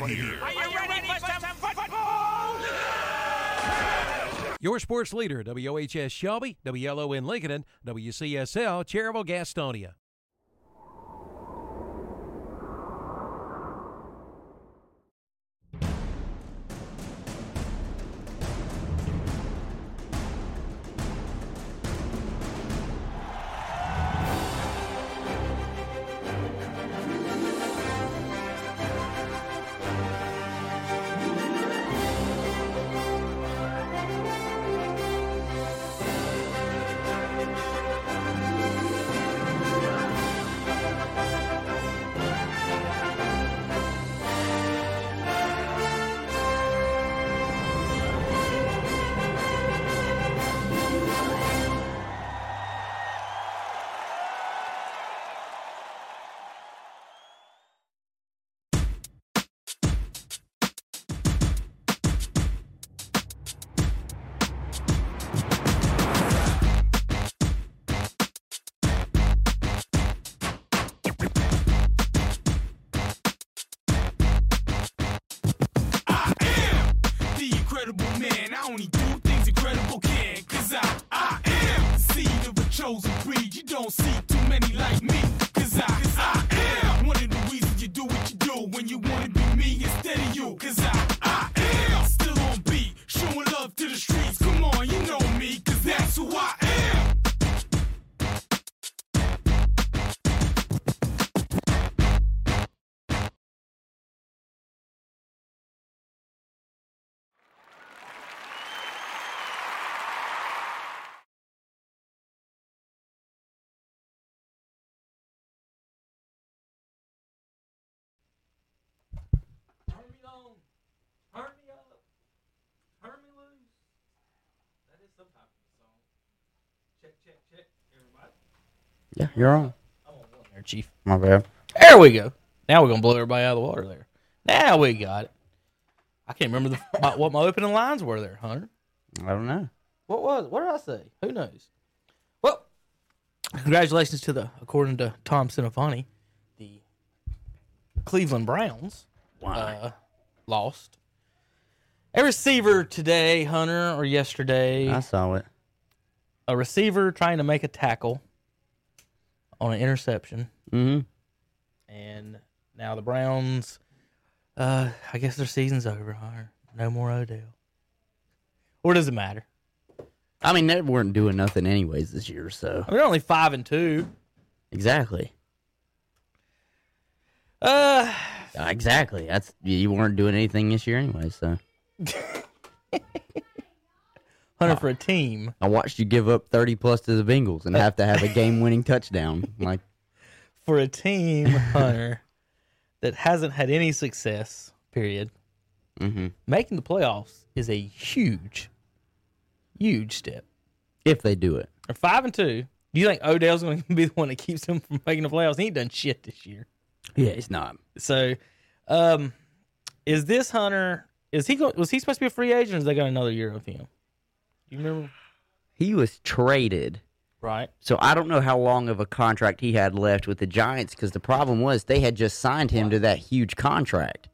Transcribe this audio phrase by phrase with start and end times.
[0.00, 0.38] right here.
[0.42, 2.56] Are you ready for some football?
[4.60, 9.92] Your sports leader, WOHS Shelby, WLO in Lincoln, WCSL Cherryville Gastonia.
[125.16, 125.94] That is some type of song.
[127.02, 127.66] Check, check, check.
[127.94, 128.32] Everybody.
[129.14, 129.72] Yeah, you're on.
[130.06, 130.90] I'm on one there, Chief.
[131.04, 131.46] My bad.
[131.80, 132.32] There we go.
[132.68, 134.06] Now we're gonna blow everybody out of the water there.
[134.44, 135.30] Now we got it.
[136.28, 138.68] I can't remember the, my, what my opening lines were there, Hunter.
[139.24, 139.68] I don't know.
[140.06, 140.46] What was?
[140.48, 141.04] What did I say?
[141.22, 141.68] Who knows?
[142.42, 142.64] Well,
[143.52, 146.04] congratulations to the, according to Tom Sinofani,
[146.58, 146.80] the
[148.04, 149.06] Cleveland Browns
[149.44, 149.90] uh,
[150.46, 150.98] lost.
[152.16, 155.44] A receiver today, Hunter, or yesterday, I saw it.
[156.48, 158.22] a receiver trying to make a tackle
[159.60, 161.00] on an interception, Mm-hmm.
[161.94, 162.38] and
[162.76, 163.78] now the Browns.
[164.56, 166.14] Uh, I guess their season's over.
[166.14, 166.50] Hunter.
[166.76, 167.54] No more Odell.
[168.82, 169.44] Or does it matter?
[170.42, 173.52] I mean, they weren't doing nothing anyways this year, so I mean, they're only five
[173.52, 174.08] and two.
[174.72, 175.32] exactly,
[177.60, 178.12] Uh,
[178.58, 179.26] Uh, exactly.
[179.26, 181.28] That's you weren't doing anything this year anyway.
[181.30, 181.58] So
[184.58, 185.54] Hunter for a team.
[185.60, 188.28] I watched you give up thirty plus to the Bengals and have to have a
[188.28, 189.44] game-winning touchdown.
[189.58, 189.80] Like,
[190.64, 192.22] for a team, Hunter,
[193.02, 195.30] that hasn't had any success, period,
[196.00, 198.70] hmm making the playoffs is a huge,
[199.78, 200.44] huge step.
[201.04, 202.64] if they do it, They're five and two.
[202.94, 205.28] Do you think Odell's going to be the one that keeps him from making the
[205.28, 205.58] playoffs?
[205.58, 206.66] He ain't done shit this year.
[207.14, 207.76] yeah, it's not.
[207.98, 208.34] So,
[208.88, 209.34] um,
[210.06, 211.06] is this Hunter?
[211.36, 212.76] Is he go, was he supposed to be a free agent?
[212.76, 213.86] or Is they got another year of him?
[214.68, 215.10] You remember?
[215.72, 217.00] He was traded.
[217.40, 217.68] Right.
[217.80, 220.94] So I don't know how long of a contract he had left with the Giants
[220.94, 224.28] because the problem was they had just signed him to that huge contract.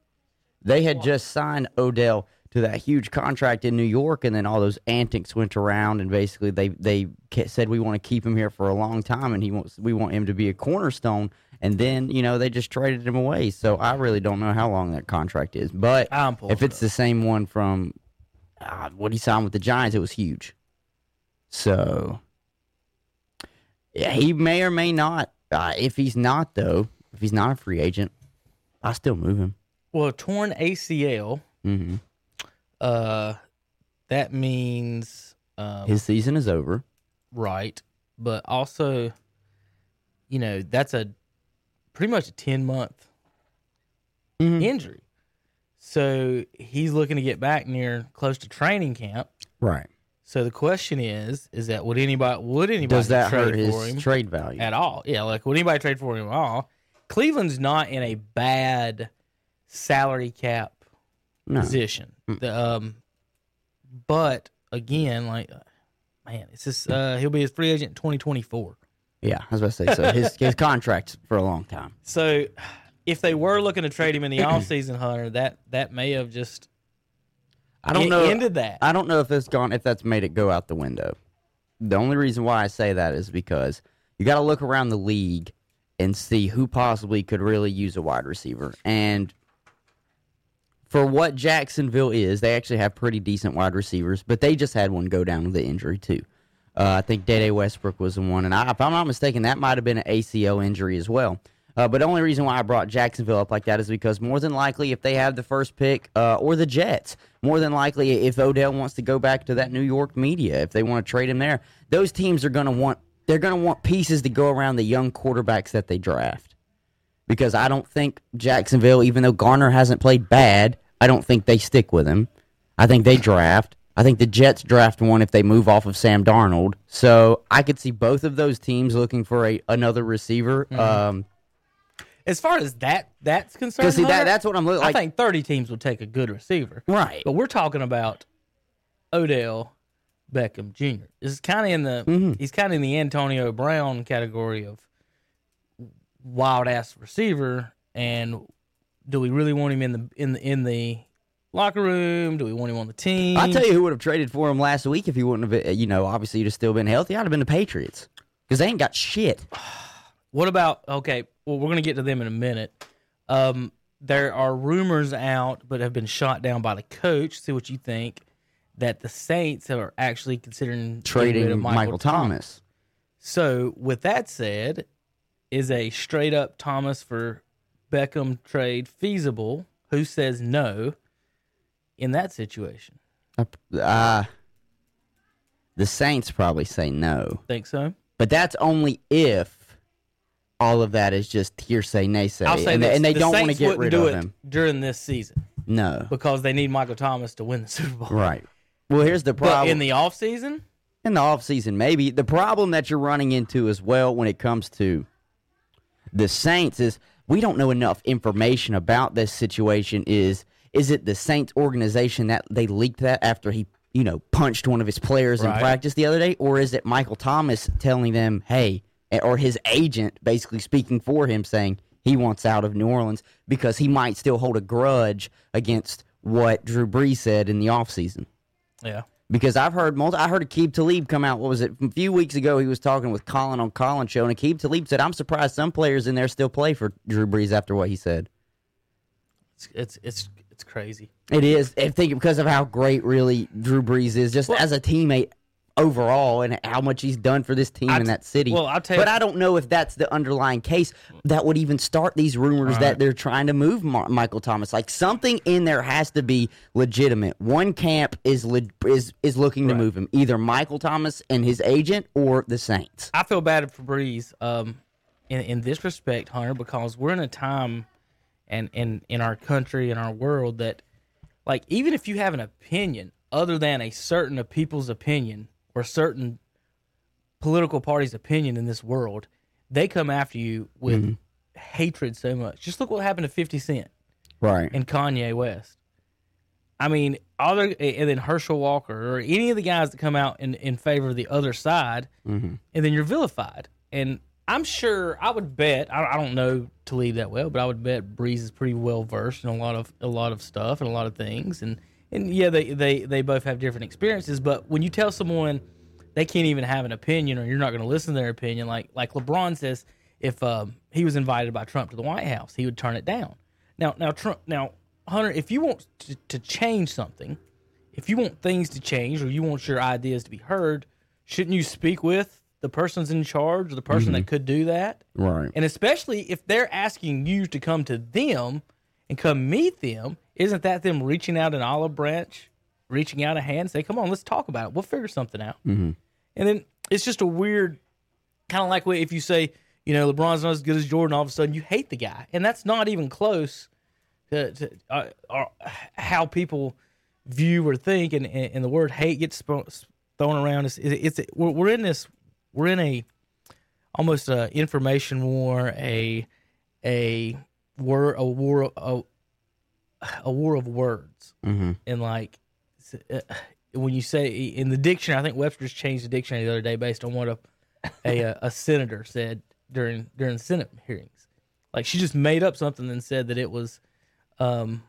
[0.63, 4.61] They had just signed Odell to that huge contract in New York, and then all
[4.61, 7.09] those antics went around, and basically they they
[7.47, 9.93] said we want to keep him here for a long time, and he wants we
[9.93, 11.31] want him to be a cornerstone,
[11.63, 13.49] and then you know they just traded him away.
[13.51, 16.09] So I really don't know how long that contract is, but
[16.51, 17.95] if it's the same one from
[18.61, 20.55] uh, what he signed with the Giants, it was huge.
[21.49, 22.21] So
[23.95, 25.33] yeah, he may or may not.
[25.51, 28.11] Uh, if he's not, though, if he's not a free agent,
[28.83, 29.55] I still move him.
[29.93, 31.41] Well, a torn ACL.
[31.63, 31.97] hmm
[32.81, 33.35] Uh,
[34.09, 36.83] that means um, His season is over.
[37.33, 37.81] right,
[38.19, 39.13] but also,
[40.29, 41.09] you know, that's a
[41.93, 43.09] pretty much a ten month
[44.41, 44.63] Mhm.
[44.63, 45.03] injury.
[45.79, 49.29] So he's looking to get back near close to training camp.
[49.61, 49.89] Right.
[50.25, 53.71] So the question is, is that would anybody would anybody Does that trade hurt his
[53.75, 54.61] for him trade value?
[54.61, 55.03] at all?
[55.05, 56.71] Yeah, like would anybody trade for him at all?
[57.09, 59.11] Cleveland's not in a bad
[59.67, 60.73] salary cap
[61.47, 61.61] No.
[61.61, 62.13] position.
[62.27, 62.97] The, um,
[64.07, 65.51] but again, like
[66.25, 68.79] man, it's just uh, he'll be a free agent in twenty twenty four.
[69.23, 69.95] Yeah, I was about to say.
[69.95, 71.95] So his his contract's for a long time.
[72.03, 72.47] So
[73.07, 76.31] if they were looking to trade him in the offseason, Hunter, that that may have
[76.31, 76.69] just
[77.85, 78.25] I don't know.
[78.25, 78.79] ended that.
[78.83, 79.73] I don't know if it's gone.
[79.73, 81.17] If that's made it go out the window.
[81.81, 83.83] The only reason why I say that is because
[84.19, 85.53] you got to look around the league
[85.99, 88.73] and see who possibly could really use a wide receiver.
[88.85, 89.35] And
[90.87, 94.93] for what Jacksonville is, they actually have pretty decent wide receivers, but they just had
[94.93, 96.23] one go down with the injury too.
[96.77, 99.59] Uh, I think Dede Westbrook was the one, and I, if I'm not mistaken, that
[99.59, 101.39] might have been an ACL injury as well.
[101.77, 104.41] Uh, but the only reason why I brought Jacksonville up like that is because more
[104.41, 108.27] than likely, if they have the first pick, uh, or the Jets, more than likely,
[108.27, 111.11] if Odell wants to go back to that New York media, if they want to
[111.11, 111.61] trade him there,
[111.91, 114.83] those teams are going to want they're going to want pieces to go around the
[114.83, 116.55] young quarterbacks that they draft.
[117.29, 121.57] Because I don't think Jacksonville, even though Gardner hasn't played bad, I don't think they
[121.57, 122.29] stick with him.
[122.77, 123.77] I think they draft.
[123.97, 126.75] I think the Jets draft one if they move off of Sam Darnold.
[126.87, 130.67] So I could see both of those teams looking for a another receiver.
[130.75, 131.27] Um,
[132.27, 134.95] as far as that that's concerned, see that that's what I'm looking like.
[134.97, 136.83] I think 30 teams would take a good receiver.
[136.87, 137.23] right.
[137.25, 138.25] But we're talking about
[139.13, 139.75] Odell
[140.33, 141.05] Beckham Jr.
[141.21, 142.39] This is kind of in the Mhm.
[142.41, 144.79] he's kind of in the Antonio Brown category of
[146.25, 147.73] wild ass receiver.
[147.95, 148.47] And
[149.09, 150.99] do we really want him in the in the in the
[151.53, 152.37] locker room?
[152.37, 153.37] Do we want him on the team?
[153.37, 155.63] I'll tell you who would have traded for him last week if he wouldn't have,
[155.63, 157.17] been, you know, obviously you'd have still been healthy.
[157.17, 158.09] I'd have been the Patriots
[158.49, 159.45] because they ain't got shit.
[160.35, 161.25] What about okay?
[161.45, 162.87] Well, we're gonna get to them in a minute.
[163.29, 163.71] Um,
[164.01, 167.39] there are rumors out, but have been shot down by the coach.
[167.39, 168.23] See what you think.
[168.79, 172.63] That the Saints are actually considering Trading of Michael, Thomas.
[173.19, 174.87] So, with that said,
[175.51, 177.43] is a straight up Thomas for
[177.93, 179.67] Beckham trade feasible?
[179.91, 180.95] Who says no
[182.03, 182.99] in that situation?
[183.73, 184.25] Uh,
[185.77, 187.95] the Saints probably say no, Think so?
[188.19, 189.79] but that's only if
[190.61, 193.21] all of that is just hearsay, naysay, I'll say and, this, they, and they the
[193.21, 194.35] don't want to get rid do of it him.
[194.49, 198.09] during this season No, because they need Michael Thomas to win the Super Bowl.
[198.11, 198.45] right.
[198.91, 199.69] Well, here's the But problem.
[199.71, 200.61] in the offseason,
[201.05, 202.11] in the offseason, maybe.
[202.11, 205.07] The problem that you're running into as well when it comes to
[206.13, 210.05] the Saints is we don't know enough information about this situation.
[210.07, 214.67] Is is it the Saints organization that they leaked that after he, you know, punched
[214.67, 216.37] one of his players in practice the other day?
[216.39, 218.83] Or is it Michael Thomas telling them, hey,
[219.23, 223.77] or his agent basically speaking for him saying he wants out of New Orleans because
[223.79, 228.27] he might still hold a grudge against what Drew Brees said in the offseason?
[228.83, 229.03] yeah.
[229.31, 231.39] because I've heard multi- I heard Aqib Talib come out.
[231.39, 231.73] What was it?
[231.81, 234.89] A few weeks ago, he was talking with Colin on Colin show, and Aqib Talib
[234.89, 237.97] said, "I'm surprised some players in there still play for Drew Brees after what he
[237.97, 238.29] said."
[239.55, 240.31] It's it's it's,
[240.63, 241.11] it's crazy.
[241.31, 241.75] It is.
[241.77, 245.31] I think because of how great really Drew Brees is, just Well- as a teammate
[245.79, 248.53] overall, and how much he's done for this team I in that city.
[248.53, 250.93] well, I'll tell you- but I don't know if that's the underlying case
[251.25, 254.75] that would even start these rumors that they're trying to move Mar- Michael Thomas.
[254.75, 257.41] Like something in there has to be legitimate.
[257.41, 261.63] One camp is le- is is looking to move him, either Michael Thomas and his
[261.65, 263.11] agent or the Saints.
[263.15, 264.77] I feel bad for Brees um,
[265.31, 267.87] in in this respect, Hunter, because we're in a time
[268.53, 270.83] and in in our country and our world that,
[271.45, 275.83] like, even if you have an opinion other than a certain of people's opinion or
[275.83, 276.39] certain
[277.41, 279.27] political party's opinion in this world,
[279.71, 281.59] they come after you with mm-hmm.
[281.59, 282.61] hatred so much.
[282.61, 283.91] Just look what happened to Fifty Cent
[284.41, 284.71] Right.
[284.73, 285.79] and Kanye West.
[286.79, 290.41] I mean, other and then Herschel Walker or any of the guys that come out
[290.41, 292.55] in, in favor of the other side, mm-hmm.
[292.75, 293.69] and then you're vilified.
[293.93, 297.67] And I'm sure I would bet I, I don't know Talib that well, but I
[297.67, 300.81] would bet Brees is pretty well versed in a lot of a lot of stuff
[300.81, 301.63] and a lot of things.
[301.63, 304.41] And and yeah, they they they both have different experiences.
[304.41, 305.61] But when you tell someone
[306.15, 308.67] they can't even have an opinion or you're not going to listen to their opinion,
[308.67, 309.85] like like LeBron says,
[310.21, 313.05] if um, he was invited by Trump to the White House, he would turn it
[313.05, 313.37] down.
[313.79, 314.73] Now now Trump now
[315.09, 317.39] Hunter, if you want to, to change something,
[317.93, 320.87] if you want things to change or you want your ideas to be heard,
[321.25, 325.03] shouldn't you speak with the person's in charge the person that could do that?
[325.15, 325.51] Right.
[325.55, 328.63] And especially if they're asking you to come to them
[329.11, 332.51] and come meet them, isn't that them reaching out an olive branch,
[332.89, 334.73] reaching out a hand, say, "Come on, let's talk about it.
[334.73, 335.91] We'll figure something out." Mm-hmm.
[336.37, 337.79] And then it's just a weird,
[338.49, 339.53] kind of like if you say,
[339.85, 341.97] you know, LeBron's not as good as Jordan, all of a sudden you hate the
[341.97, 343.69] guy, and that's not even close
[344.31, 345.45] to, to uh, uh,
[345.95, 346.77] how people
[347.27, 350.67] view or think, and, and, and the word hate gets thrown around.
[350.67, 352.09] It's, it's, it's we're, we're in this,
[352.53, 353.05] we're in a
[353.95, 356.27] almost a information war, a
[356.85, 357.37] a
[357.79, 359.03] war, a war, a,
[360.25, 361.73] a war of words, Mm-hmm.
[361.87, 362.39] and like
[363.13, 363.21] uh,
[363.75, 366.77] when you say in the dictionary, I think Webster's changed the dictionary the other day
[366.77, 367.39] based on what a
[368.05, 371.27] a, uh, a senator said during during the Senate hearings.
[371.75, 373.81] Like she just made up something and said that it was
[374.39, 374.83] um,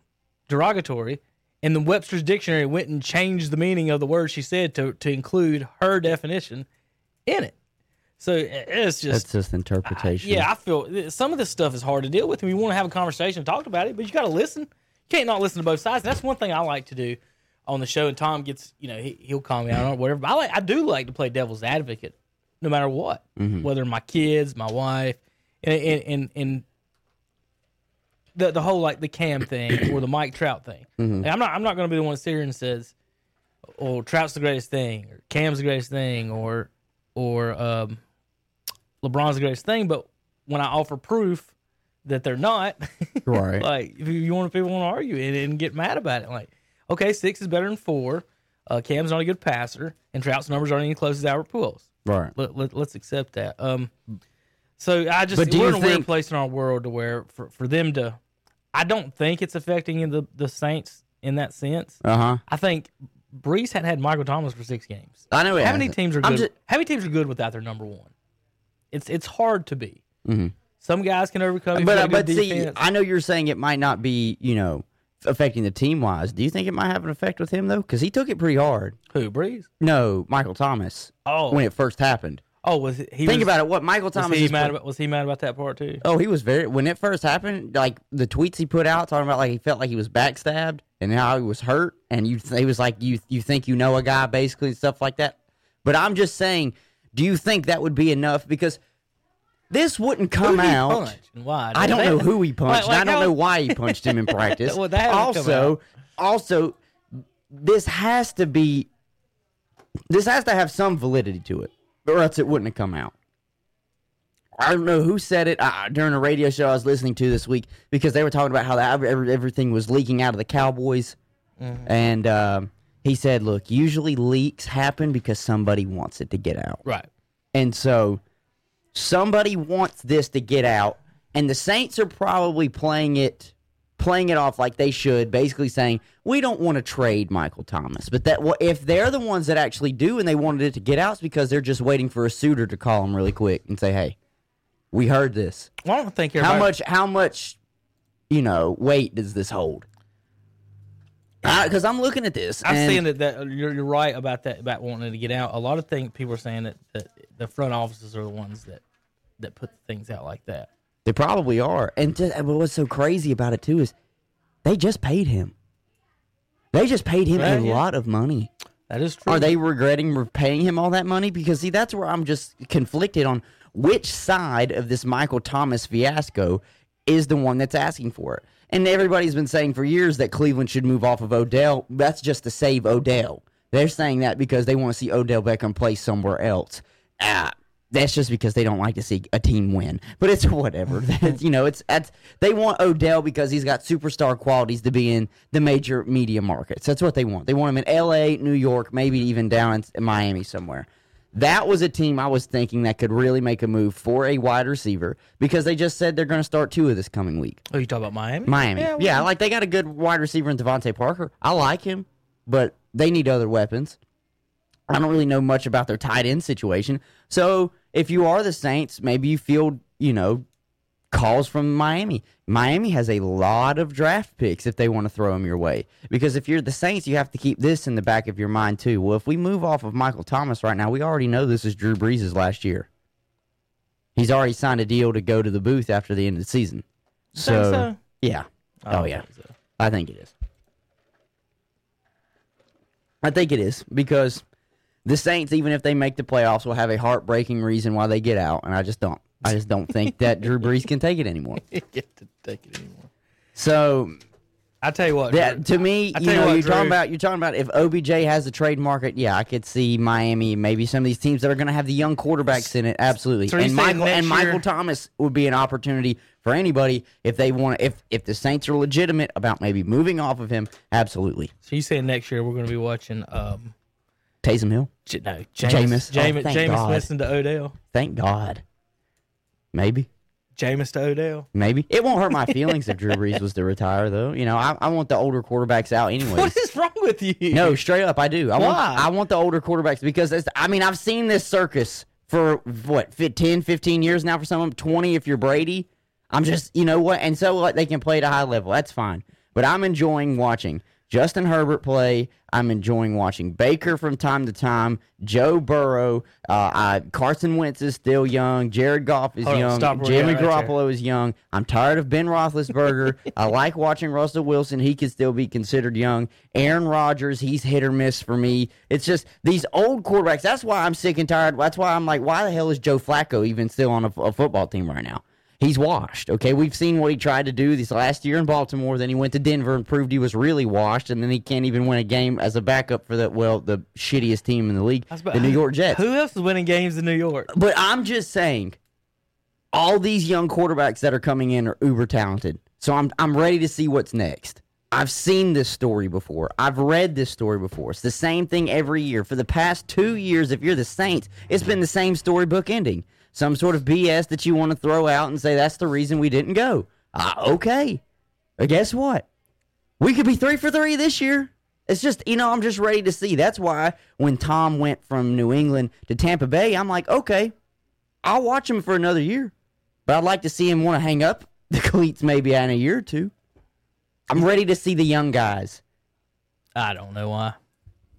[0.50, 1.20] derogatory,
[1.62, 4.94] and the Webster's dictionary went and changed the meaning of the word she said to
[4.94, 6.66] to include her definition
[7.26, 7.56] in it.
[8.24, 10.30] So it's just That's just interpretation.
[10.30, 12.72] yeah, I feel some of this stuff is hard to deal with, and we want
[12.72, 14.62] to have a conversation, and talk about it, but you got to listen.
[14.62, 16.06] You can't not listen to both sides.
[16.06, 17.18] And that's one thing I like to do
[17.68, 18.08] on the show.
[18.08, 20.22] And Tom gets, you know, he, he'll call me out or whatever.
[20.22, 22.18] But I like, I do like to play devil's advocate,
[22.62, 23.62] no matter what, mm-hmm.
[23.62, 25.18] whether my kids, my wife,
[25.62, 26.64] and and and, and
[28.38, 30.86] the the whole like the Cam thing or the Mike Trout thing.
[30.98, 31.24] Mm-hmm.
[31.24, 32.94] Like, I'm not I'm not going to be the one that sit here and says,
[33.78, 36.70] "Oh, Trout's the greatest thing," or "Cam's the greatest thing," or
[37.16, 37.98] or um,
[39.04, 39.88] LeBron's the greatest thing.
[39.88, 40.08] But
[40.46, 41.54] when I offer proof
[42.06, 42.78] that they're not,
[43.26, 43.62] Right.
[43.62, 46.50] like if you want people want to argue and, and get mad about it, like
[46.90, 48.24] okay, six is better than four.
[48.70, 51.84] Uh, Cam's not a good passer, and Trout's numbers aren't any close as Albert Pujols.
[52.06, 52.32] Right.
[52.36, 53.56] Let, let, let's accept that.
[53.60, 53.90] Um,
[54.78, 57.68] so I just we're in a weird place in our world to where for, for
[57.68, 58.16] them to,
[58.74, 62.00] I don't think it's affecting the the Saints in that sense.
[62.04, 62.38] Uh huh.
[62.48, 62.90] I think
[63.42, 65.28] Brees had had Michael Thomas for six games.
[65.32, 65.52] I know.
[65.58, 65.96] How many hasn't.
[65.96, 66.38] teams are good?
[66.38, 68.10] just- how many teams are good without their number one?
[68.92, 70.04] It's it's hard to be.
[70.28, 70.54] Mhm.
[70.80, 71.86] Some guys can overcome.
[71.86, 72.70] but uh, but good see.
[72.76, 74.84] I know you're saying it might not be, you know,
[75.26, 76.32] affecting the team wise.
[76.34, 77.82] Do you think it might have an effect with him though?
[77.82, 78.96] Because he took it pretty hard.
[79.14, 79.64] who Brees?
[79.82, 81.12] No, Michael Thomas.
[81.26, 81.52] Oh.
[81.54, 82.42] when it first happened.
[82.66, 83.08] Oh, was he?
[83.12, 83.68] he Think was, about it.
[83.68, 84.86] What Michael Was Thomas he mad put- about?
[84.86, 86.00] Was he mad about that part too?
[86.06, 87.76] Oh, he was very when it first happened.
[87.76, 90.80] Like the tweets he put out talking about like he felt like he was backstabbed
[91.04, 93.96] and how he was hurt, and you he was like you you think you know
[93.98, 95.38] a guy basically and stuff like that.
[95.84, 96.74] But I'm just saying,
[97.14, 98.48] do you think that would be enough?
[98.48, 98.80] Because
[99.70, 101.16] this wouldn't come out.
[101.34, 101.72] why?
[101.76, 102.88] I don't know who he punched.
[102.88, 104.76] Like- I don't know why he punched him in practice.
[104.76, 105.80] Well, that also,
[106.18, 106.76] also,
[107.50, 108.88] this has to be,
[110.10, 111.72] this has to have some validity to it,
[112.08, 113.14] or else it wouldn't have come out.
[114.68, 117.30] I don't know who said it uh, during a radio show I was listening to
[117.30, 120.38] this week because they were talking about how every, every- everything was leaking out of
[120.38, 121.16] the Cowboys,
[121.62, 121.84] Mm-hmm.
[121.88, 122.72] and um,
[123.04, 127.06] he said, "Look, usually leaks happen because somebody wants it to get out." Right.
[127.54, 128.20] And so
[128.94, 130.98] somebody wants this to get out,
[131.34, 133.54] and the Saints are probably playing it
[134.00, 138.10] playing it off like they should, basically saying, "We don't want to trade Michael Thomas."
[138.10, 140.80] But that well, if they're the ones that actually do and they wanted it to
[140.80, 143.64] get out, it's because they're just waiting for a suitor to call them really quick
[143.68, 144.18] and say, "Hey,
[144.94, 145.72] we heard this.
[145.86, 147.58] Well, I don't think How much how much
[148.30, 149.86] you know, weight does this hold?"
[151.42, 152.64] Because I'm looking at this.
[152.66, 155.52] I'm and- saying that, that you're, you're right about that about wanting to get out.
[155.54, 157.08] A lot of things people are saying that, that
[157.38, 158.82] the front offices are the ones that
[159.40, 160.70] that put things out like that.
[161.04, 161.92] They probably are.
[161.98, 163.94] And but what's so crazy about it too is
[164.64, 165.56] they just paid him.
[166.72, 167.74] They just paid him Yeah, a yeah.
[167.74, 168.50] lot of money.
[168.90, 169.34] That is true.
[169.34, 171.30] Are they regretting re- paying him all that money?
[171.30, 173.44] Because see, that's where I'm just conflicted on
[173.74, 176.62] which side of this Michael Thomas fiasco
[177.06, 178.46] is the one that's asking for it.
[178.70, 181.86] And everybody's been saying for years that Cleveland should move off of Odell.
[181.90, 183.44] That's just to save Odell.
[183.72, 186.82] They're saying that because they want to see Odell Beckham play somewhere else.
[187.20, 187.52] Ah,
[187.94, 190.02] that's just because they don't like to see a team win.
[190.20, 191.00] But it's whatever.
[191.22, 195.14] That's, you know, it's that's, they want Odell because he's got superstar qualities to be
[195.14, 196.86] in the major media markets.
[196.86, 197.46] That's what they want.
[197.46, 200.88] They want him in L.A., New York, maybe even down in Miami somewhere.
[201.36, 204.38] That was a team I was thinking that could really make a move for a
[204.38, 207.60] wide receiver because they just said they're going to start two of this coming week.
[207.74, 208.46] Oh, you talking about Miami?
[208.48, 208.82] Miami.
[208.82, 211.32] Yeah, Yeah, like they got a good wide receiver in DeVante Parker.
[211.42, 212.06] I like him,
[212.46, 213.98] but they need other weapons.
[214.88, 217.02] I don't really know much about their tight end situation.
[217.30, 220.46] So if you are the Saints, maybe you feel, you know,
[221.14, 222.24] calls from Miami.
[222.48, 225.86] Miami has a lot of draft picks if they want to throw them your way.
[226.10, 228.50] Because if you're the Saints, you have to keep this in the back of your
[228.50, 229.00] mind too.
[229.02, 231.76] Well, if we move off of Michael Thomas right now, we already know this is
[231.76, 232.90] Drew Brees' last year.
[234.16, 236.50] He's already signed a deal to go to the booth after the end of the
[236.50, 236.84] season.
[237.36, 237.98] Think so?
[238.22, 238.44] yeah.
[238.84, 239.22] I Oh yeah.
[239.22, 239.54] think so.
[239.80, 240.34] I think it is.
[243.22, 244.44] I think it is because
[245.06, 248.20] the Saints, even if they make the playoffs, will have a heartbreaking reason why they
[248.20, 249.22] get out, and I just don't.
[249.44, 251.58] I just don't think that Drew Brees can take it anymore.
[251.92, 253.10] get to take it anymore.
[253.54, 254.12] So
[254.82, 256.64] I tell you what, that, Drew, to me, I you tell you know, what, you're
[256.70, 259.18] talking about you're talking about if OBJ has the trade market.
[259.18, 261.86] Yeah, I could see Miami, maybe some of these teams that are going to have
[261.86, 262.96] the young quarterbacks in it.
[263.00, 267.38] Absolutely, So and Michael and Michael year- Thomas would be an opportunity for anybody if
[267.38, 267.80] they want.
[267.80, 271.52] If if the Saints are legitimate about maybe moving off of him, absolutely.
[271.62, 273.24] so you saying next year we're going to be watching?
[273.30, 273.74] Um,
[274.42, 274.90] Taysom Hill.
[275.06, 275.70] J- no, Jameis.
[275.72, 276.90] Jameis, Oh, Jameis, thank Jameis God.
[276.90, 278.62] Winston to Odell, Thank God.
[279.74, 280.10] Maybe.
[280.56, 281.50] Jameis to Odell.
[281.54, 281.86] Maybe.
[281.90, 284.34] It won't hurt my feelings if Drew Brees was to retire, though.
[284.34, 286.42] You know, I, I want the older quarterbacks out anyway.
[286.42, 287.34] What is wrong with you?
[287.54, 288.52] No, straight up, I do.
[288.52, 288.96] I want Why?
[289.00, 293.14] I want the older quarterbacks because it's, I mean I've seen this circus for what
[293.16, 295.90] fi- 10, 15 years now for some of them, twenty if you're Brady.
[296.30, 297.20] I'm just, you know what?
[297.20, 298.72] And so like they can play at a high level.
[298.72, 299.24] That's fine.
[299.54, 300.82] But I'm enjoying watching
[301.14, 302.28] Justin Herbert play.
[302.52, 304.98] I'm enjoying watching Baker from time to time.
[305.24, 306.24] Joe Burrow.
[306.50, 308.72] Uh, I, Carson Wentz is still young.
[308.72, 309.80] Jared Goff is Hold young.
[309.80, 311.36] where Jimmy right Garoppolo is young.
[311.52, 313.18] I'm tired of Ben Roethlisberger.
[313.38, 314.80] I like watching Russell Wilson.
[314.80, 316.30] He can still be considered young.
[316.56, 318.70] Aaron Rodgers, he's hit or miss for me.
[318.90, 320.42] It's just these old quarterbacks.
[320.42, 321.60] That's why I'm sick and tired.
[321.60, 324.34] That's why I'm like, why the hell is Joe Flacco even still on a, a
[324.34, 325.22] football team right now?
[325.64, 326.30] He's washed.
[326.30, 328.98] Okay, we've seen what he tried to do this last year in Baltimore.
[328.98, 331.66] Then he went to Denver and proved he was really washed, and then he can't
[331.66, 334.84] even win a game as a backup for the well, the shittiest team in the
[334.84, 336.00] league, about, the New York Jets.
[336.00, 337.50] Who else is winning games in New York?
[337.56, 338.74] But I'm just saying,
[339.72, 342.60] all these young quarterbacks that are coming in are uber talented.
[342.80, 344.62] So I'm I'm ready to see what's next.
[344.92, 346.52] I've seen this story before.
[346.60, 347.90] I've read this story before.
[347.90, 349.24] It's the same thing every year.
[349.24, 353.04] For the past two years, if you're the Saints, it's been the same storybook ending.
[353.34, 356.20] Some sort of BS that you want to throw out and say that's the reason
[356.20, 356.88] we didn't go.
[357.14, 358.02] Uh, okay.
[358.58, 359.28] But guess what?
[360.00, 361.50] We could be three for three this year.
[361.88, 363.36] It's just, you know, I'm just ready to see.
[363.36, 367.52] That's why when Tom went from New England to Tampa Bay, I'm like, okay,
[368.24, 369.52] I'll watch him for another year.
[370.06, 372.74] But I'd like to see him want to hang up the cleats maybe in a
[372.74, 373.32] year or two.
[374.30, 375.82] I'm ready to see the young guys.
[376.76, 377.56] I don't know why.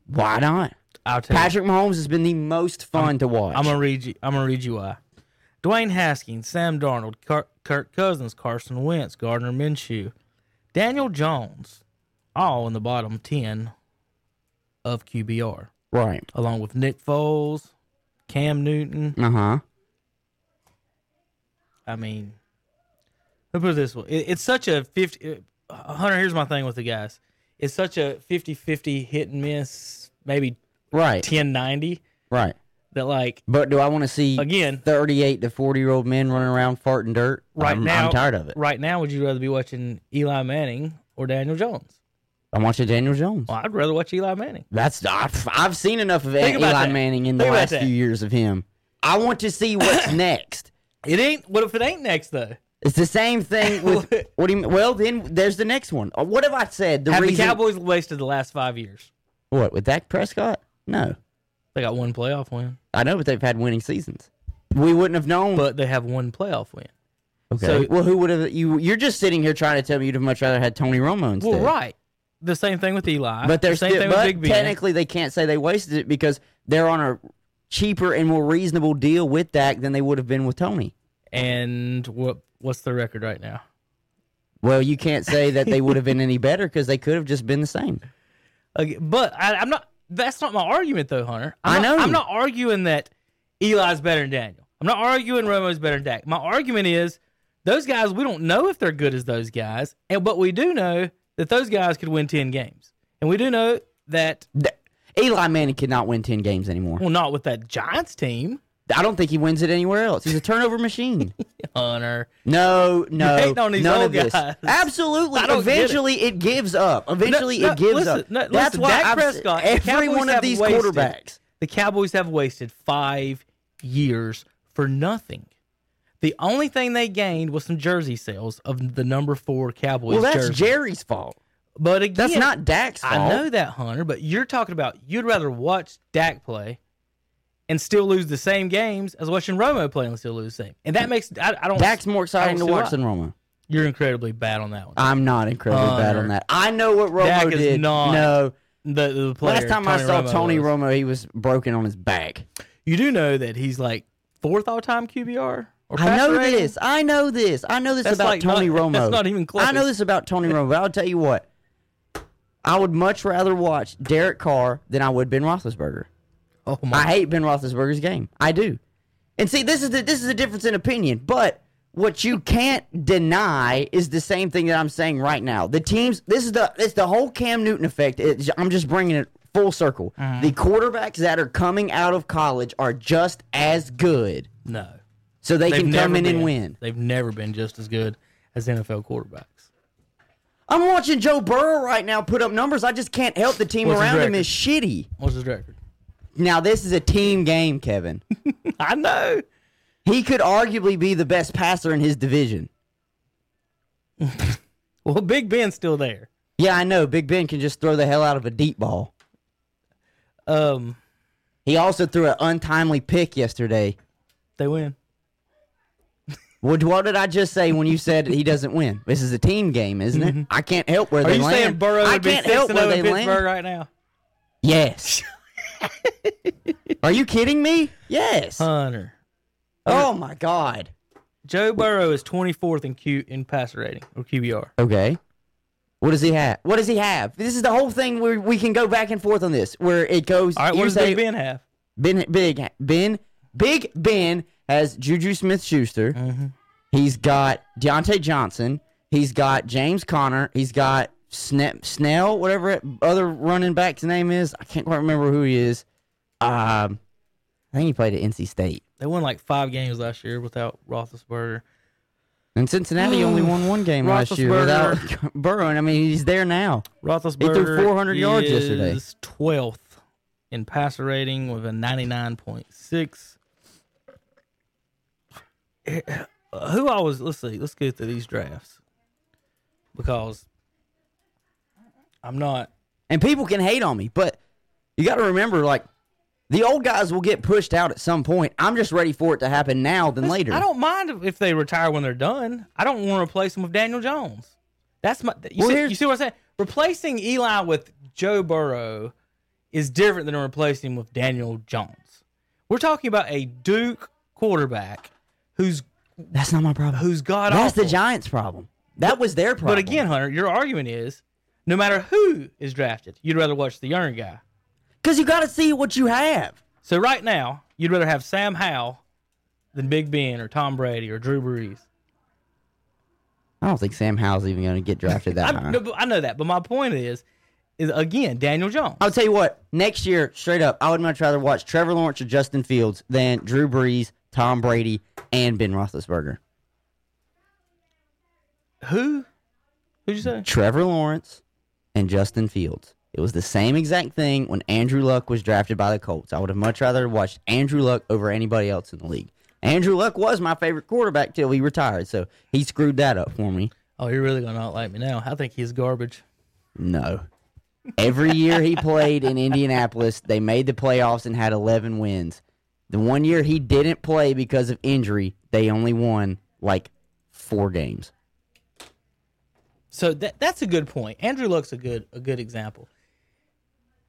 [0.06, 0.74] Why not?
[1.06, 1.40] I'll tell you.
[1.42, 3.56] Patrick Mahomes has been the most fun to watch.
[3.56, 4.14] I'm gonna read you.
[4.22, 4.96] I'm gonna read you why.
[5.64, 10.12] Dwayne Haskins, Sam Darnold, Kirk Cousins, Carson Wentz, Gardner Minshew,
[10.74, 11.82] Daniel Jones,
[12.36, 13.72] all in the bottom ten
[14.84, 16.30] of QBR, right.
[16.34, 17.70] along with Nick Foles,
[18.28, 19.14] Cam Newton.
[19.16, 19.58] Uh huh.
[21.86, 22.34] I mean,
[23.52, 25.42] let me put it this way: it, it's such a fifty.
[25.70, 27.20] Uh, Hunter, here's my thing with the guys.
[27.58, 30.56] It's such a 50-50 hit and miss, maybe
[30.92, 31.22] Right.
[31.24, 32.54] 10-90, Right.
[32.94, 36.30] That like But do I want to see again 38 to 40 year old men
[36.32, 37.44] running around farting dirt?
[37.54, 38.54] right I'm, now I'm tired of it.
[38.56, 42.00] Right now, would you rather be watching Eli Manning or Daniel Jones?
[42.52, 43.48] I'm watching Daniel Jones.
[43.48, 44.64] Well, I'd rather watch Eli Manning.
[44.70, 46.90] That's I've, I've seen enough of Think Eli that.
[46.92, 47.82] Manning in the Think about last that.
[47.82, 48.64] few years of him.
[49.02, 50.70] I want to see what's next.
[51.04, 51.48] It ain't.
[51.50, 52.52] What if it ain't next though?
[52.80, 54.70] It's the same thing with what do you mean?
[54.70, 56.12] Well, then there's the next one.
[56.16, 57.04] Uh, What have I said?
[57.06, 59.10] The Have reason the Cowboys wasted the last five years?
[59.50, 60.60] what with Dak Prescott?
[60.86, 61.16] No,
[61.74, 64.30] They got one playoff win, I know, but they've had winning seasons.
[64.74, 65.56] We wouldn't have known.
[65.56, 66.86] but they have one playoff win.
[67.52, 67.66] okay.
[67.66, 68.78] so- well, who would have you?
[68.78, 71.34] You're just sitting here trying to tell me you'd have much rather had Tony Romo
[71.34, 71.50] instead.
[71.50, 71.96] Well, right.
[72.42, 73.46] The same thing with Eli.
[73.46, 74.50] But they're the same still, thing but with Big Ben.
[74.50, 77.18] technically they can't say they wasted it because they're on a
[77.70, 80.94] cheaper and more reasonable deal with Dak than they would have been with Tony.
[81.32, 83.62] And what what's the record right now?
[84.62, 87.24] Well, you can't say that they would have been any better because they could have
[87.24, 88.00] just been the same.
[88.76, 89.88] Okay, but I, I'm not.
[90.14, 91.56] That's not my argument, though, Hunter.
[91.64, 92.02] I'm I not, know.
[92.04, 93.10] I'm not arguing that
[93.60, 94.66] Eli's better than Daniel.
[94.80, 96.26] I'm not arguing Romo's better than Dak.
[96.26, 97.18] My argument is
[97.64, 98.12] those guys.
[98.12, 101.48] We don't know if they're good as those guys, and but we do know that
[101.48, 104.46] those guys could win ten games, and we do know that.
[104.54, 104.74] Th-
[105.16, 106.98] Eli Manning cannot win ten games anymore.
[107.00, 108.60] Well, not with that Giants team,
[108.94, 110.24] I don't think he wins it anywhere else.
[110.24, 111.32] He's a turnover machine.
[111.76, 112.28] Hunter.
[112.44, 114.32] No, no, none of this.
[114.32, 114.56] guys.
[114.62, 115.40] Absolutely.
[115.46, 115.58] Get it.
[115.58, 116.38] Eventually, it.
[116.38, 117.10] gives up.
[117.10, 118.30] Eventually, No, no, it gives listen, up.
[118.30, 121.38] no, That's listen, why Dak I've, Prescott, every one of these wasted- quarterbacks.
[121.60, 123.46] The Cowboys have wasted five
[123.82, 124.44] years
[124.74, 125.46] for nothing.
[126.20, 130.22] The only thing they gained was some jersey sales of the number four Cowboys Well,
[130.22, 130.54] that's jersey.
[130.54, 131.36] Jerry's fault.
[131.78, 133.14] But again, That's not Dak's fault.
[133.14, 136.78] I know that, Hunter, but you're talking about you'd rather watch Dak play
[137.68, 140.74] and still lose the same games as watching Romo play and still lose the same.
[140.84, 141.78] And that makes I, I don't.
[141.78, 142.90] Dak's more exciting to watch why.
[142.90, 143.34] than Romo.
[143.68, 144.94] You're incredibly bad on that one.
[144.98, 146.44] I'm not incredibly bad on that.
[146.48, 147.80] I know what Romo Dak is did.
[147.80, 148.52] not no,
[148.84, 150.66] the, the player, last time I saw Romo Tony was.
[150.68, 152.44] Romo, he was broken on his back.
[152.84, 154.04] you do know that he's like
[154.42, 155.66] fourth all time QBR.
[155.96, 156.60] I know rating?
[156.60, 156.76] this.
[156.80, 157.64] I know this.
[157.68, 158.92] I know this That's about like Tony not- Romo.
[158.92, 159.64] that's not even close.
[159.66, 160.68] I know this about Tony Romo.
[160.68, 161.48] But I'll tell you what.
[162.64, 166.04] I would much rather watch Derek Carr than I would Ben Roethlisberger.
[166.66, 166.98] Oh my!
[166.98, 168.28] I hate Ben Roethlisberger's game.
[168.40, 168.78] I do.
[169.38, 171.20] And see, this is the this is the difference in opinion.
[171.24, 175.66] But what you can't deny is the same thing that I'm saying right now.
[175.66, 176.22] The teams.
[176.26, 178.20] This is the it's the whole Cam Newton effect.
[178.20, 180.14] It's, I'm just bringing it full circle.
[180.18, 180.40] Mm-hmm.
[180.42, 184.88] The quarterbacks that are coming out of college are just as good, no,
[185.40, 186.36] so they They've can come in been.
[186.36, 186.76] and win.
[186.80, 188.16] They've never been just as good
[188.54, 189.44] as NFL quarterbacks.
[190.68, 192.84] I'm watching Joe Burrow right now put up numbers.
[192.84, 195.08] I just can't help the team What's around him is shitty.
[195.18, 195.76] What's his record?
[196.36, 198.22] Now this is a team game, Kevin.
[198.80, 199.40] I know.
[200.04, 202.68] he could arguably be the best passer in his division.
[205.06, 206.30] Well, Big Ben's still there.
[206.56, 207.06] Yeah, I know.
[207.06, 209.12] Big Ben can just throw the hell out of a deep ball.
[210.46, 210.96] Um,
[211.66, 213.98] He also threw an untimely pick yesterday.
[214.56, 214.96] they win.
[216.60, 219.02] What, what did I just say when you said he doesn't win?
[219.04, 220.46] This is a team game, isn't it?
[220.50, 221.44] I can't help where Mm-hmm.
[221.44, 223.44] Are you saying Burrow I would be can't help where they in Pittsburgh land.
[223.44, 223.88] right now?
[224.62, 225.22] Yes.
[227.02, 227.90] Are you kidding me?
[228.08, 228.58] Yes.
[228.58, 229.12] Hunter.
[229.86, 230.90] oh my God.
[231.46, 234.70] Joe Burrow is 24th in Q in passer rating or QBR.
[234.78, 235.18] Okay.
[236.00, 236.58] What does he have?
[236.62, 237.36] What does he have?
[237.36, 240.06] This is the whole thing where we can go back and forth on this, where
[240.06, 240.56] it goes.
[240.56, 241.60] All right, what does say- Big Ben have?
[241.96, 243.18] Ben, big Ben,
[243.56, 246.12] Big Ben has Juju Smith Schuster.
[246.12, 246.46] Mm-hmm.
[246.92, 248.80] He's got Diontae Johnson.
[249.10, 250.50] He's got James Conner.
[250.54, 254.54] He's got Sne- Snell, whatever other running back's name is.
[254.58, 255.84] I can't quite remember who he is.
[256.40, 256.98] Um,
[257.72, 258.82] I think he played at NC State.
[258.98, 261.62] They won like five games last year without Roethlisberger.
[262.56, 264.96] And Cincinnati only won one game last year without.
[265.34, 265.66] Burrow.
[265.66, 266.82] I mean, he's there now.
[267.02, 268.92] Roethlisberger threw 400 yards yesterday.
[268.92, 269.78] is 12th
[270.50, 273.36] in passer rating with a 99.6.
[275.86, 276.00] Eh,
[276.52, 278.78] Who I was, let's see, let's get to these drafts
[279.96, 280.46] because
[282.24, 282.70] I'm not.
[283.10, 284.40] And people can hate on me, but
[284.96, 285.84] you got to remember, like,
[286.50, 288.52] the old guys will get pushed out at some point.
[288.58, 290.52] I'm just ready for it to happen now than later.
[290.52, 292.66] I don't mind if they retire when they're done.
[292.76, 294.56] I don't want to replace them with Daniel Jones.
[295.02, 295.34] That's my.
[295.50, 296.32] You, Well, see, you see what I'm saying?
[296.58, 299.12] Replacing Eli with Joe Burrow
[299.72, 302.24] is different than replacing him with Daniel Jones.
[302.68, 305.10] We're talking about a Duke quarterback
[305.54, 305.82] who's
[306.16, 307.02] That's not my problem.
[307.02, 307.84] who's got That's the.
[307.84, 308.68] Giants' problem.
[308.98, 309.72] That was their problem.
[309.72, 311.22] But again, Hunter, your argument is
[311.66, 314.38] no matter who is drafted, you'd rather watch the younger guy.
[315.02, 316.62] because you got to see what you have.
[316.82, 318.98] So right now, you'd rather have Sam Howell
[319.72, 321.78] than Big Ben or Tom Brady or Drew Brees.
[323.62, 325.70] I don't think Sam Howell's even going to get drafted that I, high.
[325.70, 327.24] no, I know that, but my point is,
[327.78, 328.96] is again Daniel Jones.
[329.00, 329.64] I'll tell you what.
[329.72, 333.38] Next year, straight up, I would much rather watch Trevor Lawrence or Justin Fields than
[333.38, 335.00] Drew Brees, Tom Brady,
[335.32, 336.36] and Ben Roethlisberger.
[338.84, 339.24] Who?
[340.06, 340.42] Who'd you say?
[340.42, 341.42] Trevor Lawrence
[341.94, 342.94] and Justin Fields.
[343.12, 346.32] It was the same exact thing when Andrew Luck was drafted by the Colts.
[346.32, 349.30] I would have much rather watched Andrew Luck over anybody else in the league.
[349.62, 353.52] Andrew Luck was my favorite quarterback till he retired, so he screwed that up for
[353.52, 353.70] me.
[353.98, 355.22] Oh, you're really gonna not like me now.
[355.24, 356.22] I think he's garbage.
[356.76, 357.20] No.
[357.96, 362.42] Every year he played in Indianapolis, they made the playoffs and had 11 wins.
[362.90, 366.90] The one year he didn't play because of injury, they only won like
[367.30, 368.12] four games.
[369.94, 371.18] So that that's a good point.
[371.20, 372.88] Andrew Luck's a good a good example.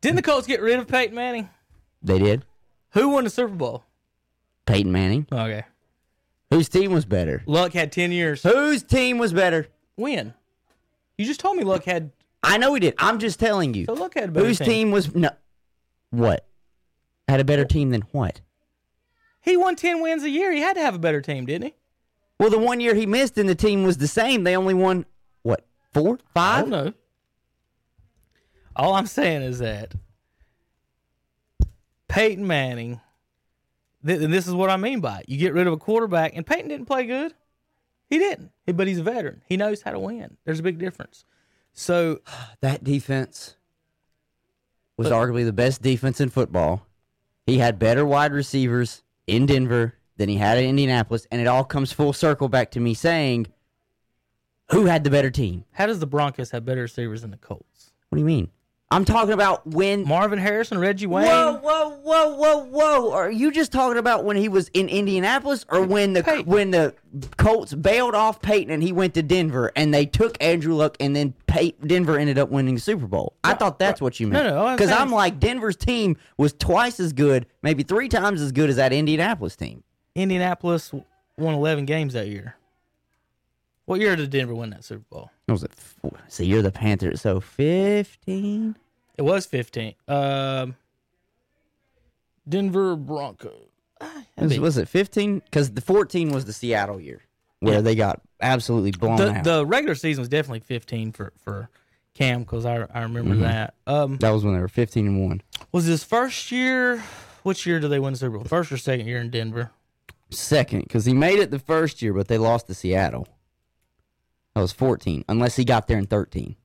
[0.02, 1.48] Didn't the Colts get rid of Peyton Manning?
[2.02, 2.44] They did.
[2.94, 3.84] Who won the Super Bowl?
[4.66, 5.28] Peyton Manning.
[5.32, 5.64] Okay,
[6.50, 7.44] Whose team was better?
[7.46, 8.42] Luck had ten years.
[8.42, 9.68] Whose team was better?
[9.96, 10.34] When?
[11.20, 12.10] You just told me Luck had.
[12.42, 12.96] I know he did.
[12.98, 13.86] I'm just telling you.
[13.86, 14.48] So Luck had a better team.
[14.48, 14.68] Whose team.
[14.68, 15.30] team was no?
[16.10, 16.48] What?
[17.28, 18.42] Had a better team than what?
[19.40, 20.52] He won ten wins a year.
[20.52, 21.76] He had to have a better team, didn't he?
[22.40, 24.46] Well, the one year he missed and the team was the same.
[24.46, 25.06] They only won
[25.96, 26.04] what?
[26.04, 26.20] Four?
[26.36, 26.62] I Five?
[26.62, 26.94] don't know.
[28.76, 29.94] All I'm saying is that
[32.08, 33.00] Peyton Manning,
[34.06, 35.30] th- and this is what I mean by it.
[35.30, 37.34] You get rid of a quarterback, and Peyton didn't play good.
[38.10, 39.42] He didn't, but he's a veteran.
[39.48, 40.38] He knows how to win.
[40.46, 41.26] There's a big difference.
[41.74, 42.20] So
[42.62, 43.56] That defense
[44.98, 46.86] was arguably the best defense in football.
[47.46, 51.64] He had better wide receivers in Denver than he had in Indianapolis, and it all
[51.66, 53.48] comes full circle back to me saying,
[54.72, 55.66] who had the better team?
[55.72, 57.92] how does the Broncos have better receivers than the Colts?
[58.10, 58.50] What do you mean?
[58.92, 60.08] I'm talking about when.
[60.08, 61.26] Marvin Harrison, Reggie Wayne.
[61.26, 63.12] Whoa, whoa, whoa, whoa, whoa!
[63.14, 66.46] Are you just talking about when he was in Indianapolis, or when the Peyton.
[66.46, 66.94] when the
[67.38, 71.16] Colts bailed off Peyton and he went to Denver and they took Andrew Luck and
[71.16, 73.34] then Pey- Denver ended up winning the Super Bowl?
[73.44, 74.46] I thought that's what you meant.
[74.46, 78.40] No, no, I'm Because I'm like Denver's team was twice as good, maybe three times
[78.40, 79.84] as good as that Indianapolis team.
[80.14, 80.94] Indianapolis
[81.38, 82.56] won 11 games that year.
[83.86, 85.30] What year did Denver win that Super Bowl?
[85.46, 85.72] What was it?
[86.28, 87.22] So you're the Panthers.
[87.22, 88.76] So fifteen.
[89.18, 89.94] It was 15.
[90.10, 90.76] Um,
[92.48, 93.70] Denver Broncos.
[94.38, 95.40] Was, was it fifteen?
[95.40, 97.22] Because the fourteen was the Seattle year
[97.62, 97.82] where Yeah.
[97.82, 99.44] they got absolutely blown the, out.
[99.46, 101.70] the regular season was definitely 15 for for
[102.14, 103.42] Cam because I I remember Mm-hmm.
[103.44, 103.74] that.
[103.88, 105.42] Um, that was when they were fifteen and one.
[105.72, 107.02] was his first year?
[107.44, 108.46] Which year did they win the Super Bowl?
[108.48, 109.72] First or second year in Denver?
[110.32, 113.28] second because he made it the first year, but they lost to Seattle.
[114.56, 116.56] That was 14, unless he got there in 13.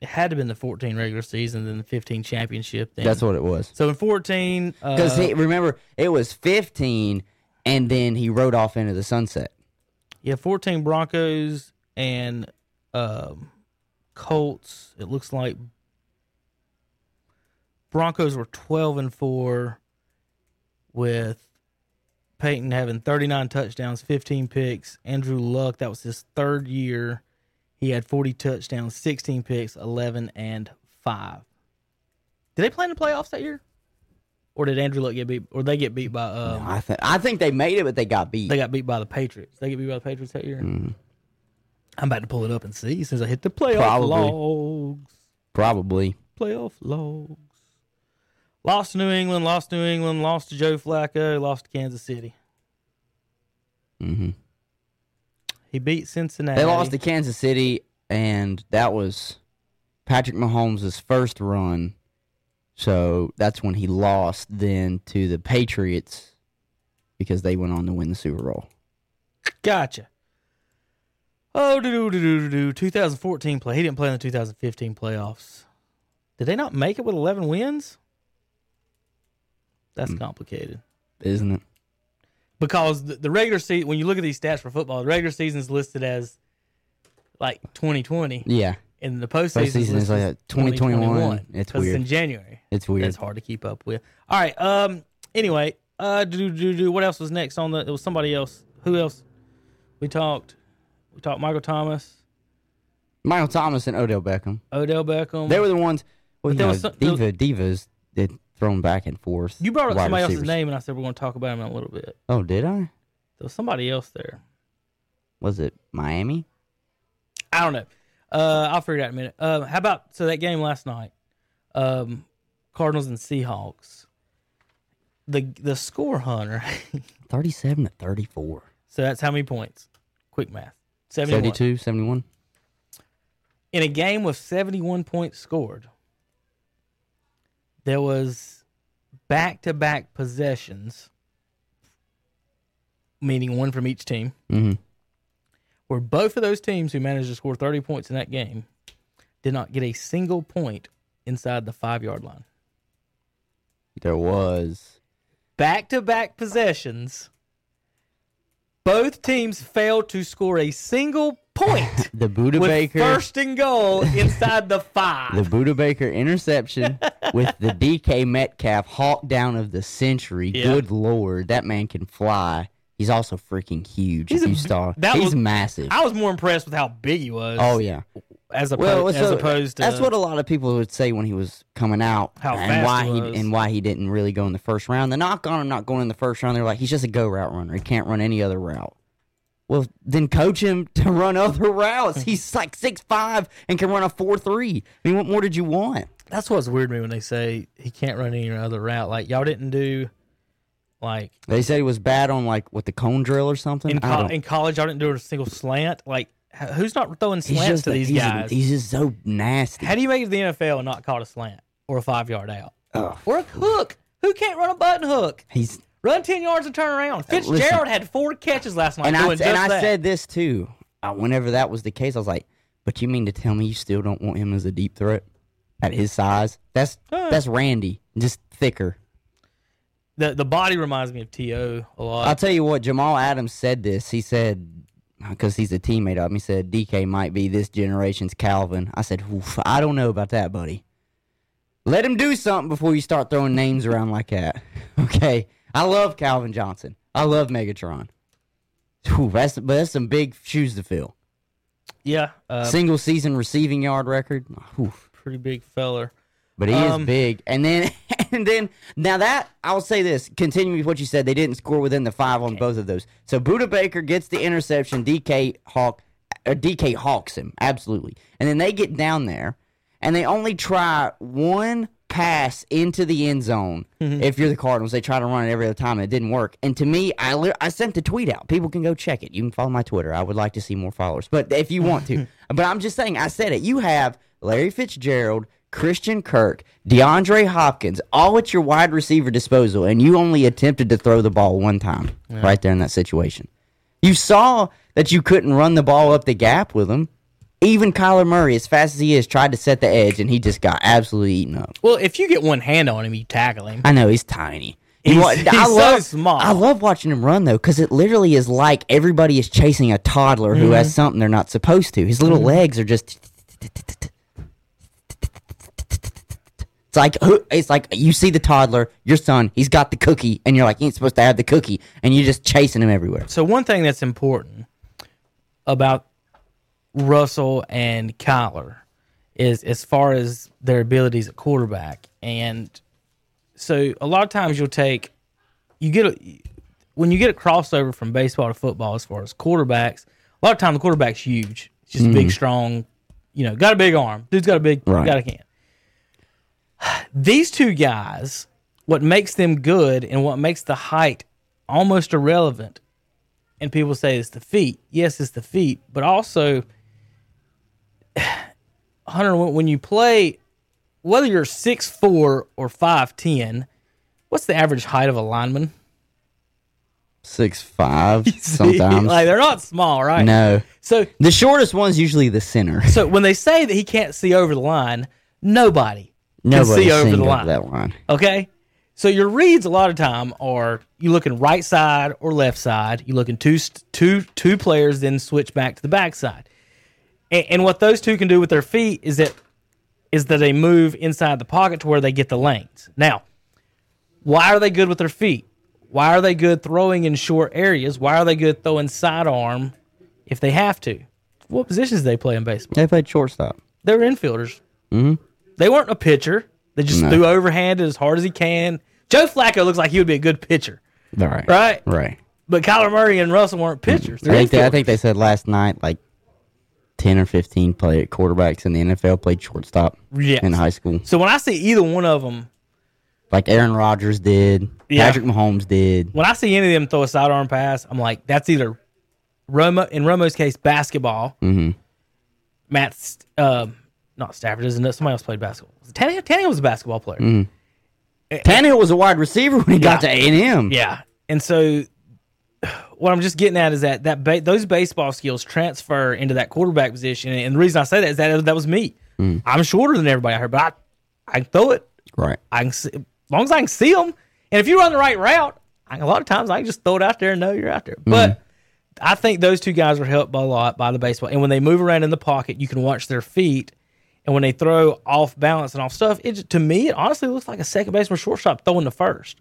[0.00, 2.94] It had to have been the 14 regular season, then the 15 championship.
[2.94, 3.04] Then.
[3.04, 3.70] That's what it was.
[3.74, 7.22] So in 14, Because uh, remember, it was 15,
[7.66, 9.52] and then he rode off into the sunset.
[10.22, 12.50] yeah, 14 Broncos and
[12.94, 13.50] um,
[14.14, 14.94] Colts.
[14.98, 15.56] It looks like
[17.90, 19.80] Broncos were 12 and four
[20.94, 21.46] with
[22.42, 24.98] Peyton having 39 touchdowns, 15 picks.
[25.04, 27.22] Andrew Luck, that was his third year.
[27.76, 30.68] He had 40 touchdowns, 16 picks, 11 and
[31.02, 31.38] 5.
[32.56, 33.60] Did they play in the playoffs that year?
[34.56, 35.44] Or did Andrew Luck get beat?
[35.52, 38.04] Or they get beat by um, I think I think they made it, but they
[38.04, 38.48] got beat.
[38.48, 39.60] they got beat by the Patriots.
[39.60, 40.58] They get beat by the Patriots that year.
[40.58, 40.96] I'm
[41.96, 44.08] about to pull it up and see since I hit the playoff Probably.
[44.08, 45.12] logs.
[45.52, 46.16] Probably.
[46.38, 47.51] Playoff logs.
[48.64, 49.44] Lost to New England.
[49.44, 50.22] Lost to New England.
[50.22, 51.40] Lost to Joe Flacco.
[51.40, 52.34] Lost to Kansas City.
[54.00, 54.30] Mm-hmm.
[55.70, 56.60] He beat Cincinnati.
[56.60, 59.36] They lost to Kansas City, and that was
[60.04, 61.94] Patrick Mahomes' first run.
[62.74, 66.34] So that's when he lost then to the Patriots
[67.18, 68.68] because they went on to win the Super Bowl.
[69.62, 70.08] Gotcha.
[71.54, 72.72] Oh, do do do do do.
[72.72, 73.76] 2014 play.
[73.76, 75.64] He didn't play in the 2015 playoffs.
[76.38, 77.98] Did they not make it with 11 wins?
[79.94, 80.80] That's complicated.
[81.20, 81.60] Isn't it?
[82.58, 85.32] because the, the regular season, when you look at these stats for football, the regular
[85.32, 86.38] season is listed as
[87.40, 88.76] like 2020, Yeah.
[89.00, 91.46] and the postseason, Postseason is like as 2021.
[91.54, 91.96] It's weird.
[91.96, 92.60] in January.
[92.70, 93.04] It's weird.
[93.04, 94.00] That's hard to keep up with.
[94.28, 94.54] All right.
[94.60, 95.04] Um.
[95.34, 95.74] Anyway.
[95.98, 96.24] Uh.
[96.24, 96.92] Do do do.
[96.92, 97.78] What else was next on the?
[97.80, 98.62] It was somebody else.
[98.84, 99.22] Who else?
[100.00, 100.54] We talked.
[101.14, 102.14] We talked Michael Thomas,
[103.24, 104.60] Michael Thomas and Odell Beckham.
[104.72, 105.48] Odell Beckham.
[105.48, 106.04] They were the ones.
[106.42, 109.56] Well, you know, was some- diva divas did thrown back and forth.
[109.58, 111.60] you brought up somebody else's name, and I said we're going to talk about him
[111.62, 112.16] in a little bit.
[112.28, 112.76] Oh, did I?
[112.76, 112.90] There
[113.40, 114.40] was somebody else there.
[115.40, 116.46] Was it Miami?
[117.52, 117.86] I don't know.
[118.30, 119.34] Uh, I'll figure it out in a minute.
[119.36, 121.10] Uh, how about so that game last night,
[121.74, 122.24] um,
[122.72, 124.06] Cardinals and Seahawks.
[125.26, 126.62] The the score hunter.
[127.28, 128.62] Thirty-seven to thirty-four.
[128.88, 129.88] so that's how many points?
[130.30, 130.74] Quick math.
[131.10, 131.52] 71.
[131.52, 132.24] 72, 71.
[133.72, 135.88] In a game with 71 points scored,
[137.84, 138.64] there was
[139.28, 141.10] back-to-back possessions,
[143.20, 144.72] meaning one from each team, Mm-hmm.
[145.88, 148.64] where both of those teams who managed to score 30 points in that game
[149.42, 150.88] did not get a single point
[151.26, 152.44] inside the five yard line.
[154.00, 155.00] There was.
[155.56, 157.30] Back to back possessions,
[158.84, 162.98] both teams failed to score a single point The Budda Baker.
[162.98, 165.34] first and goal inside the five.
[165.34, 166.98] the Budda Baker interception
[167.34, 170.50] with the DK Metcalf hawk down of the century.
[170.54, 170.64] Yeah.
[170.64, 172.70] Good lord, that man can fly.
[172.98, 174.30] He's also freaking huge.
[174.30, 175.88] He's a you b- saw, that he's was- massive.
[175.90, 177.58] I was more impressed with how big he was.
[177.60, 178.02] oh yeah.
[178.54, 181.12] As, oppo- Well, as so opposed to that's what a lot of people would say
[181.12, 184.10] when he was coming out, How and fast why he he and why he didn't
[184.10, 185.12] really go in the first round.
[185.12, 187.08] The knock on him not going in the first round, they're like he's just a
[187.08, 187.74] go route runner.
[187.74, 188.94] He can't run any other route.
[189.68, 192.20] Well, then coach him to run other routes.
[192.24, 194.82] He's like six five and can run a four three.
[195.04, 196.06] I mean, what more did you want?
[196.28, 199.08] that's what's weird to me when they say he can't run any other route.
[199.10, 200.08] Like y'all didn't do
[201.00, 203.90] like They said he was bad on like with the cone drill or something.
[203.90, 206.02] in, I co- don't- in college y'all didn't do a single slant.
[206.06, 206.32] Like h-
[206.74, 208.50] who's not throwing slants to these he's a- guys?
[208.50, 209.86] he's just so nasty.
[209.86, 212.02] How do you make it to the NFL and not caught a slant or a
[212.02, 213.16] five yard out Ugh.
[213.26, 213.96] or a hook?
[214.22, 215.44] Who can't run a button hook?
[215.50, 217.24] He's Run ten yards and turn around.
[217.26, 217.86] Fitzgerald listen.
[217.86, 220.68] had four catches last night and I and I said this too.
[221.00, 222.44] Uh, whenever that was the case, I was like,
[222.84, 225.22] "But you mean to tell me you still don't want him as a deep threat
[225.80, 226.58] at his size?
[226.72, 227.30] That's Uh.
[227.30, 228.98] that's Randy, just thicker."
[230.18, 232.26] the the body reminds me of To a lot.
[232.28, 232.82] I'll tell you what.
[232.82, 234.10] Jamal Adams said this.
[234.10, 234.68] He said
[235.30, 236.34] because he's a teammate of him.
[236.34, 238.90] He said DK might be this generation's Calvin.
[238.94, 239.22] I said,
[239.64, 240.84] I don't know about that, buddy.
[241.84, 244.62] Let him do something before you start throwing names around like that.
[244.98, 245.48] Okay.
[245.74, 246.96] I love Calvin Johnson.
[247.14, 248.08] I love Megatron.
[249.06, 251.16] Whew, that's but that's some big shoes to fill.
[252.04, 254.46] yeah, uh, Single season receiving yard record.
[254.76, 254.92] Whew.
[255.12, 256.12] pretty big feller.
[256.58, 257.42] But he Um, is big.
[257.46, 257.90] And then
[258.36, 261.80] and then now that I'll say this, continuing with what you said, they didn't score
[261.80, 263.06] within the five on both of those.
[263.26, 266.02] So Budda Baker gets the interception, DK Hawk
[266.46, 268.16] or DK hawks him, absolutely.
[268.40, 269.56] And then they get down there
[270.00, 273.86] and they only try one pass into the end zone.
[274.00, 274.22] Mm-hmm.
[274.22, 276.30] If you're the Cardinals, they try to run it every other time and it didn't
[276.30, 276.56] work.
[276.62, 278.48] And to me, I li- I sent the tweet out.
[278.48, 279.32] People can go check it.
[279.32, 280.12] You can follow my Twitter.
[280.12, 281.28] I would like to see more followers.
[281.28, 282.26] But if you want to.
[282.48, 283.62] but I'm just saying, I said it.
[283.62, 290.00] You have Larry Fitzgerald, Christian Kirk, DeAndre Hopkins, all at your wide receiver disposal, and
[290.00, 293.48] you only attempted to throw the ball one time right there in that situation.
[294.02, 297.08] You saw that you couldn't run the ball up the gap with him.
[297.60, 300.40] Even Kyler Murray, as fast as he is, tried to set the edge, and he
[300.40, 301.78] just got absolutely eaten up.
[301.80, 303.82] Well, if you get one hand on him, you tackle him.
[303.84, 304.76] I know he's tiny.
[305.04, 306.38] He's- he's I so love, small.
[306.38, 309.98] I love watching him run though, because it literally is like everybody is chasing a
[309.98, 310.72] toddler who Mm-hmm.
[310.74, 312.04] has something they're not supposed to.
[312.06, 313.18] His little legs are just
[316.92, 320.42] It's like who- it's like you see the toddler, your son, he's got the cookie,
[320.44, 322.90] and you're like, he ain't supposed to have the cookie, and you're just chasing him
[322.90, 323.24] everywhere.
[323.28, 324.66] So one thing that's important
[325.66, 326.04] about
[326.92, 328.76] Russell and Kyler
[329.34, 332.68] is as far as their abilities at quarterback, and
[333.54, 335.12] so a lot of times you'll take
[335.78, 336.40] you get a
[336.92, 340.04] when you get a crossover from baseball to football as far as quarterbacks.
[340.42, 342.28] A lot of time the quarterback's huge, It's just big, mm-hmm.
[342.28, 342.84] strong,
[343.32, 344.26] you know, got a big arm.
[344.30, 345.06] Dude's got a big, Right.
[345.06, 345.38] got a can.
[347.14, 348.46] These two guys,
[348.86, 351.24] what makes them good and what makes the height
[351.68, 352.80] almost irrelevant,
[353.60, 354.80] and people say it's the feet.
[354.90, 356.64] Yes, it's the feet, but also,
[359.06, 360.38] Hunter, when, when you play,
[361.02, 363.66] whether you're six four or five ten,
[364.28, 365.72] what's the average height of a lineman?
[367.22, 369.06] Six five sometimes.
[369.06, 370.24] like they're not small, right?
[370.24, 372.82] no, So, the shortest one's usually the center.
[372.88, 375.06] so when they say that he can't see over the line,
[375.40, 376.11] nobody
[376.48, 377.46] can see over the line.
[377.46, 377.94] that line.
[378.08, 378.48] Okay.
[378.94, 383.04] So your reads a lot of time are you looking right side or left side.
[383.06, 383.58] You looking two
[383.92, 386.48] two two players, then switch back to the back side.
[387.30, 389.34] And, and what those two can do with their feet is that
[390.12, 392.90] is that they move inside the pocket to where they get the lanes.
[392.96, 393.22] Now,
[394.22, 395.48] why are they good with their feet?
[395.88, 397.98] Why are they good throwing in short areas?
[397.98, 399.72] Why are they good throwing sidearm
[400.26, 401.00] if they have to?
[401.48, 402.74] What positions do they play in baseball?
[402.76, 403.60] They played shortstop.
[403.84, 404.60] They're infielders.
[404.90, 405.22] Mm-hmm.
[405.62, 406.44] They weren't a pitcher.
[406.74, 408.80] They just threw overhanded as hard as he can.
[409.08, 410.80] Joe Flacco looks like he would be a good pitcher,
[411.20, 411.46] All right.
[411.48, 411.82] right?
[411.86, 412.18] Right.
[412.48, 414.24] But Kyler Murray and Russell weren't pitchers.
[414.24, 415.98] I think, they, I think they said last night like
[416.98, 420.42] ten or fifteen play quarterbacks in the NFL played shortstop Yes.
[420.42, 420.98] in high school.
[421.04, 422.48] So when I see either one of them,
[423.30, 425.06] Like Aaron Rodgers did, Yeah.
[425.06, 426.12] Patrick Mahomes did.
[426.12, 428.80] when I see any of them throw a sidearm pass, I'm like, that's either
[429.48, 429.88] Romo.
[429.90, 431.36] In Romo's case, basketball.
[431.40, 431.78] Mm-hmm.
[432.70, 433.76] Matt's um,
[434.16, 434.92] not Stafford, isn't it?
[434.92, 435.74] Somebody else played basketball.
[435.92, 437.20] Tannehill, Tannehill was a basketball player.
[437.20, 437.48] Mm.
[438.30, 440.72] Eh, eh, Tannehill was a wide receiver when he got to A and M.
[440.72, 441.84] Yeah, and so
[442.96, 446.48] what I'm just getting at is that that ba- those baseball skills transfer into that
[446.48, 448.96] quarterback position, and the reason I say that is that that was me.
[449.18, 449.42] Mm.
[449.44, 450.72] I'm shorter than everybody I heard, but I
[451.26, 451.88] I can throw it.
[452.16, 452.38] Right.
[452.50, 454.14] I can see, as long as I can see them,
[454.50, 456.84] and if you run the right route, I, a lot of times I can just
[456.84, 457.96] throw it out there and know you're out there.
[457.96, 458.10] Mm-hmm.
[458.10, 458.42] But
[459.00, 461.50] I think those two guys were helped by a lot by the baseball, and when
[461.50, 463.72] they move around in the pocket, you can watch their feet.
[464.24, 467.48] And when they throw off balance and off stuff, it to me it honestly looks
[467.48, 469.36] like a second baseman, shortstop throwing the 1st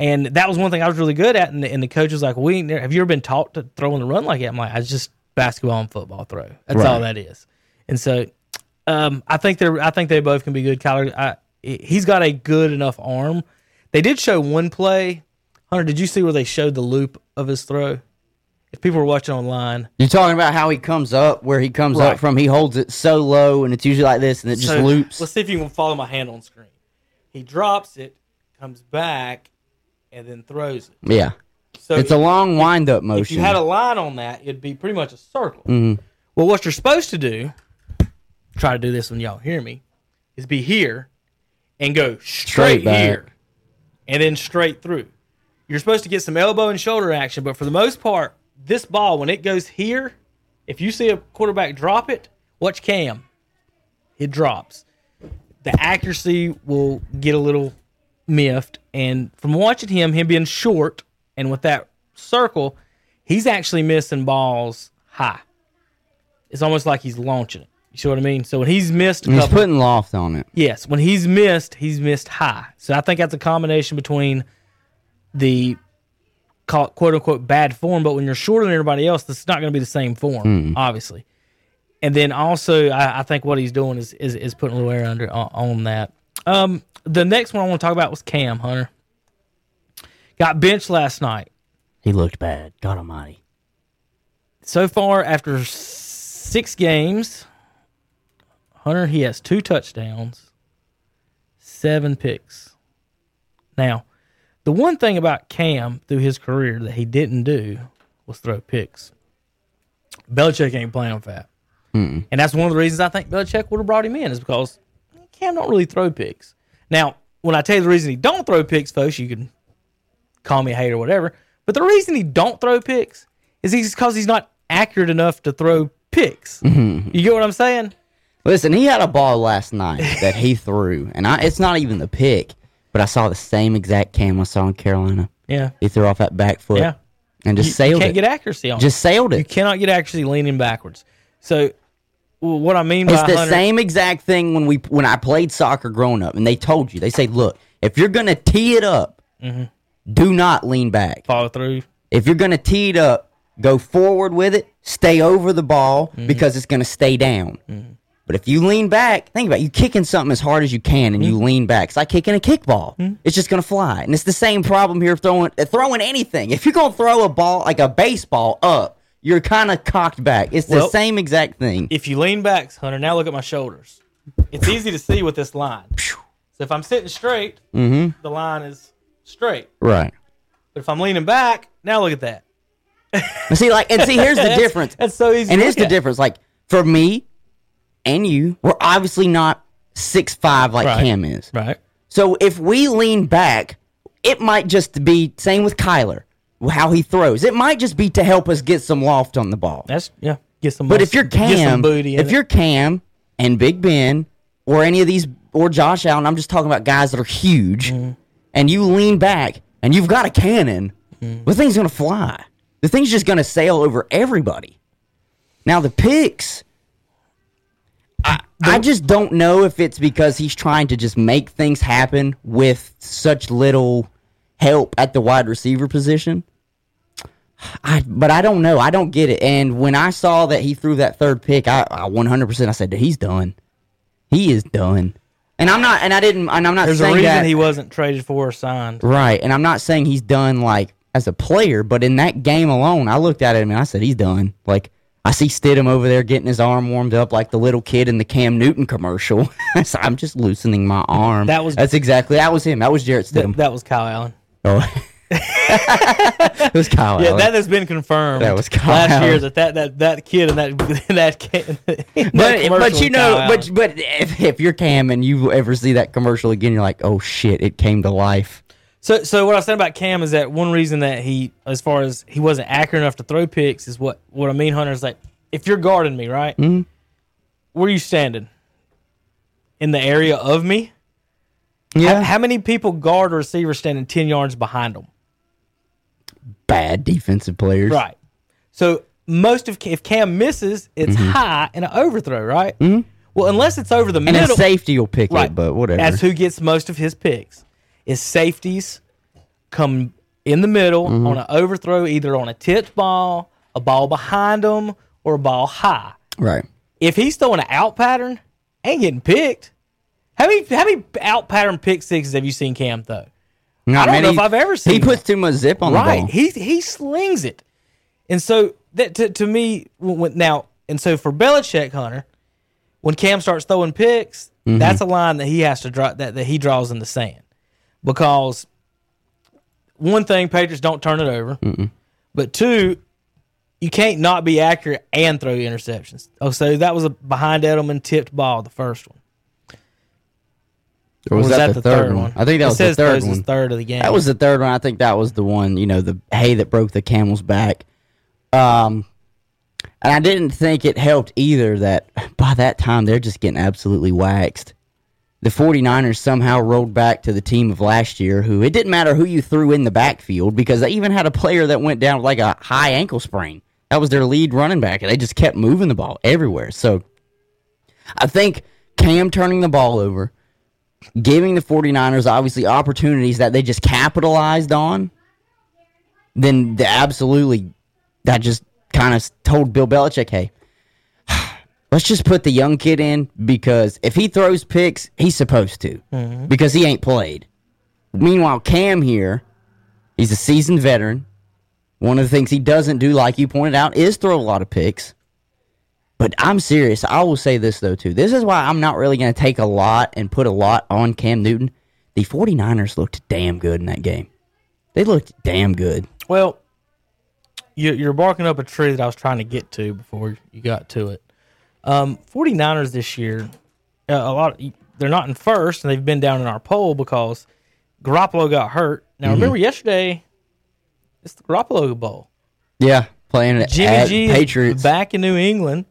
[0.00, 1.52] And that was one thing I was really good at.
[1.52, 3.94] And the, and the coach was like, "We have you ever been taught to throw
[3.94, 6.48] in the run like that?" I'm like, "I just basketball and football throw.
[6.66, 7.46] That's all that is."
[7.88, 8.26] And so,
[8.86, 10.78] um, I think they're I think they both can be good.
[10.80, 13.42] Kyler, I, he's got a good enough arm.
[13.90, 15.24] They did show one play.
[15.66, 17.98] Hunter, did you see where they showed the loop of his throw?
[18.72, 21.96] If people are watching online, You're talking about how he comes up, where he comes
[21.98, 22.12] Right.
[22.12, 22.36] up from.
[22.36, 25.20] He holds it so low, and it's usually like this, and it just So, loops.
[25.20, 26.66] Let's see if you can follow my hand on screen.
[27.32, 28.14] He drops it,
[28.60, 29.50] comes back,
[30.12, 31.10] and then throws it.
[31.10, 31.30] Yeah,
[31.78, 33.22] So it's a long wind up motion.
[33.22, 35.62] If you had a line on that, it'd be pretty much a circle.
[35.66, 35.98] Mhm.
[36.34, 37.52] Well, what you're supposed to do,
[38.56, 39.82] try to do this when y'all hear me,
[40.36, 41.08] is be here
[41.80, 43.26] and go straight, Straight here
[44.06, 45.06] and then straight through.
[45.68, 48.84] You're supposed to get some elbow and shoulder action, but for the most part, this
[48.84, 50.12] ball, when it goes here,
[50.66, 52.28] if you see a quarterback drop it,
[52.60, 53.24] watch Cam.
[54.18, 54.84] It drops.
[55.62, 57.72] The accuracy will get a little
[58.26, 58.78] miffed.
[58.92, 61.02] And from watching him, him being short
[61.36, 62.76] and with that circle,
[63.24, 65.40] he's actually missing balls high.
[66.50, 67.68] It's almost like he's launching it.
[67.92, 68.44] You see what I mean?
[68.44, 70.46] So when he's missed he's couple, putting loft on it.
[70.54, 72.66] yes, when he's missed, he's missed high.
[72.76, 74.44] So I think that's a combination between
[75.34, 75.76] the
[76.68, 79.48] call it quote unquote bad form, but when you're shorter than everybody else, this is
[79.48, 81.24] not going to be the same form, obviously.
[82.00, 84.92] And then also, I, I think what he's doing is is, is putting a little
[84.92, 86.12] air under on, on that.
[86.46, 88.90] Um, the next one I want to talk about was Cam Hunter.
[90.38, 91.50] Got benched last night.
[92.02, 92.72] He looked bad.
[92.80, 93.42] God Almighty.
[94.62, 97.46] So far, after six games,
[98.74, 100.52] Hunter he has two touchdowns,
[101.58, 102.76] seven picks.
[103.76, 104.04] Now,
[104.68, 107.78] the one thing about Cam through his career that he didn't do
[108.26, 109.12] was throw picks.
[110.30, 111.48] Belichick ain't playing with that,
[112.30, 114.38] and that's one of the reasons I think Belichick would have brought him in is
[114.38, 114.78] because
[115.32, 116.54] Cam don't really throw picks.
[116.90, 119.50] Now, when I tell you the reason he don't throw picks, folks, you can
[120.42, 121.32] call me a hater or whatever.
[121.64, 123.26] But the reason he don't throw picks
[123.62, 126.62] is he's because he's not accurate enough to throw picks.
[126.64, 127.94] You get what I'm saying?
[128.44, 131.96] Listen, he had a ball last night that he threw, and I, it's not even
[131.96, 132.52] the pick,
[132.98, 135.28] but I saw the same exact cam I saw in Carolina.
[135.46, 135.70] Yeah.
[135.80, 136.94] He threw off that back foot Yeah.
[137.44, 138.20] and just you sailed you can't it.
[138.20, 138.80] get accuracy on it.
[138.80, 139.38] just sailed it.
[139.38, 141.04] You cannot get accuracy leaning backwards.
[141.40, 141.70] So
[142.40, 145.14] Well, what I mean by It's the 100 same exact thing when we when I
[145.16, 148.74] played soccer growing up, and they told you they say, look, if you're gonna tee
[148.76, 149.64] it up, Mm-hmm.
[150.12, 151.24] do not lean back.
[151.26, 151.82] follow through.
[152.10, 153.30] If you're gonna tee it up,
[153.60, 156.26] go forward with it, stay over the ball Mm-hmm.
[156.26, 157.58] because it's gonna stay down.
[158.28, 160.78] But if you lean back, think about it, you kicking something as hard as you
[160.80, 161.32] can, and Mm-hmm.
[161.32, 161.88] you lean back.
[161.88, 162.94] It's like kicking a kickball.
[163.24, 166.50] It's just gonna fly, and it's the same problem here throwing uh, throwing anything.
[166.52, 170.50] If you're gonna throw a ball like a baseball up, you're kind of cocked back.
[170.52, 171.88] It's the same exact thing.
[171.90, 174.00] If you lean back, Hunter, now look at my shoulders.
[174.52, 175.84] It's easy to see with this line.
[175.96, 178.20] So if I'm sitting straight, Mm-hmm.
[178.22, 178.92] the line is
[179.24, 179.68] straight.
[179.80, 180.12] Right.
[180.74, 182.44] But if I'm leaning back, now look at that.
[183.54, 184.94] See, like, and see, here's the That's- difference.
[184.96, 185.50] That's so easy.
[185.52, 186.18] And to here's the difference.
[186.18, 186.36] Like
[186.68, 187.24] for me
[188.08, 191.02] and you, we're obviously not six five like Right.
[191.04, 191.50] Cam is.
[191.54, 191.76] Right.
[192.08, 193.76] So if we lean back,
[194.22, 196.22] it might just be same with Kyler,
[196.70, 197.44] how he throws.
[197.44, 199.84] It might just be to help us get some loft on the ball.
[199.86, 200.36] That's yeah.
[200.60, 200.88] Get some.
[200.88, 202.30] But if you're Cam, if it.
[202.32, 203.00] you're Cam
[203.38, 204.26] and Big Ben
[204.66, 207.92] or any of these or Josh Allen, I'm just talking about guys that are huge,
[207.92, 208.12] Mm-hmm.
[208.54, 211.44] and you lean back and you've got a cannon, Mm-hmm.
[211.44, 212.42] the thing's gonna fly.
[212.80, 214.78] The thing's just gonna sail over everybody.
[215.66, 216.64] Now the picks.
[218.24, 222.36] I, I just don't know if it's because he's trying to just make things happen
[222.42, 224.08] with such little
[224.56, 226.42] help at the wide receiver position.
[227.82, 228.78] I, but I don't know.
[228.78, 229.42] I don't get it.
[229.42, 232.92] And when I saw that he threw that third pick, I, I 100% I said
[232.92, 233.54] he's done.
[234.30, 235.14] He is done.
[235.58, 236.02] And I'm not.
[236.02, 236.48] And I didn't.
[236.48, 237.46] And I'm not there's a saying reason that.
[237.46, 239.02] he wasn't traded for or signed.
[239.02, 239.40] right.
[239.42, 241.82] And I'm not saying he's done like as a player.
[241.82, 244.54] But in that game alone, I looked at him and I said he's done.
[244.66, 244.92] Like
[245.24, 248.18] I see Stidham over there getting his arm warmed up like the little kid in
[248.18, 249.50] the Cam Newton commercial.
[249.84, 251.46] so I'm just loosening my arm.
[251.48, 252.36] That was- That's exactly.
[252.36, 252.78] That was him.
[252.78, 253.56] That was Jarrett Stidham.
[253.56, 254.34] that was Kyle Allen.
[254.64, 255.02] oh.
[255.30, 257.20] it was Kyle.
[257.20, 257.38] Yeah, Allen.
[257.40, 258.42] that has been confirmed.
[258.42, 261.78] That was Kyle last year that that that, that kid and that that kid.
[261.84, 265.74] that but but you know, Kyle but but if, if you're Cam and you ever
[265.76, 268.62] see that commercial again, you're like, oh shit, it came to life.
[269.08, 272.02] So, so what I said about Cam is that one reason that he, as far
[272.02, 275.02] as he wasn't accurate enough to throw picks, is what what I mean, Hunter is
[275.02, 275.16] like
[275.50, 276.54] if you're guarding me, right?
[276.58, 276.84] Mhm.
[277.72, 278.50] Where are you standing?
[279.80, 280.92] In the area of me?
[281.94, 285.06] Yeah, How, how many people guard a receiver standing ten yards behind them?
[286.66, 287.90] bad defensive players.
[287.90, 288.18] Right.
[288.72, 292.78] So most of if Cam misses, it's high and an overthrow, right?
[292.78, 293.08] Mm-hmm.
[293.32, 295.46] Well, unless it's over the and middle, a safety will pick right?
[295.46, 295.96] it, but whatever.
[295.96, 297.64] That's who gets most of his picks.
[298.08, 299.00] Is safeties
[299.70, 301.26] come in the middle Mm-hmm.
[301.26, 304.94] on an overthrow, either on a tipped ball, a ball behind them,
[305.24, 306.12] or a ball high.
[306.38, 306.64] right.
[307.00, 308.40] If he's throwing an out pattern,
[308.82, 309.70] ain't getting picked.
[310.34, 313.26] How many how many out pattern pick sixes have you seen Cam throw?
[313.86, 315.98] Not I don't know if I've ever seen He puts too much zip on the
[315.98, 316.20] right.
[316.20, 316.26] ball.
[316.28, 317.62] He he slings it,
[318.28, 322.24] and so that to, to me when- now and so for Belichick Hunter,
[323.02, 324.78] when Cam starts throwing picks, Mm-hmm.
[324.78, 327.40] that's a line that he has to draw that that he draws in the sand
[328.04, 328.66] because
[329.96, 331.58] one thing Patriots don't turn it over,
[332.34, 332.96] but two.
[333.80, 336.28] You can't not be accurate and throw interceptions.
[336.40, 339.18] Oh, so that was a behind Edelman tipped ball, the first one.
[341.30, 342.32] Or was, that, the third, one?
[342.34, 343.42] I think that It was the third one.
[343.42, 344.00] third of the game.
[344.00, 344.70] That was the third one.
[344.70, 345.76] I think that was the one.
[345.76, 347.84] You know, the hay that broke the camel's back.
[348.52, 349.04] Um,
[350.00, 354.12] and I didn't think it helped either that by that time they're just getting absolutely
[354.12, 354.74] waxed.
[355.40, 359.14] The 49ers somehow rolled back to the team of last year, who it didn't matter
[359.14, 362.16] who you threw in the backfield because they even had a player that went down
[362.16, 363.62] with like a high ankle sprain.
[363.90, 366.72] That was their lead running back, and they just kept moving the ball everywhere.
[366.72, 367.04] So
[368.16, 368.62] I think
[368.96, 370.32] Cam turning the ball over,
[371.20, 375.10] giving the 49ers obviously opportunities that they just capitalized on,
[376.34, 377.72] then the absolutely
[378.24, 380.50] that just kind of told Bill Belichick, hey,
[381.90, 386.00] let's just put the young kid in because if he throws picks, he's supposed to
[386.12, 386.46] mm-hmm.
[386.46, 387.46] because he ain't played.
[388.12, 389.42] Meanwhile, Cam here,
[390.16, 391.26] he's a seasoned veteran.
[391.98, 394.62] One of the things he doesn't do, like you pointed out, is throw a lot
[394.62, 395.14] of picks.
[396.16, 397.04] But I'm serious.
[397.04, 398.12] I will say this, though, too.
[398.12, 400.86] This is why I'm not really going to take a lot and put a lot
[400.90, 401.70] on Cam Newton.
[402.14, 404.28] The 49ers looked damn good in that game.
[404.94, 406.08] They looked damn good.
[406.28, 406.58] Well,
[407.76, 410.60] you, you're barking up a tree that I was trying to get to before you
[410.60, 411.22] got to it.
[411.84, 413.48] Um, 49ers this year,
[414.08, 414.60] uh, a lot.
[414.98, 417.46] they're not in first, and they've been down in our poll because
[418.02, 419.04] Garoppolo got hurt.
[419.18, 420.24] Now, remember yesterday,
[421.22, 422.28] it's the Garoppolo Bowl.
[422.78, 424.82] Yeah, playing at Jimmy G Patriots.
[424.82, 425.86] back in New England.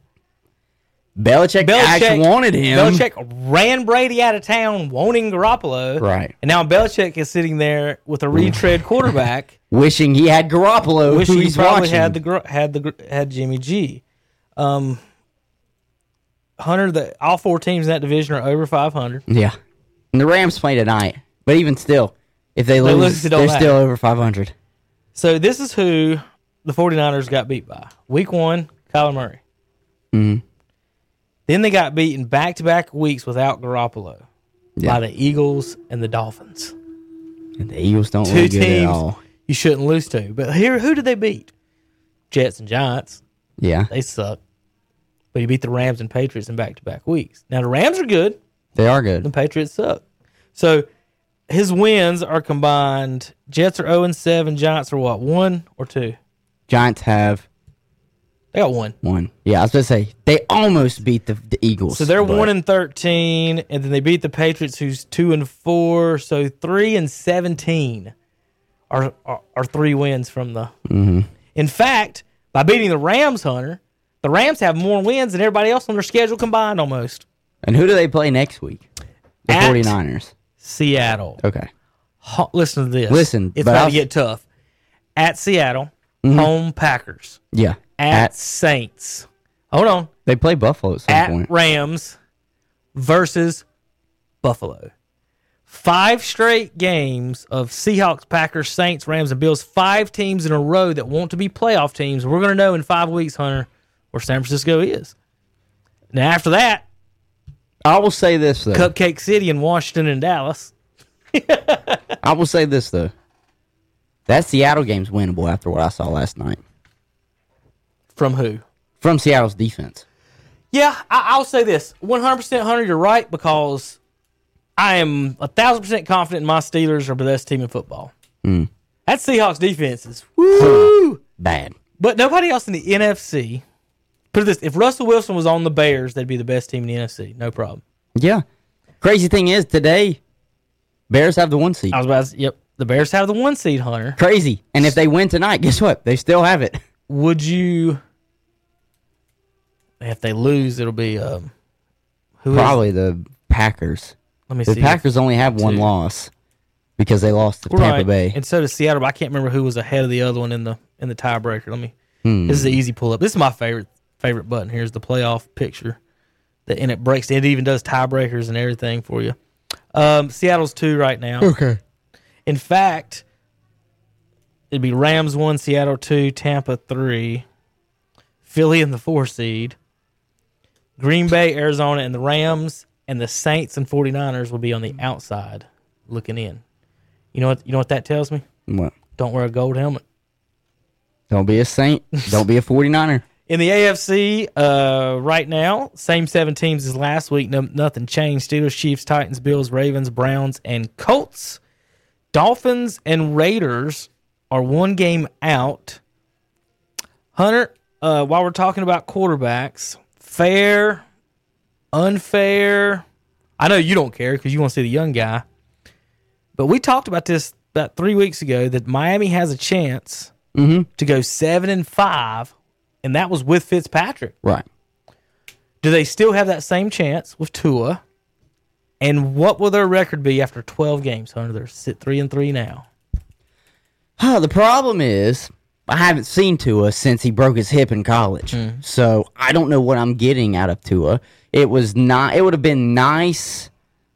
[1.19, 2.77] Belichick, Belichick actually wanted him.
[2.77, 3.13] Belichick
[3.51, 5.99] ran Brady out of town, wanting Garoppolo.
[5.99, 6.35] Right.
[6.43, 9.59] And now Belichick is sitting there with a retread quarterback.
[9.71, 11.95] Wishing he had Garoppolo, Wishing who he probably watching.
[11.95, 14.03] had the had the had Jimmy G.
[14.55, 14.99] Um,
[16.59, 19.23] Hunter, the all four teams in that division are over 500.
[19.27, 19.53] Yeah.
[20.13, 22.15] And the Rams play tonight, but even still,
[22.55, 24.53] if they lose, lose, they don't are still over 500.
[25.13, 26.17] So this is who
[26.65, 27.87] the 49ers got beat by.
[28.07, 29.39] Week one, Kyler Murray.
[30.13, 30.41] Mhm.
[31.47, 34.23] Then they got beaten back to back weeks without Garoppolo
[34.75, 34.93] Yeah.
[34.93, 36.73] by the Eagles and the Dolphins.
[37.59, 39.19] And the Eagles don't Two look good at all.
[39.47, 40.33] you shouldn't lose to.
[40.33, 41.51] But here, who did they beat?
[42.31, 43.21] Jets and Giants.
[43.59, 44.39] Yeah, They suck.
[45.37, 47.45] But he beat the Rams and Patriots in back to back weeks.
[47.47, 48.39] Now the Rams are good.
[48.73, 49.21] they are good.
[49.21, 49.29] The.
[49.29, 50.01] Patriots suck.
[50.53, 50.85] So
[51.47, 53.35] his wins are combined.
[53.47, 54.57] Jets are 0 and 7.
[54.57, 55.19] Giants are what?
[55.19, 56.15] One or two?
[56.67, 57.47] Giants have
[58.51, 58.95] They got one.
[59.01, 59.29] one.
[59.45, 61.99] Yeah, I was going to say, they almost beat the, the Eagles.
[61.99, 65.47] So they're but- one and thirteen, and then they beat the Patriots, who's two and
[65.47, 66.17] four.
[66.17, 68.15] So three and seventeen
[68.89, 70.69] are are, are three wins from the.
[70.89, 71.25] Mhm.
[71.53, 72.23] In fact,
[72.53, 73.81] by beating the Rams, Hunter,
[74.27, 77.25] the Rams have more wins than everybody else on their schedule combined, almost.
[77.63, 78.89] And who do they play next week?
[79.45, 80.33] The At- 49ers.
[80.57, 81.39] Seattle.
[81.45, 81.69] Okay.
[82.17, 83.09] Ho- listen to this.
[83.09, 84.45] Listen, it's about I'll- to get tough.
[85.15, 85.91] At Seattle,
[86.25, 86.35] Mhm.
[86.35, 87.39] home Packers.
[87.53, 87.75] Yeah.
[87.97, 89.27] At, At, Saints.
[89.71, 90.07] Hold on.
[90.25, 91.49] they play Buffalo at some at point.
[91.49, 92.17] Rams
[92.95, 93.63] versus
[94.41, 94.91] Buffalo.
[95.63, 99.63] Five straight games of Seahawks, Packers, Saints, Rams, and Bills.
[99.63, 102.25] Five teams in a row that want to be playoff teams.
[102.25, 103.67] We're going to know in five weeks, Hunter,
[104.11, 105.15] where San Francisco is.
[106.11, 106.87] Now, after that,
[107.83, 108.73] I will say this, though.
[108.73, 110.73] Cupcake City and Washington and Dallas.
[112.23, 113.11] I will say this, though.
[114.25, 116.59] That Seattle game's winnable after what I saw last night
[118.15, 118.59] From who?
[118.99, 120.05] from Seattle's defense.
[120.71, 123.99] Yeah, I, I'll say this 100% Hunter, you're right because
[124.77, 128.11] I am a thousand percent confident my Steelers are the best team in football.
[128.45, 128.69] Mm.
[129.05, 131.21] That Seahawks defense is woo.
[131.39, 131.73] Bad.
[131.99, 133.61] But nobody else in the NFC.
[134.37, 136.87] Put this: if Russell Wilson was on the Bears, they'd be the best team in
[136.87, 137.35] the NFC.
[137.35, 137.81] No problem.
[138.13, 138.41] Yeah.
[138.99, 140.19] Crazy thing is, today,
[141.09, 141.91] Bears have the one seed.
[141.91, 142.55] I was about to, yep.
[142.77, 144.13] The Bears have the one seed, Hunter.
[144.19, 144.61] Crazy.
[144.75, 146.05] And if they win tonight, guess what?
[146.05, 146.77] They still have it.
[147.07, 147.99] Would you?
[149.99, 151.49] If they lose, it'll be um.
[152.43, 154.15] Who is- Probably the Packers.
[154.49, 154.81] let me The see.
[154.81, 156.29] The Packers only have one loss
[156.95, 158.03] because they lost to Tampa.
[158.03, 158.33] Bay.
[158.35, 158.99] and so does Seattle.
[158.99, 161.15] But I can't remember who was ahead of the other one in the in the
[161.15, 161.69] tiebreaker.
[161.71, 161.95] Let me.
[162.21, 162.45] Hmm.
[162.45, 163.19] This is an easy pull up.
[163.19, 163.87] This is my favorite
[164.19, 164.69] favorite button.
[164.69, 165.99] Here's the playoff picture,
[166.65, 167.29] that and it breaks.
[167.31, 169.33] It even does tiebreakers and everything for you.
[169.93, 171.41] Um, Seattle's two right now.
[171.43, 171.79] Okay.
[172.45, 173.23] In fact,
[174.71, 177.45] it'd be Rams one, Seattle two, Tampa three,
[178.41, 179.75] Philly in the four seed,
[180.99, 184.95] Green Bay, Arizona, and the Rams and the Saints and 49ers will be on the
[184.99, 185.65] outside
[186.07, 186.63] looking in.
[187.33, 188.41] You know what you know what that tells me?
[188.65, 188.93] What?
[189.17, 190.03] Don't wear a gold helmet.
[191.29, 192.03] Don't be a Saint.
[192.29, 193.21] Don't be a 49er.
[193.49, 197.49] In the AFC, uh, right now, same seven teams as last week.
[197.49, 198.49] No, nothing changed.
[198.49, 201.61] Steelers, Chiefs, Titans, Bills, Ravens, Browns, and Colts.
[202.33, 204.09] Dolphins and Raiders
[204.51, 206.01] are one game out.
[207.31, 211.05] Hunter, uh, while we're talking about quarterbacks, fair,
[211.93, 213.05] unfair.
[213.57, 215.43] I know you don't care because you want to see the young guy.
[216.57, 220.89] But we talked about this about three weeks ago that Miami has a chance Mm-hmm.
[220.97, 222.51] to go seven and five,
[223.07, 224.35] and that was with Fitzpatrick.
[224.43, 224.65] Right.
[225.81, 228.03] Do they still have that same chance with Tua?
[228.99, 231.31] And what will their record be after twelve games?
[231.31, 232.87] Hunter, they're sit three and three now.
[234.19, 235.49] Huh, the problem is,
[235.87, 238.51] I haven't seen Tua since he broke his hip in college.
[238.51, 238.83] Mm.
[238.83, 241.21] So I don't know what I'm getting out of Tua.
[241.53, 242.35] It was not.
[242.35, 243.69] It would have been nice.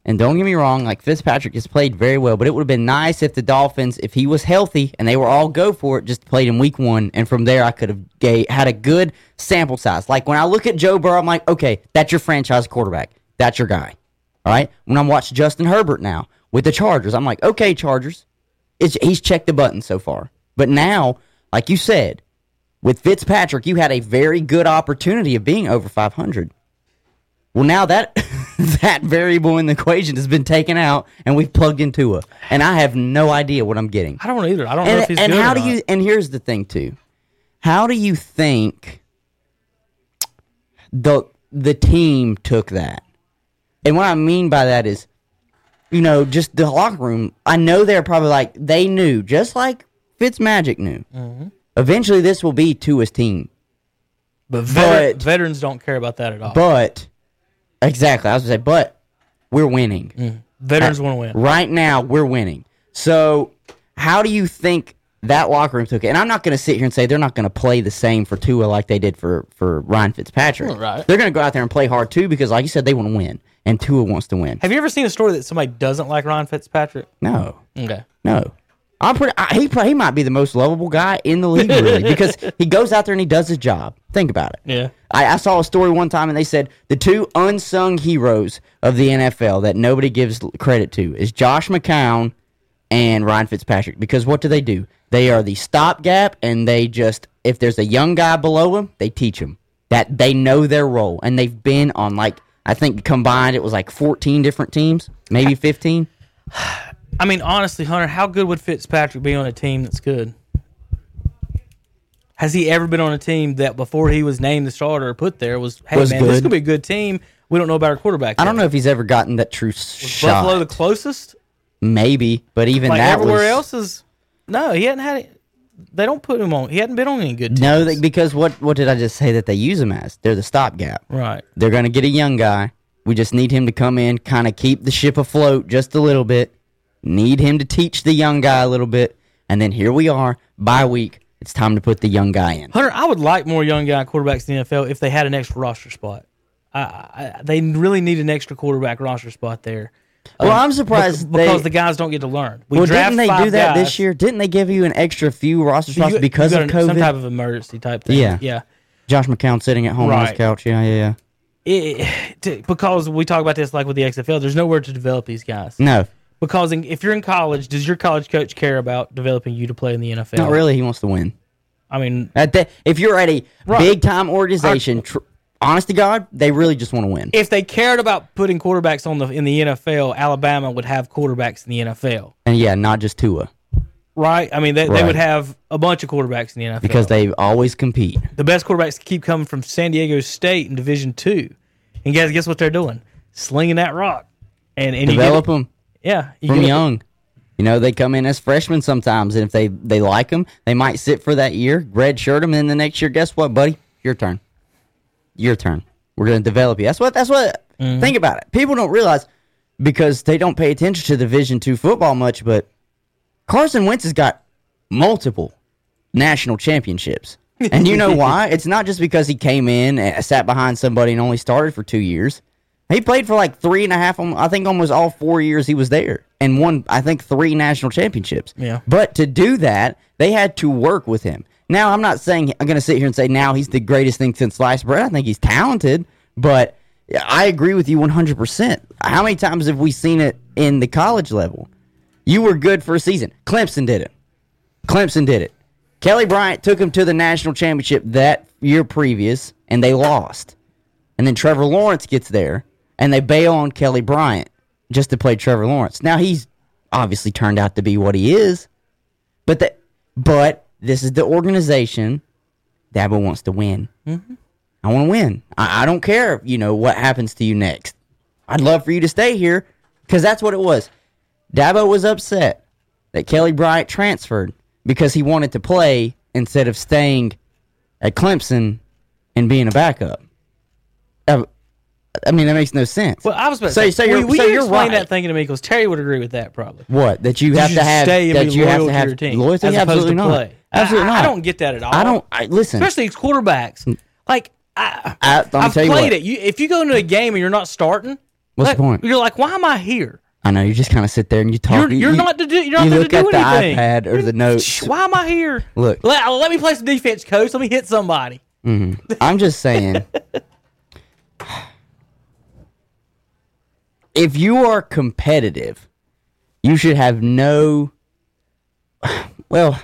[0.04, 2.68] And don't get me wrong, like Fitzpatrick has played very well, but it would have
[2.68, 5.99] been nice if the Dolphins, if he was healthy and they were all go for
[5.99, 8.74] it, just played in week one, and from there I could have ga- had a
[8.74, 10.10] good sample size.
[10.10, 13.60] Like when I look at Joe Burrow, I'm like, okay, that's your franchise quarterback, that's
[13.60, 13.93] your guy.
[14.45, 14.72] All right.
[14.86, 18.26] When I'm watching Justin Herbert now with the Chargers, I'm like, okay, Chargers,
[18.80, 20.32] it's, he's checked the button so far.
[20.56, 21.18] But now,
[21.54, 22.24] like you said,
[22.82, 26.52] with Fitzpatrick, you had a very good opportunity of being over 500.
[27.54, 28.16] Well, now that
[28.82, 32.64] that variable in the equation has been taken out, and we've plugged into a, and
[32.64, 34.18] I have no idea what I'm getting.
[34.22, 34.68] I don't know either.
[34.68, 35.82] I don't know And, if he's and good how do you?
[35.88, 36.95] And here's the thing too.
[37.60, 39.04] How do you think
[40.93, 43.04] the the team took that?
[43.86, 45.08] And what I mean by that is,
[45.89, 47.34] you know, just the locker room.
[47.45, 49.86] I know they're probably like they knew, just like
[50.20, 51.04] Fitzmagic knew.
[51.14, 51.47] Mm-hmm.
[51.78, 53.49] Eventually, this will be Tua's team.
[54.49, 56.54] But, veter- but- veterans don't care about that at all.
[56.54, 57.08] But
[57.82, 59.01] exactly, I was gonna say, but
[59.51, 60.41] we're winning mm.
[60.59, 61.34] veterans want to win.
[61.34, 62.01] right now.
[62.01, 62.65] We're winning.
[62.93, 63.51] So,
[63.97, 66.07] how do you think that locker room took it.
[66.07, 67.91] And I'm not going to sit here and say they're not going to play the
[67.91, 70.77] same for Tua like they did for for Ryan Fitzpatrick.
[70.77, 71.05] Right.
[71.05, 72.93] They're going to go out there and play hard too because, like you said, they
[72.93, 74.59] want to win, and Tua wants to win.
[74.61, 77.07] Have you ever seen a story that somebody doesn't like Ryan Fitzpatrick?
[77.21, 78.03] No, Okay.
[78.23, 78.51] no.
[79.02, 79.34] I'm pretty.
[79.38, 82.66] I, he he might be the most lovable guy in the league, really, because he
[82.66, 83.95] goes out there and he does his job.
[84.14, 84.60] Think about it.
[84.66, 84.89] Yeah.
[85.10, 88.97] I, I saw a story one time and they said the two unsung heroes of
[88.97, 92.34] the NFL that nobody gives credit to is Josh McCown
[92.91, 93.99] and Ryan Fitzpatrick.
[93.99, 94.86] Because what do they do?
[95.10, 99.10] They are the stopgap and they just, if there's a young guy below them, they
[99.10, 99.58] teach them
[99.89, 101.20] that they know their role.
[101.24, 105.56] And they've been on like, I think combined it was like 14 different teams, maybe
[105.56, 106.08] 15.
[107.20, 110.34] I mean, honestly, Hunter, how good would Fitzpatrick be on a team that's good?
[112.36, 115.14] Has he ever been on a team that before he was named the starter or
[115.14, 116.49] put there was, hey, Was man, this is good.
[116.49, 117.20] going to be a good team.
[117.49, 118.39] We don't know about our quarterback.
[118.39, 120.43] I don't know if he's ever gotten that true Was shot.
[120.43, 121.36] Buffalo the closest?
[121.82, 124.03] maybe, but even Like that everywhere was, else is.
[124.47, 125.41] No, he hadn't had it.
[125.93, 126.70] They don't put him on.
[126.70, 127.62] He hadn't been on any good teams.
[127.62, 130.18] No, they, because what what did I just say that they use him as?
[130.18, 131.03] They're the stopgap.
[131.09, 131.43] Right.
[131.57, 132.72] They're going to get a young guy.
[133.05, 135.99] We just need him to come in, kind of keep the ship afloat just a
[135.99, 136.53] little bit.
[137.04, 139.18] Need him to teach the young guy a little bit.
[139.49, 141.20] And then here we are, bye week.
[141.41, 142.70] It's time to put the young guy in.
[142.72, 145.34] Hunter, I would like more young guy quarterbacks in the NFL if they had an
[145.34, 146.26] extra roster spot.
[146.74, 149.91] I, I, they really need an extra quarterback roster spot there.
[150.39, 152.64] Well, Um, I'm surprised because they- the guys don't get to learn.
[152.70, 153.86] We Well, didn't they do that guys.
[153.86, 154.14] this year?
[154.14, 156.86] Didn't they give you an extra few roster spots you- because you of COVID?
[156.88, 158.20] Some type of emergency type thing.
[158.20, 158.38] Yeah.
[158.39, 158.62] yeah.
[159.08, 160.66] Josh McCown sitting at home on his couch.
[160.66, 161.14] Yeah, yeah, yeah.
[161.66, 165.26] It, to, because we talk about this like with the XFL, there's nowhere to develop
[165.26, 165.78] these guys.
[165.80, 166.06] No,
[166.42, 169.74] Because in, if you're in college, does your college coach care about developing you to
[169.74, 170.39] play in the NFL?
[170.39, 170.76] not really.
[170.76, 171.32] He wants to win.
[171.89, 173.80] I mean, At the, if you're at a Right.
[173.80, 175.20] big time organization, tr-
[175.62, 177.30] honest to God, they really just want to win.
[177.34, 181.66] if they cared about putting quarterbacks on the in the NFL, Alabama would have quarterbacks
[181.68, 183.52] in the NFL, And yeah, not just Tua,
[184.16, 184.50] right?
[184.52, 187.32] I mean, they, they would have a bunch of quarterbacks in the NFL because they
[187.34, 188.18] always compete.
[188.36, 191.54] the best quarterbacks keep coming from San Diego State in Division Two,
[192.04, 193.02] and guys, guess what they're doing?
[193.34, 194.28] Slinging that rock,
[194.78, 195.68] and and Develop them
[196.04, 197.02] yeah, you from young.
[197.58, 200.74] You know, they come in as freshmen sometimes, and if they they like them, they
[200.74, 203.54] might sit for that year, red shirt them, and then the next year, guess what,
[203.54, 203.78] buddy?
[204.02, 204.39] Your turn.
[205.36, 205.84] Your turn.
[206.16, 206.86] We're going to develop you.
[206.86, 207.14] That's what.
[207.14, 207.66] That's what.
[207.80, 207.99] Mm-hmm.
[207.99, 208.52] Think about it.
[208.52, 209.28] People don't realize
[209.82, 212.68] because they don't pay attention to Division two football much, but
[213.47, 214.43] Carson Wentz has got
[214.89, 215.54] multiple
[216.14, 217.38] national championships.
[217.60, 218.47] And you know why?
[218.47, 221.84] It's not just because he came in and sat behind somebody and only started for
[221.84, 222.41] two years.
[222.92, 225.74] He played for like three and a half, I think almost all four years he
[225.74, 228.54] was there and won, I think, three national championships.
[228.58, 228.82] Yeah.
[228.88, 231.46] But to do that, they had to work with him.
[231.70, 234.18] Now, I'm not saying I'm going to sit here and say now he's the greatest
[234.18, 235.06] thing since sliced bread.
[235.06, 236.78] I think he's talented, but
[237.26, 238.82] I agree with you 100%.
[239.02, 241.70] How many times have we seen it in the college level?
[242.26, 243.34] You were good for a season.
[243.46, 244.12] Clemson did it.
[244.88, 245.54] Clemson did it.
[246.02, 250.56] Kelly Bryant took him to the national championship that year previous, and they lost.
[251.18, 252.66] And then Trevor Lawrence gets there,
[253.02, 254.47] and they bail on Kelly Bryant
[254.91, 256.04] just to play Trevor Lawrence.
[256.04, 256.47] Now he's
[256.93, 258.68] obviously turned out to be what he is,
[259.47, 259.80] but that,
[260.16, 262.22] but this is the organization.
[262.93, 263.89] Dabo wants to win.
[264.06, 264.36] Mm-hmm.
[264.84, 265.41] I want to win.
[265.58, 267.95] I, I don't care, you know, what happens to you next.
[268.47, 269.66] I'd love for you to stay here
[270.06, 270.89] because that's what it was.
[271.56, 272.66] Dabo was upset
[273.14, 274.54] that Kelly Bryant transferred
[274.86, 277.34] because he wanted to play instead of staying
[277.99, 278.80] at Clemson
[279.36, 280.22] and being a backup.
[282.28, 283.24] I mean, that makes no sense.
[283.24, 284.91] Well, I was about to So- say, so you're- will so you you're explain right.
[284.99, 286.84] that thinking to me because Terry would agree with that probably.
[286.88, 289.39] what that you You have to have stay that you have to have your team
[289.39, 289.68] loyalty?
[289.68, 290.28] as opposed Absolutely to not.
[290.30, 290.55] play.
[290.74, 291.20] Absolutely I, not.
[291.24, 291.95] I don't get that at all.
[291.95, 292.26] I don't.
[292.32, 292.82] I listen.
[292.84, 293.86] especially these quarterbacks.
[293.86, 293.97] Mm.
[294.28, 296.14] Like I, I, tell played what.
[296.14, 296.22] it.
[296.22, 298.18] You, if you go into a game and you're not starting,
[298.55, 299.03] What's like, the point?
[299.03, 300.20] You're like, why am I here?
[300.43, 301.76] I know you just kind of sit there and you talk.
[301.78, 302.55] You're, you- you're you- not to do.
[302.55, 303.12] You're not to do anything.
[303.14, 303.78] you look to do at the anything.
[303.78, 304.82] iPad or the notes.
[304.84, 305.64] Why am I here?
[305.76, 305.99] Look.
[306.03, 307.53] let, let me play some defense, coach.
[307.53, 308.41] Let me hit somebody.
[308.66, 309.14] Mm-hmm.
[309.22, 310.03] I'm just saying.
[314.14, 315.88] if you are competitive,
[316.64, 317.91] you should have no.
[319.49, 319.82] Well,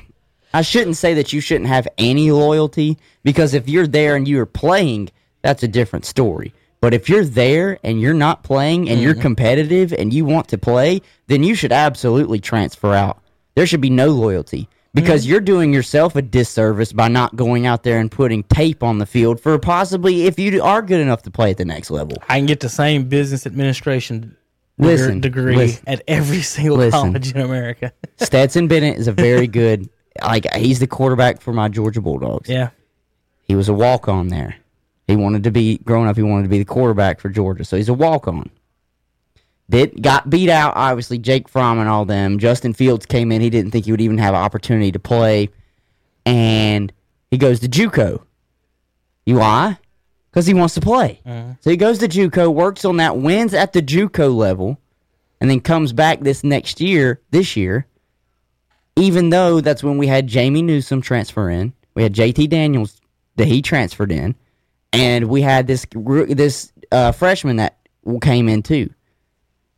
[0.53, 4.45] I shouldn't say that you shouldn't have any loyalty because if you're there and you're
[4.45, 5.09] playing,
[5.41, 6.53] that's a different story.
[6.80, 9.21] But if you're there and you're not playing and you're mm-hmm.
[9.23, 13.21] competitive and you want to play, then you should absolutely transfer out.
[13.55, 14.69] There should be no loyalty
[15.01, 15.31] because mm-hmm.
[15.31, 19.05] you're doing yourself a disservice by not going out there and putting tape on the
[19.05, 22.17] field for possibly if you are good enough to play at the next level.
[22.27, 24.35] I can get the same business administration
[24.79, 25.83] Listen, degree listen.
[25.87, 27.13] at every single Listen.
[27.13, 27.93] college in America.
[28.17, 29.89] Stetson Bennett is a very good,
[30.21, 32.49] like he's the quarterback for my Georgia Bulldogs.
[32.49, 32.69] yeah.
[33.43, 34.57] He was a walk on there.
[35.07, 36.17] He wanted to be growing up.
[36.17, 38.49] He wanted to be the quarterback for Georgia, so he's a walk on.
[39.70, 40.74] Did got beat out.
[40.78, 42.39] Obviously, Jake Fromm and all them.
[42.39, 43.41] Justin Fields came in.
[43.41, 45.49] He didn't think he would even have an opportunity to play,
[46.26, 46.91] and
[47.32, 48.22] he goes to JUCO.
[49.26, 49.78] You why?
[50.32, 51.20] Because he wants to play.
[51.59, 54.80] So he goes to JUCO, works on that, wins at the JUCO level,
[55.41, 57.20] and then comes back this next year.
[57.32, 57.88] This year,
[58.95, 63.01] even though that's when we had Jamie Newman transfer in, we had JT Daniels
[63.36, 64.34] that he transferred in,
[64.93, 65.86] and we had this
[66.30, 67.80] this uh, freshman that
[68.22, 68.89] came in too.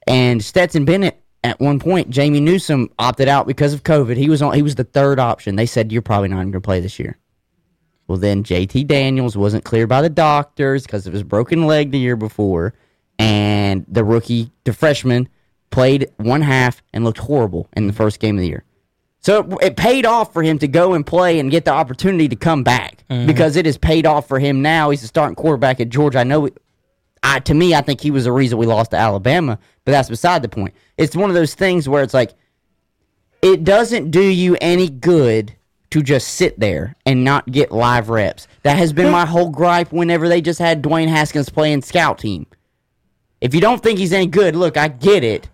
[0.10, 4.18] And Stetson Bennett at one point, Jamie Newman opted out because of COVID.
[4.18, 4.54] He was on.
[4.54, 5.56] He was the third option.
[5.56, 7.18] They said you're probably not going to play this year.
[8.08, 12.00] Well, then JT Daniels wasn't cleared by the doctors because of his broken leg the
[12.00, 12.74] year before,
[13.20, 15.30] and the rookie, the freshman,
[15.70, 18.64] played one half and looked horrible in the first game of the year.
[19.20, 22.28] So it, it paid off for him to go and play and get the opportunity
[22.30, 23.28] to come back mm-hmm.
[23.28, 24.90] because it has paid off for him now.
[24.90, 26.20] He's the starting quarterback at Georgia.
[26.20, 26.50] I know.
[27.24, 30.10] I, to me, I think he was the reason we lost to Alabama, but that's
[30.10, 30.74] beside the point.
[30.98, 32.34] It's one of those things where it's like,
[33.42, 35.56] it doesn't do you any good
[35.92, 38.48] to just sit there and not get live reps.
[38.64, 42.46] That has been my whole gripe whenever they just had Dwayne Haskins playing scout team.
[43.42, 45.50] If you don't think he's any good, look, I get it,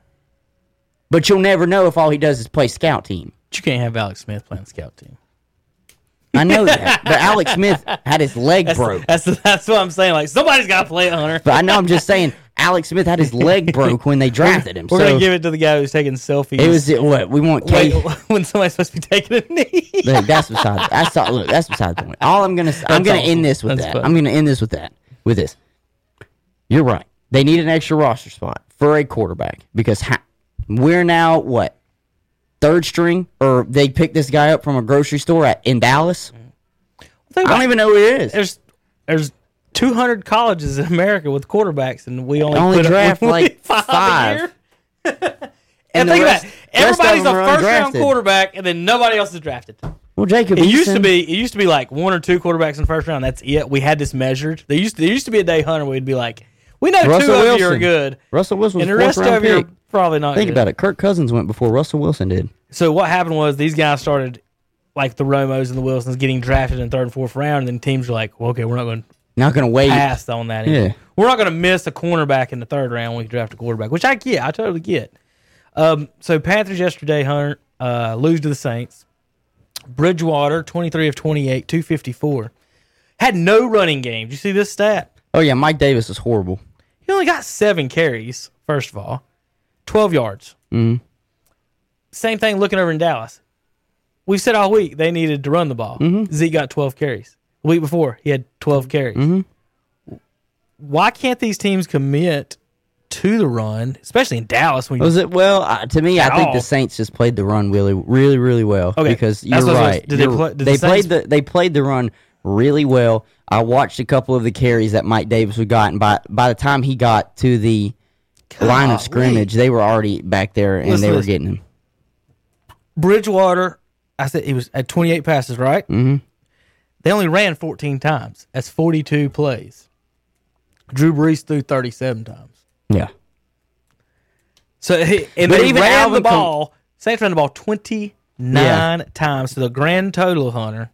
[1.09, 3.32] but you'll never know if all he does is play scout team.
[3.49, 5.18] But you can't have Alex Smith playing scout team.
[6.36, 9.06] I know that, but Alex Smith had his leg That's, broke.
[9.08, 10.14] that's that's what I'm saying.
[10.14, 11.42] Like somebody's got to play it, Hunter.
[11.44, 14.78] But I know I'm just saying, Alex Smith had his leg broke when they drafted
[14.78, 14.88] him.
[14.90, 16.60] We're so gonna give it to the guy who's taking selfies.
[16.60, 17.66] it was what we want.
[17.66, 17.94] Wait,
[18.28, 19.90] when somebody's supposed to be taking a knee.
[20.06, 20.90] Look, that's beside.
[20.90, 21.48] That's all, look.
[21.48, 22.18] That's beside the point.
[22.22, 22.70] All I'm gonna.
[22.72, 23.32] I'm That's gonna awesome.
[23.32, 23.94] end this with That's that.
[23.94, 24.06] fun.
[24.06, 24.94] I'm gonna end this with that.
[25.24, 25.56] With this.
[26.70, 27.06] You're right.
[27.32, 30.22] They need an extra roster spot for a quarterback because ha-
[30.68, 31.78] we're now what
[32.66, 36.32] third string, or they picked this guy up from a grocery store at in Dallas.
[36.32, 37.07] Mm.
[37.34, 38.32] Think I don't even know who he is.
[38.32, 38.59] There's
[39.05, 39.32] there's
[39.74, 43.86] 200 colleges in America with quarterbacks, and we only, Only put draft, like, five.
[43.86, 44.53] five.
[45.95, 46.70] And and think rest- about it.
[46.74, 49.78] Everybody's a first round quarterback, and then nobody else is drafted.
[50.18, 50.59] Well, Jacob.
[50.59, 52.86] It used to be it used to be like one or two quarterbacks in the
[52.86, 53.24] first round.
[53.24, 53.70] That's it.
[53.70, 54.66] We had this measured.
[54.68, 55.86] There used to, there used to be a day hunter.
[55.86, 56.45] We'd be like,
[56.80, 59.44] we know two Russell of you are good, Russell Wilson was and the rest of
[59.44, 60.36] you are probably not.
[60.36, 60.54] Think good.
[60.54, 60.78] about it.
[60.78, 62.50] Kirk Cousins went before Russell Wilson did.
[62.72, 64.42] So what happened was these guys started
[64.96, 67.80] like the Romos and the Wilsons getting drafted in third and fourth round, and then
[67.80, 69.90] teams were like, well, okay, we're not going to Not gonna wait.
[69.90, 70.68] pass on that.
[70.68, 70.88] Anymore.
[70.88, 70.94] Yeah.
[71.18, 73.58] We're not going to miss a cornerback in the third round when we draft a
[73.58, 74.44] quarterback, which I get.
[74.44, 75.14] I totally get.
[75.76, 79.06] Um, so Panthers yesterday, Hunter, uh, lose to the Saints.
[79.88, 82.52] Bridgewater, 23 of 28, 254.
[83.20, 84.28] Had no running game.
[84.28, 85.12] Did you see this stat?
[85.36, 86.60] Oh yeah, Mike Davis is horrible.
[87.02, 89.24] He only got seven carries, first of all,
[89.86, 90.56] 12 yards.
[90.72, 91.02] Mhm.
[92.12, 93.42] Same thing looking over in Dallas.
[94.26, 96.00] We've said all week they needed to run the ball.
[96.32, 97.36] Zeke got 12 carries.
[97.64, 99.44] The week before, he had 12 carries.
[100.78, 102.58] Why can't these teams commit
[103.10, 104.90] to the run, especially in Dallas?
[104.90, 105.62] When Was it well?
[105.64, 106.54] Uh, to me, I At think all.
[106.54, 108.94] the Saints just played the run really, really, really well.
[108.98, 110.08] Okay, because you're what I was- right.
[110.08, 112.12] did they You're- play- did the they played the they played the run
[112.46, 113.26] really well.
[113.50, 115.98] I watched a couple of the carries that Mike Davis had gotten.
[116.00, 117.93] By by the time he got to the
[118.62, 121.26] line of scrimmage, they were already back there and Listen they were this.
[121.26, 121.62] getting him.
[122.98, 123.80] Bridgewater,
[124.18, 125.88] I said he was at 28 passes, right?
[125.88, 126.22] Mhm.
[127.02, 128.48] They only ran 14 times.
[128.54, 129.89] That's 42 plays.
[130.93, 132.66] Drew Brees threw 37 times.
[132.89, 133.08] Yeah,
[134.80, 136.74] So he, and But they even ran Alvin the ball.
[136.98, 139.52] Saints ran the ball 29 times.
[139.52, 140.91] So the grand total, Hunter,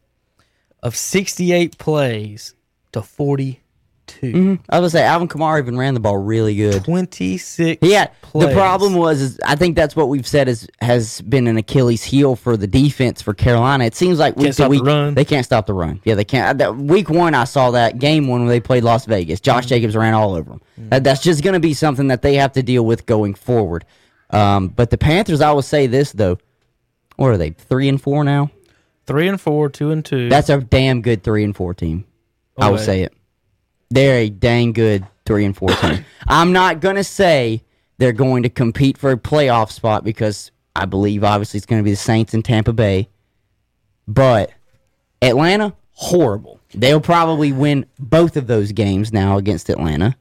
[0.84, 2.56] of 68 plays
[2.94, 3.62] to 42.
[4.08, 4.56] Mm-hmm.
[4.70, 6.84] I was gonna say Alvin Kamara even ran the ball really good.
[6.84, 8.48] 26 Yeah, plays.
[8.48, 12.04] the problem was is I think that's what we've said is has been an Achilles
[12.04, 13.86] heel for the defense for Carolina.
[13.86, 15.14] It seems like week to stop the run.
[15.14, 16.02] they can't stop the run.
[16.04, 16.50] Yeah, they can't.
[16.50, 19.40] Uh, that, week one, I saw that game one when they played Las Vegas.
[19.40, 19.70] Josh mm-hmm.
[19.70, 20.62] Jacobs ran all over them.
[20.78, 20.90] Mm-hmm.
[20.90, 23.86] That, that's just going to be something that they have to deal with going forward.
[24.32, 26.38] Um, but the Panthers, I will say this though,
[27.16, 28.50] what are they three and four now?
[29.12, 30.30] Three and four, two and two.
[30.30, 32.06] That's a damn good three and four team.
[32.58, 33.14] I will say it.
[33.90, 36.06] They're a dang good three and four team.
[36.28, 37.64] I'm not gonna say
[37.98, 41.84] they're going to compete for a playoff spot because I believe obviously it's going to
[41.84, 43.10] be the Saints and Tampa Bay.
[44.08, 44.52] But
[45.22, 46.60] Atlanta, horrible.
[46.74, 50.16] They'll probably win both of those games now against Atlanta.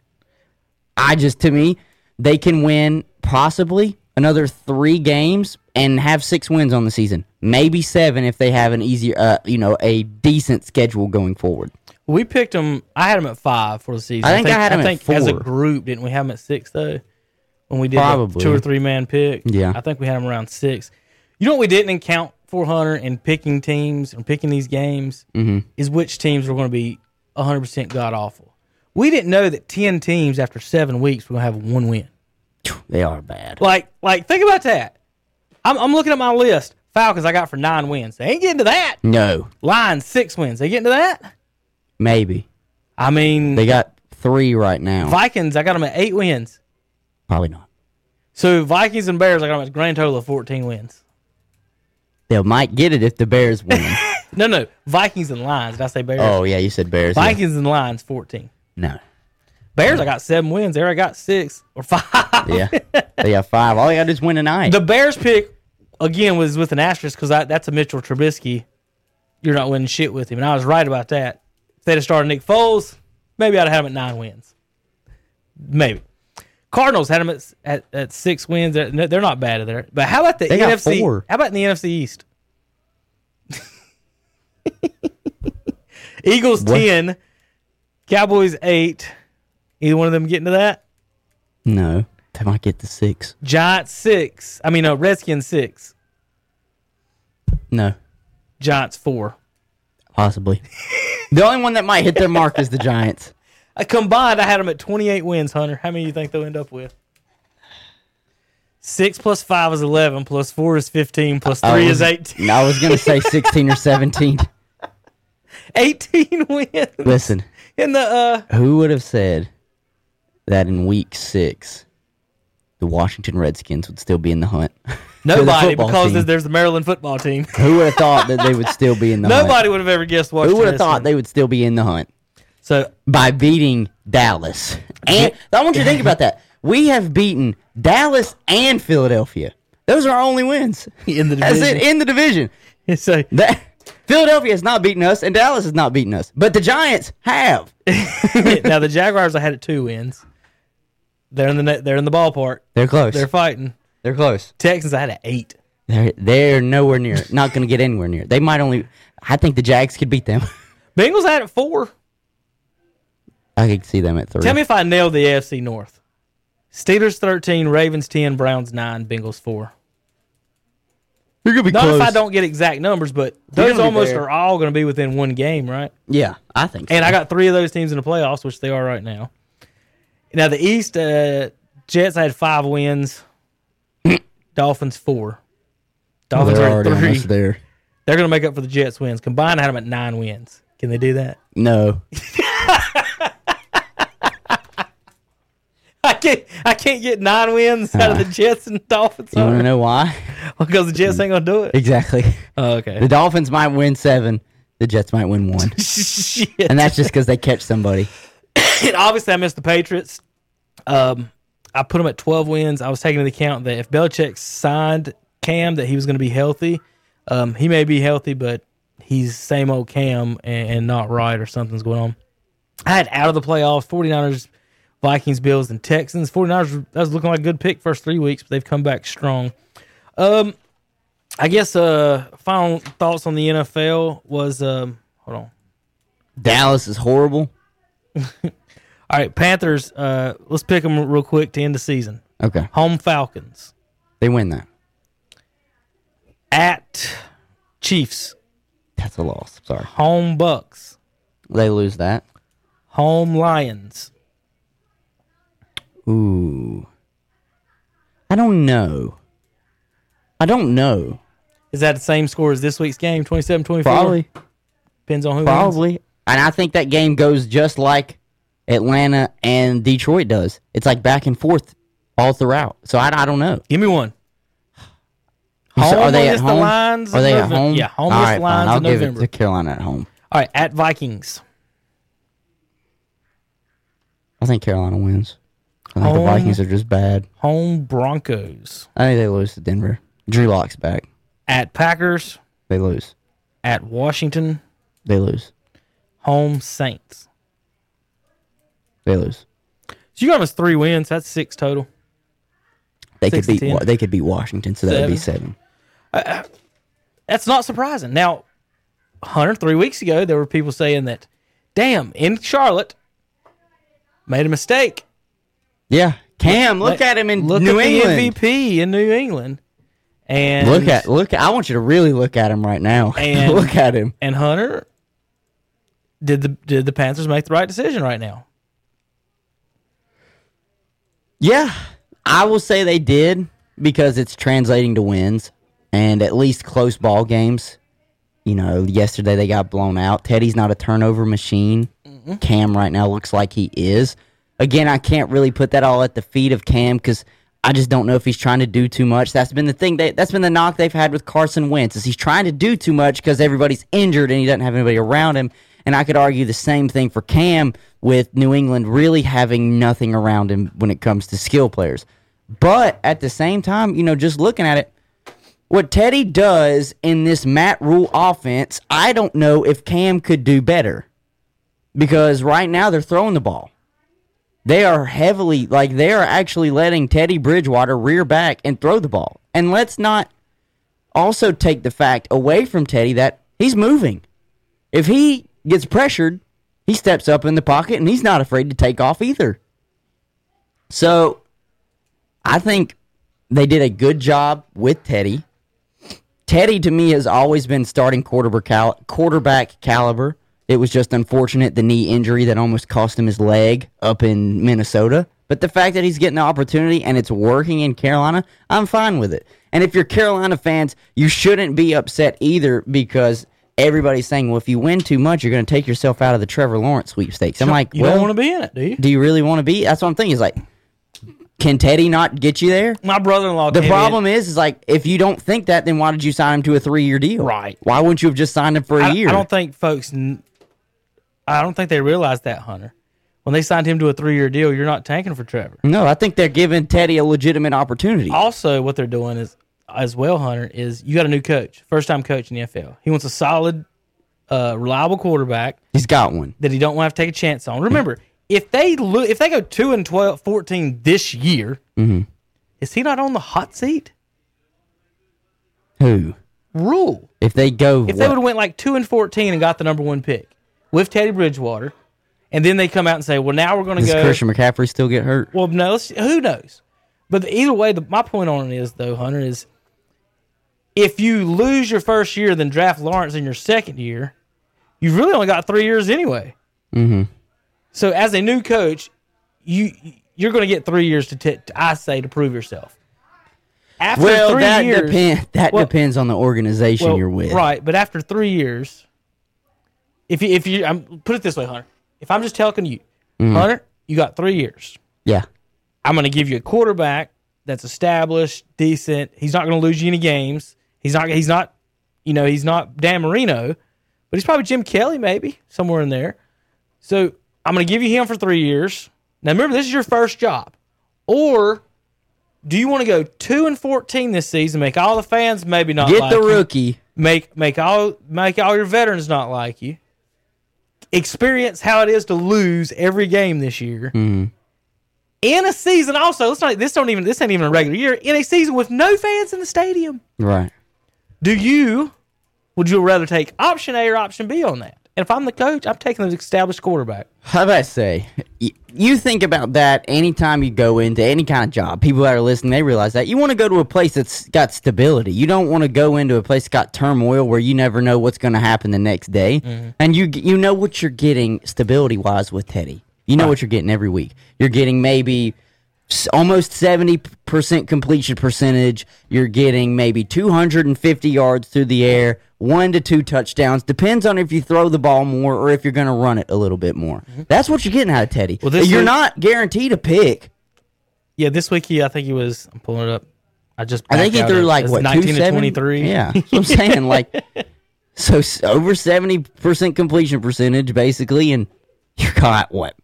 [0.97, 1.79] I just to me,
[2.19, 7.25] they can win possibly another three games and have six wins on the season.
[7.41, 11.71] Maybe seven if they have an easier, uh, you know, a decent schedule going forward.
[12.07, 12.83] we picked them.
[12.97, 14.25] I had them at five for the season.
[14.25, 16.39] I think I had 'em at think as a group, didn't we have them at
[16.41, 17.01] six though?
[17.69, 18.43] When we did Probably.
[18.43, 19.73] two or three man pick, Yeah.
[19.77, 20.91] I think we had them around six.
[21.39, 25.25] You know what we didn't count for Hunter in picking teams and picking these games
[25.35, 25.61] Mm-hmm.
[25.77, 26.99] is which teams were going to be
[27.35, 28.55] 100 percent god awful.
[28.93, 32.09] We didn't know that ten teams after seven weeks were going to have one win.
[32.89, 33.61] They are bad.
[33.61, 34.97] Like, like think about that.
[35.65, 36.75] I'm, I'm looking at my list.
[36.93, 38.17] Falcons I got for nine wins.
[38.17, 38.97] They ain't getting to that.
[39.03, 40.59] No, Lions six wins.
[40.59, 41.35] They getting to that?
[41.99, 42.49] maybe
[42.97, 45.09] I mean, they got three right now.
[45.09, 46.59] Vikings I got them at eight wins.
[47.29, 47.69] Probably not.
[48.33, 51.03] So Vikings and Bears I got them at a grand total of 14 wins.
[52.29, 53.83] They might get it if the Bears win.
[54.37, 55.77] No, no, Vikings and Lions.
[55.77, 56.21] Did I say Bears?
[56.23, 57.17] oh yeah, you said Bears.
[57.17, 57.25] yeah.
[57.25, 58.49] Vikings and Lions 14.
[58.77, 58.97] No.
[59.81, 60.75] Bears I got seven wins.
[60.75, 62.05] There I got six or five.
[62.49, 62.69] Yeah.
[63.17, 63.77] they got five.
[63.79, 64.71] All they got to do is win tonight.
[64.71, 65.55] The Bears pick
[66.01, 68.65] again was with an asterisk because that's a Mitchell Trubisky.
[69.43, 71.43] You're not winning shit with him, and I was right about that.
[71.79, 72.97] If they'd have started Nick Foles,
[73.39, 74.55] maybe I'd have had him at nine wins.
[75.59, 76.03] Maybe.
[76.71, 78.75] Cardinals had them at, at, at six wins.
[78.75, 79.87] They're, they're not bad there.
[79.93, 81.25] But how about the They NFC?
[81.29, 82.25] How about in the NFC East?
[86.25, 86.77] Eagles What?
[86.77, 87.17] ten,
[88.07, 89.11] Cowboys eight.
[89.81, 90.85] Either one of them getting to that?
[91.65, 92.05] no,
[92.35, 93.35] they might get the six.
[93.43, 94.61] Giants six.
[94.65, 95.95] I mean, no, Redskins six.
[97.71, 97.95] No,
[98.61, 99.37] Giants four.
[100.13, 100.63] possibly.
[101.33, 103.33] the only one that might hit their mark is the Giants.
[103.77, 105.79] Uh, combined, I had them at 28 wins, Hunter.
[105.83, 106.95] How many do you think they'll end up with?
[108.81, 112.49] Six plus five is 11, plus four is 15, three was- is 18.
[112.51, 114.39] I was gonna say sixteen or seventeen.
[115.77, 116.89] 18 wins.
[116.99, 117.45] Listen,
[117.77, 119.49] In the, uh, who would have said
[120.51, 121.87] that in week six,
[122.79, 124.73] the Washington Redskins would still be in the hunt?
[124.87, 126.25] for the nobody, because team?
[126.25, 127.45] there's, the Maryland football team.
[127.59, 129.47] Who would have thought that they would still be in the hunt?
[129.49, 131.05] Nobody would have ever guessed Who would have thought Redskins.
[131.05, 132.09] they would still be in the hunt
[132.63, 134.77] So, by beating Dallas?
[135.07, 136.43] And I want you to think about that.
[136.63, 139.55] We have beaten Dallas and Philadelphia.
[139.87, 140.89] Those are our only wins.
[141.07, 141.77] in the That's division.
[141.77, 142.51] it in the division.
[142.97, 143.61] So, That
[144.07, 147.73] Philadelphia has not beaten us, and Dallas has not beaten us, but the Giants have.
[147.87, 150.27] now the Jaguars, I had it two wins.
[151.33, 152.61] They're in the net, they're in the ballpark.
[152.75, 153.15] They're close.
[153.15, 153.75] They're fighting.
[154.03, 154.55] They're, close.
[154.59, 155.55] Texans, I had an eight.
[155.87, 157.25] They're they're nowhere near.
[157.31, 158.25] Not going to get anywhere near.
[158.25, 158.87] They might only.
[159.23, 160.41] I think the Jags could beat them.
[160.97, 161.91] Bengals had it four.
[163.57, 164.43] I could see them at three.
[164.43, 166.01] Tell me if I nailed the AFC North.
[166.73, 169.73] Steelers 13, Ravens 10, Browns 9, Bengals 4.
[171.45, 174.59] You're gonna be Not if I don't get exact numbers, but those almost are all
[174.59, 175.91] going to be within one game, right?
[176.07, 176.91] Yeah, I think.
[176.91, 176.95] So.
[176.95, 179.31] And I got three of those teams in the playoffs, which they are right now.
[180.33, 181.51] Now, the East, uh,
[181.87, 183.23] Jets, had five wins.
[184.55, 185.41] Dolphins, four.
[186.29, 187.09] Dolphins they're are already at three.
[187.09, 187.59] almost there.
[188.07, 189.21] They're going to make up for the Jets' wins.
[189.21, 190.63] Combined, I had them at nine wins.
[190.79, 191.39] Can they do that?
[191.57, 192.01] No,
[196.03, 196.45] I can't.
[196.65, 199.77] I can't get nine wins out of the Jets and Dolphins you want to know
[199.79, 200.17] why?
[200.59, 201.75] because the Jets ain't going to do it.
[201.75, 202.25] exactly.
[202.57, 202.99] Oh, okay.
[203.01, 204.41] The Dolphins might win seven.
[204.79, 206.49] The Jets might win one, Shit.
[206.71, 208.09] and that's just because they catch somebody.
[208.87, 210.21] And obviously, I missed the Patriots.
[210.87, 211.31] Um,
[211.75, 212.81] I put them at 12 wins.
[212.81, 215.13] I was taking into account that if Belichick signed
[215.43, 216.81] Cam, that he was going to be healthy.
[217.29, 218.63] Um, he may be healthy, but
[219.03, 222.17] he's same old Cam and, and not right, or something's going on.
[222.87, 224.49] I had out of the playoffs 49ers,
[225.03, 226.31] Vikings, Bills, and Texans.
[226.31, 229.07] 49ers, that was looking like a good pick first three weeks, but they've come back
[229.07, 229.53] strong.
[230.17, 230.55] Um,
[231.39, 235.51] I guess uh, final thoughts on the NFL was um, hold on.
[236.41, 237.51] Dallas is horrible.
[239.11, 239.91] All right, Panthers.
[239.93, 242.23] Uh, let's pick them real quick to end the season.
[242.43, 243.75] Okay, Home Falcons
[244.21, 244.69] they win that.
[246.53, 247.17] at
[247.81, 248.35] Chiefs.
[248.97, 249.61] That's a loss.
[249.65, 250.99] Sorry, Home Bucks.
[251.49, 252.25] they lose that.
[252.89, 254.13] Home Lions.
[256.09, 256.87] Ooh,
[258.31, 259.17] I don't know.
[260.39, 261.21] I don't know.
[261.73, 263.25] Is that the same score as this week's game?
[263.25, 263.83] 27-24?
[263.83, 264.29] Probably.
[265.07, 265.47] Depends on who wins.
[265.47, 266.01] Probably.
[266.27, 268.19] And I think that game goes just like
[268.71, 270.61] Atlanta and Detroit does.
[270.73, 271.75] It's like back and forth
[272.17, 272.77] all throughout.
[272.85, 273.61] So I, I don't know.
[273.69, 274.13] Give me one.
[275.77, 276.61] Home are they at against the home?
[276.61, 277.75] Lions Are they at home?
[277.75, 278.69] Yeah, home All right, the fine.
[278.69, 279.21] I'll in give November.
[279.21, 280.07] it to Carolina at home.
[280.33, 281.41] All right, at Vikings.
[284.43, 285.37] I think Carolina wins.
[285.89, 286.19] I think Home.
[286.19, 287.27] the Vikings are just bad.
[287.39, 288.89] Home Broncos.
[288.97, 289.99] I think they lose to Denver.
[290.29, 291.09] Drew Lock's back.
[291.49, 292.39] At Packers.
[292.69, 293.15] They lose.
[293.65, 294.61] At Washington.
[295.05, 295.53] They lose.
[296.21, 297.29] Home Saints.
[299.11, 299.47] They lose.
[299.89, 301.09] So you got us three wins.
[301.09, 301.87] That's six total.
[303.21, 303.73] They Six could beat.
[303.73, 305.55] Wa- They could beat Washington, so that would be seven.
[306.13, 306.43] Uh, uh,
[307.27, 308.13] that's not surprising.
[308.13, 308.45] Now,
[309.23, 311.27] Hunter, three weeks ago, there were people saying that,
[311.75, 312.95] damn, in Charlotte,
[314.27, 315.05] made a mistake.
[315.91, 318.19] Yeah, Cam, look Like, at him in look New at England.
[318.19, 319.61] the MVP in New England.
[320.27, 321.35] And Look at look.
[321.35, 323.13] I want you to really look at him right now.
[323.19, 324.15] And- look at him.
[324.23, 324.87] and Hunter.
[326.23, 328.47] Did the did the Panthers make the right decision right now?
[331.41, 331.75] Yeah,
[332.25, 333.49] I will say they did
[333.81, 335.51] because it's translating to wins
[335.93, 337.79] and at least close ball games.
[338.45, 340.25] You know, yesterday they got blown out.
[340.25, 341.89] Teddy's not a turnover machine.
[342.07, 342.37] Mm-hmm.
[342.37, 344.17] Cam right now looks like he is.
[344.59, 347.25] Again, I can't really put that all at the feet of Cam because
[347.63, 349.33] I just don't know if he's trying to do too much.
[349.33, 349.99] That's been the thing.
[349.99, 352.75] They, that's been the knock they've had with Carson Wentz is he's trying to do
[352.75, 355.51] too much because everybody's injured and he doesn't have anybody around him.
[355.85, 360.15] And I could argue the same thing for Cam with New England really having nothing
[360.15, 362.07] around him when it comes to skill players.
[362.61, 364.93] But at the same time, you know, just looking at it,
[365.69, 370.63] what Teddy does in this Matt Rhule offense, I don't know if Cam could do
[370.63, 371.07] better.
[371.97, 373.71] Because right now they're throwing the ball.
[374.65, 379.09] They are heavily, like, they are actually letting Teddy Bridgewater rear back and throw the
[379.09, 379.41] ball.
[379.55, 380.31] And let's not
[381.15, 384.23] also take the fact away from Teddy that he's moving.
[384.93, 386.41] If he gets pressured,
[386.87, 389.61] he steps up in the pocket and he's not afraid to take off either.
[390.91, 391.43] So
[392.45, 392.97] I think
[393.51, 395.45] they did a good job with Teddy.
[396.47, 400.37] Teddy to me has always been starting quarterback caliber.
[400.71, 404.65] It was just unfortunate the knee injury that almost cost him his leg up in
[404.65, 405.27] Minnesota.
[405.49, 409.19] But the fact that he's getting the opportunity and it's working in Carolina, I'm fine
[409.19, 409.49] with it.
[409.73, 414.69] And if you're Carolina fans, you shouldn't be upset either because everybody's saying, well, if
[414.69, 417.61] you win too much, you're going to take yourself out of the Trevor Lawrence sweepstakes.
[417.61, 418.97] I'm like, You well, don't want to be in it, do you?
[418.97, 419.83] do you really want to be?
[419.83, 420.35] That's what I'm thinking.
[420.35, 420.57] Is like,
[421.59, 422.95] can Teddy not get you there?
[423.03, 423.73] My brother-in-law.
[423.73, 426.55] The problem is, is like, if you don't think that, then why did you sign
[426.55, 427.45] him to a three year deal?
[427.45, 427.77] Right.
[427.83, 429.29] Why wouldn't you have just signed him for a I, year?
[429.29, 430.13] I don't think folks.
[431.51, 432.95] I don't think they realized that, Hunter.
[433.43, 435.79] When they signed him to a three-year deal, you're not tanking for Trevor.
[435.83, 438.31] no, I think they're giving Teddy a legitimate opportunity.
[438.31, 439.57] Also, what they're doing is,
[439.93, 442.97] as well, Hunter, is you got a new coach, first-time coach in the NFL.
[443.03, 443.85] He wants a solid,
[444.51, 446.55] uh, reliable quarterback He's got one.
[446.61, 447.81] that he don't want to have to take a chance on.
[447.81, 452.23] Remember, if they lo- if they go two and 12, 14 this year, Mm-hmm.
[452.81, 454.13] is he not on the hot seat?
[455.99, 456.35] Who?
[456.73, 457.31] Rhule.
[457.41, 459.85] If they go, If they would have went like two and fourteen and got the
[459.85, 460.49] number one pick
[460.93, 461.93] with Teddy Bridgewater,
[462.53, 464.49] and then they come out and say, "Well, now we're going to does go." Christian
[464.49, 465.53] McCaffrey still get hurt?
[465.55, 466.83] Well, no, who knows?
[467.29, 469.67] But either way, the, my point on it is though, Hunter is
[470.97, 474.35] if you lose your first year, then draft Lawrence in your second year,
[475.01, 476.55] you've really only got three years anyway.
[476.95, 477.23] Mm-hmm.
[477.93, 479.11] So as a new coach,
[479.65, 479.93] you
[480.35, 482.97] you're going to get three years to, t- to I say to prove yourself.
[484.01, 485.47] After Well, that years, depend.
[485.53, 487.53] That well- depends on the organization well, you're with.
[487.53, 487.85] right?
[487.85, 489.07] But after three years,
[490.31, 491.87] if you if you I'm, put it this way, Hunter,
[492.21, 493.01] if I'm just telling you,
[493.39, 493.55] Mm-hmm.
[493.55, 494.99] Hunter, you got three years.
[495.25, 495.45] Yeah.
[496.05, 497.33] I'm going to give you a quarterback
[497.65, 499.31] that's established, decent.
[499.35, 500.77] He's not going to lose you any games.
[500.99, 501.29] He's not.
[501.29, 501.75] He's not.
[502.25, 506.37] You know, he's not Dan Marino, but he's probably Jim Kelly, maybe somewhere in there.
[507.01, 507.33] So
[507.65, 509.09] I'm going to give you him for three years.
[509.43, 510.75] Now remember, this is your first job.
[511.27, 511.83] Or
[512.67, 514.81] do you want to go two and fourteen this season?
[514.81, 516.47] Make all the fans maybe not Get like the you?
[516.47, 517.01] rookie.
[517.17, 519.97] Make make all make all your veterans not like you.
[521.13, 524.13] Experience how it is to lose every game this year.
[524.15, 524.45] Mm-hmm.
[525.43, 526.79] In a season, also, let's not.
[526.79, 527.25] This don't even.
[527.25, 528.13] This ain't even a regular year.
[528.15, 530.71] In a season with no fans in the stadium, Right.
[531.43, 532.13] do you?
[532.77, 534.99] Would you rather take option A or option B on that?
[535.17, 537.27] And if I'm the coach, I'm taking the established quarterback.
[537.41, 538.29] How about I say?
[538.93, 542.01] You think about that anytime you go into any kind of job.
[542.01, 544.49] People that are listening, they realize that you want to go to a place that's
[544.49, 545.33] got stability.
[545.33, 548.19] You don't want to go into a place that's got turmoil where you never know
[548.19, 549.61] what's going to happen the next day.
[549.61, 549.91] Mm-hmm.
[549.99, 553.03] And you you know what you're getting stability wise with Teddy.
[553.27, 554.33] You know what you're getting every week.
[554.59, 555.55] You're getting maybe
[556.33, 559.07] almost 70% completion percentage.
[559.29, 563.83] You're getting maybe 250 yards through the air, one to two touchdowns.
[563.83, 566.51] Depends on if you throw the ball more or if you're going to run it
[566.51, 567.21] a little bit more.
[567.31, 567.43] Mm-hmm.
[567.49, 568.59] That's what you're getting out of Teddy.
[568.63, 570.51] Well, this you're week- not guaranteed a pick.
[571.37, 572.69] Yeah, this week he, I think he was.
[572.73, 573.25] I'm pulling it up.
[573.79, 574.05] I just.
[574.11, 576.03] I think he threw like what 19 to 23.
[576.07, 577.35] Yeah, I'm saying like
[578.15, 581.67] so over 70 percent completion percentage basically, and
[582.19, 582.95] you got what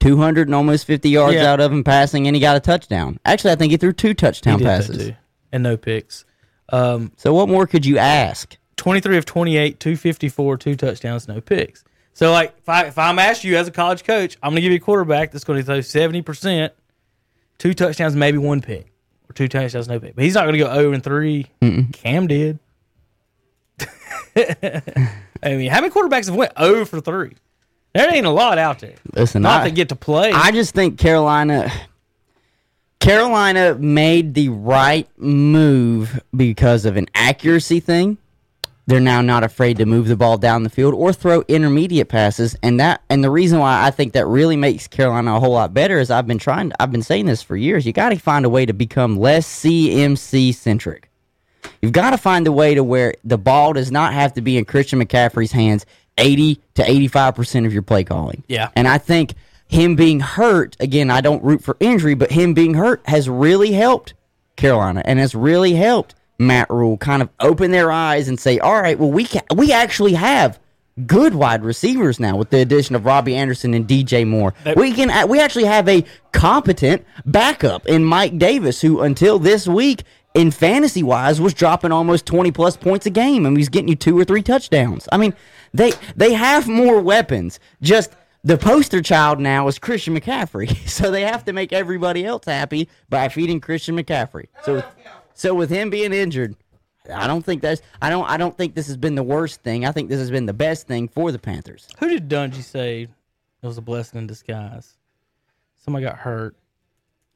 [0.00, 1.52] 200 and almost 50 yards Yeah.
[1.52, 3.18] out of him passing, and he got a touchdown.
[3.24, 5.12] Actually, I think he threw two touchdown passes.
[5.52, 6.24] and no picks.
[6.70, 8.56] Um, So what more could you ask?
[8.76, 11.82] 23 of 28, 254, two touchdowns, no picks.
[12.12, 14.60] So, like, if, I, if I'm asked you as a college coach, I'm going to
[14.62, 16.70] give you a quarterback that's going to throw 70%,
[17.58, 18.92] two touchdowns, maybe one pick,
[19.28, 20.14] or two touchdowns, no pick.
[20.14, 21.46] But he's not going to go 0 and 3.
[21.92, 22.58] Cam did.
[24.36, 24.82] I
[25.44, 27.32] mean, how many quarterbacks have went 0 for 3?
[27.96, 28.94] There ain't a lot out there.
[29.14, 30.32] Listen, Not I, to get to play.
[30.32, 31.72] I just think Carolina
[33.00, 38.18] Carolina made the right move because of an accuracy thing
[38.86, 42.56] they're now not afraid to move the ball down the field or throw intermediate passes
[42.62, 45.74] and that and the reason why I think that really makes Carolina a whole lot
[45.74, 48.44] better is I've been trying I've been saying this for years you got to find
[48.44, 51.10] a way to become less CMC centric
[51.82, 54.56] you've got to find a way to where the ball does not have to be
[54.56, 55.84] in Christian McCaffrey's hands
[56.18, 58.70] 80 to 85% of your play calling Yeah.
[58.76, 59.34] and I think
[59.68, 63.72] him being hurt again I don't root for injury but him being hurt has really
[63.72, 64.14] helped
[64.56, 68.80] Carolina and has really helped Matt Rhule kind of open their eyes and say, all
[68.80, 70.58] right, well, we ca- we actually have
[71.06, 74.54] good wide receivers now with the addition of Robbie Anderson and DJ Moore.
[74.76, 80.04] we can we actually have a competent backup in Mike Davis, who until this week
[80.34, 83.96] in fantasy wise was dropping almost 20 plus points a game and he's getting you
[83.96, 85.08] two or three touchdowns.
[85.10, 85.34] I mean,
[85.76, 87.58] they they have more weapons.
[87.82, 88.12] Just
[88.44, 90.76] the poster child now is Christian McCaffrey.
[90.88, 94.46] So they have to make everybody else happy by feeding Christian McCaffrey.
[94.64, 94.82] So
[95.34, 96.56] so with him being injured,
[97.12, 99.84] I don't think that's I don't I don't think this has been the worst thing.
[99.84, 101.88] I think this has been the best thing for the Panthers.
[101.98, 104.96] Who did Dungy say it was a blessing in disguise?
[105.84, 106.56] Somebody got hurt.